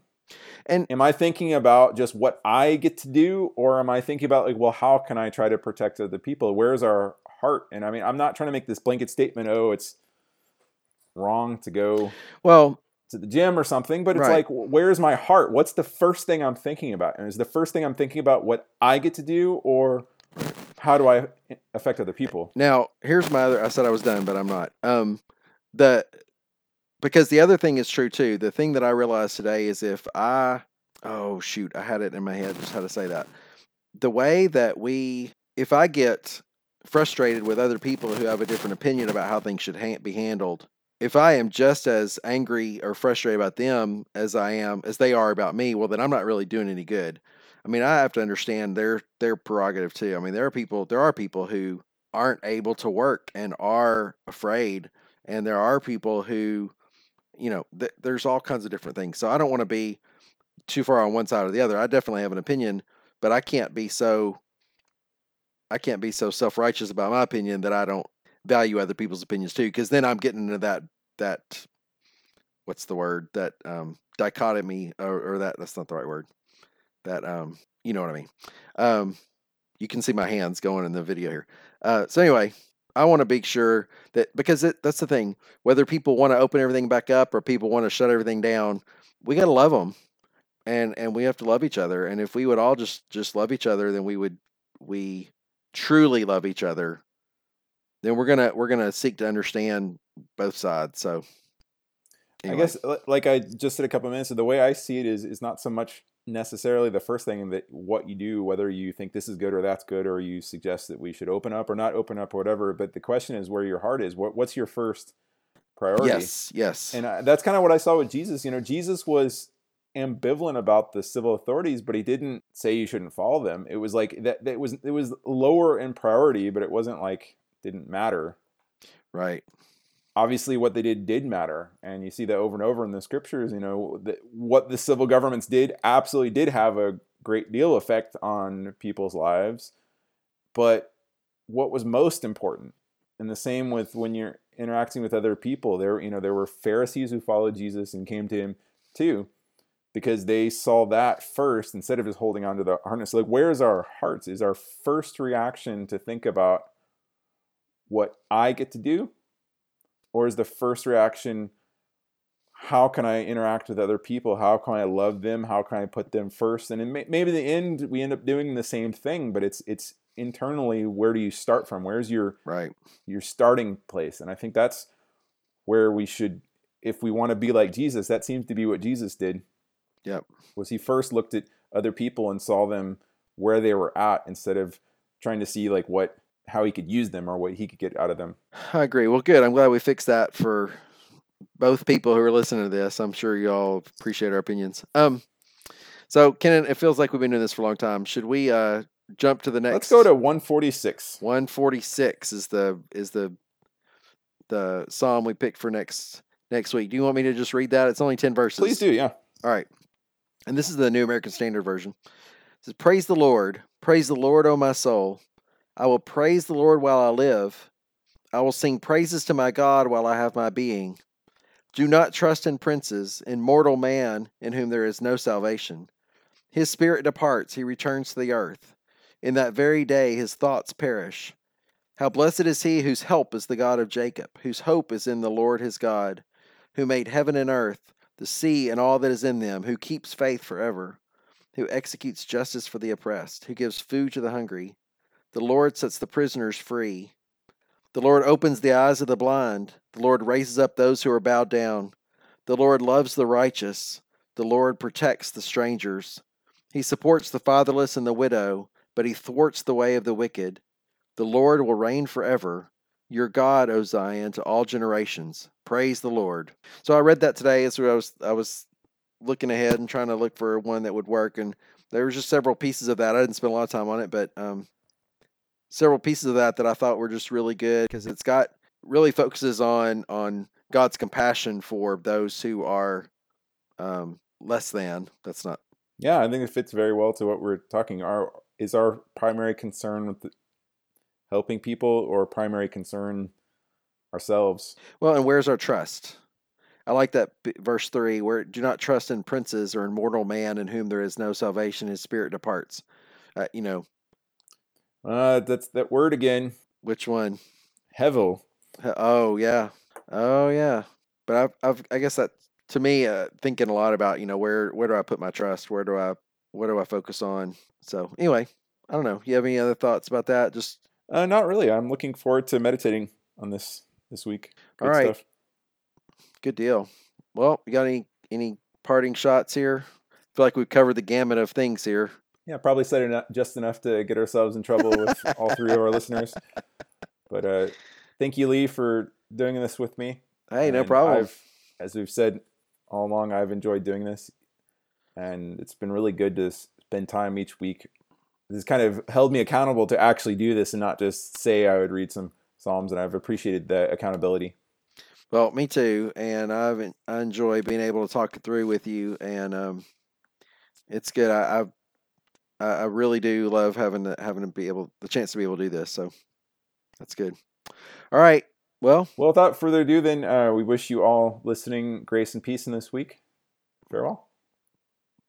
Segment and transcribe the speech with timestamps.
[0.65, 4.25] And am I thinking about just what I get to do, or am I thinking
[4.25, 6.55] about like, well, how can I try to protect other people?
[6.55, 7.67] Where's our heart?
[7.71, 9.49] And I mean, I'm not trying to make this blanket statement.
[9.49, 9.97] Oh, it's
[11.15, 12.11] wrong to go.
[12.43, 14.37] Well, to the gym or something, but it's right.
[14.37, 15.51] like, where's my heart?
[15.51, 17.19] What's the first thing I'm thinking about?
[17.19, 20.07] And is the first thing I'm thinking about what I get to do, or
[20.77, 21.27] how do I
[21.73, 22.51] affect other people?
[22.55, 23.63] Now, here's my other.
[23.63, 24.71] I said I was done, but I'm not.
[24.83, 25.19] Um,
[25.73, 26.05] the
[27.01, 28.37] because the other thing is true too.
[28.37, 30.61] The thing that I realized today is if I
[31.03, 33.27] oh shoot, I had it in my head just how to say that.
[33.99, 36.41] The way that we, if I get
[36.85, 40.11] frustrated with other people who have a different opinion about how things should ha- be
[40.11, 40.67] handled,
[40.99, 45.13] if I am just as angry or frustrated about them as I am as they
[45.13, 47.19] are about me, well, then I'm not really doing any good.
[47.65, 50.15] I mean, I have to understand their their prerogative too.
[50.15, 51.81] I mean, there are people there are people who
[52.13, 54.89] aren't able to work and are afraid,
[55.25, 56.71] and there are people who,
[57.37, 59.17] you know, th- there's all kinds of different things.
[59.17, 59.99] So I don't want to be
[60.67, 61.77] too far on one side or the other.
[61.77, 62.83] I definitely have an opinion,
[63.21, 64.39] but I can't be so
[65.71, 68.05] I can't be so self righteous about my opinion that I don't
[68.45, 70.83] value other people's opinions too, because then I'm getting into that
[71.17, 71.65] that
[72.65, 76.27] what's the word that um dichotomy or, or that that's not the right word
[77.05, 78.29] that um you know what I mean.
[78.77, 79.17] Um
[79.79, 81.47] you can see my hands going in the video here.
[81.81, 82.53] Uh, so anyway,
[82.95, 86.37] I want to be sure that because it, that's the thing, whether people want to
[86.37, 88.81] open everything back up or people want to shut everything down,
[89.23, 89.95] we got to love them,
[90.65, 92.07] and and we have to love each other.
[92.07, 94.37] And if we would all just just love each other, then we would
[94.79, 95.31] we
[95.73, 97.03] truly love each other.
[98.01, 99.99] Then we're gonna we're gonna seek to understand
[100.37, 100.99] both sides.
[100.99, 101.25] So
[102.43, 102.57] anyway.
[102.57, 102.77] I guess
[103.07, 105.41] like I just said a couple minutes, ago, the way I see it is is
[105.41, 109.29] not so much necessarily the first thing that what you do, whether you think this
[109.29, 111.93] is good or that's good, or you suggest that we should open up or not
[111.93, 112.73] open up or whatever.
[112.73, 114.15] But the question is where your heart is.
[114.15, 115.13] What what's your first
[115.77, 116.07] priority?
[116.07, 116.93] Yes, yes.
[116.93, 118.45] And I, that's kind of what I saw with Jesus.
[118.45, 119.49] You know, Jesus was
[119.95, 123.65] ambivalent about the civil authorities, but he didn't say you shouldn't follow them.
[123.69, 124.39] It was like that.
[124.45, 128.37] It was it was lower in priority, but it wasn't like didn't matter.
[129.13, 129.43] Right.
[130.15, 133.01] Obviously, what they did did matter, and you see that over and over in the
[133.01, 133.51] scriptures.
[133.51, 134.01] You know,
[134.31, 139.73] what the civil governments did absolutely did have a great deal effect on people's lives.
[140.53, 140.93] But
[141.47, 142.73] what was most important,
[143.19, 146.47] and the same with when you're interacting with other people, there you know there were
[146.47, 148.55] Pharisees who followed Jesus and came to him
[148.93, 149.27] too
[149.95, 153.13] because they saw that first instead of just holding on to the harness.
[153.13, 154.27] Like, where's our hearts?
[154.27, 156.63] Is our first reaction to think about
[157.87, 159.11] what I get to do?
[160.15, 161.49] Or is the first reaction,
[162.53, 164.37] how can I interact with other people?
[164.37, 165.45] How can I love them?
[165.45, 166.71] How can I put them first?
[166.71, 169.61] And may, maybe in the end, we end up doing the same thing, but it's,
[169.67, 171.83] it's internally, where do you start from?
[171.83, 172.71] Where's your, right.
[173.05, 174.21] your starting place?
[174.21, 174.87] And I think that's
[175.65, 176.41] where we should,
[176.81, 179.41] if we want to be like Jesus, that seems to be what Jesus did
[180.05, 180.25] Yep.
[180.55, 182.97] Was he first looked at other people and saw them
[183.35, 184.79] where they were at instead of
[185.21, 187.97] trying to see like what how he could use them or what he could get
[187.97, 188.35] out of them.
[188.73, 189.07] I agree.
[189.07, 189.43] Well, good.
[189.43, 190.71] I'm glad we fixed that for
[191.57, 192.99] both people who are listening to this.
[192.99, 194.85] I'm sure y'all appreciate our opinions.
[194.93, 195.21] Um,
[196.07, 198.05] so Kenan, it feels like we've been doing this for a long time.
[198.05, 198.83] Should we uh
[199.17, 199.73] jump to the next?
[199.73, 201.17] Let's go to 146.
[201.19, 203.33] 146 is the is the
[204.49, 206.21] the psalm we picked for next
[206.51, 206.89] next week.
[206.91, 207.87] Do you want me to just read that?
[207.89, 208.59] It's only 10 verses.
[208.59, 208.91] Please do.
[208.91, 209.11] Yeah.
[209.43, 209.67] All right
[210.47, 211.93] and this is the New American Standard Version.
[212.05, 212.11] It
[212.61, 213.61] says, Praise the Lord.
[213.81, 215.21] Praise the Lord, O my soul.
[215.77, 217.69] I will praise the Lord while I live.
[218.31, 220.99] I will sing praises to my God while I have my being.
[221.73, 225.89] Do not trust in princes, in mortal man in whom there is no salvation.
[226.49, 228.75] His spirit departs, he returns to the earth.
[229.21, 231.33] In that very day his thoughts perish.
[231.97, 235.21] How blessed is he whose help is the God of Jacob, whose hope is in
[235.21, 236.23] the Lord his God,
[236.75, 240.13] who made heaven and earth the sea and all that is in them, who keeps
[240.13, 240.99] faith forever,
[241.55, 244.75] who executes justice for the oppressed, who gives food to the hungry.
[245.35, 247.11] The Lord sets the prisoners free.
[247.91, 249.73] The Lord opens the eyes of the blind.
[249.91, 251.91] The Lord raises up those who are bowed down.
[252.45, 254.01] The Lord loves the righteous.
[254.37, 256.23] The Lord protects the strangers.
[256.71, 260.61] He supports the fatherless and the widow, but he thwarts the way of the wicked.
[261.17, 262.71] The Lord will reign forever.
[263.09, 265.49] Your God, O Zion, to all generations.
[265.65, 266.51] Praise the Lord.
[266.83, 268.67] So I read that today as I was I was
[269.19, 271.57] looking ahead and trying to look for one that would work, and
[271.91, 273.17] there was just several pieces of that.
[273.17, 274.65] I didn't spend a lot of time on it, but um,
[275.69, 278.49] several pieces of that that I thought were just really good because it's got
[278.83, 283.05] really focuses on on God's compassion for those who are
[283.79, 285.09] um, less than.
[285.23, 285.59] That's not.
[285.97, 288.01] Yeah, I think it fits very well to what we're talking.
[288.01, 290.31] Our is our primary concern with the,
[291.31, 293.29] helping people or primary concern
[294.13, 294.75] ourselves.
[294.99, 296.17] Well, and where's our trust?
[296.87, 300.57] I like that verse three, where do not trust in princes or in mortal man
[300.57, 302.83] in whom there is no salvation; his spirit departs.
[303.35, 303.85] Uh, you know,
[305.05, 306.53] uh, that's that word again.
[306.81, 307.39] Which one?
[307.97, 308.41] Hevel.
[308.83, 309.69] Oh yeah,
[310.11, 310.83] oh yeah.
[311.25, 312.31] But I've, I've I guess that
[312.69, 315.31] to me, uh, thinking a lot about you know where where do I put my
[315.31, 315.69] trust?
[315.69, 316.13] Where do I
[316.51, 317.55] what do I focus on?
[317.81, 318.47] So anyway,
[318.89, 319.21] I don't know.
[319.25, 320.53] You have any other thoughts about that?
[320.53, 320.79] Just
[321.11, 321.71] uh, not really.
[321.71, 324.53] I'm looking forward to meditating on this this week.
[324.77, 325.15] Good All right.
[325.15, 325.23] Stuff.
[326.41, 326.89] Good deal.
[327.33, 329.85] Well, you got any any parting shots here?
[330.11, 332.11] I feel like we've covered the gamut of things here.
[332.45, 335.79] Yeah, probably said enough, just enough to get ourselves in trouble with all three of
[335.79, 336.33] our listeners.
[337.29, 337.67] But uh,
[338.19, 340.21] thank you, Lee, for doing this with me.
[340.49, 341.17] Hey, and no problem.
[341.17, 341.41] I've,
[341.79, 342.41] as we've said
[342.87, 344.29] all along, I've enjoyed doing this,
[345.17, 347.87] and it's been really good to spend time each week.
[348.47, 351.79] This kind of held me accountable to actually do this and not just say I
[351.79, 354.55] would read some Psalms, and I've appreciated the accountability.
[355.31, 359.17] Well, me too, and I've I enjoy being able to talk it through with you,
[359.19, 359.85] and um,
[360.89, 361.29] it's good.
[361.29, 361.65] I,
[362.59, 365.43] I I really do love having to having to be able the chance to be
[365.43, 365.91] able to do this.
[365.91, 366.11] So
[366.99, 367.35] that's good.
[368.11, 368.43] All right.
[368.81, 372.67] Well, well, without further ado, then uh, we wish you all listening grace and peace
[372.67, 373.21] in this week.
[373.89, 374.24] Farewell.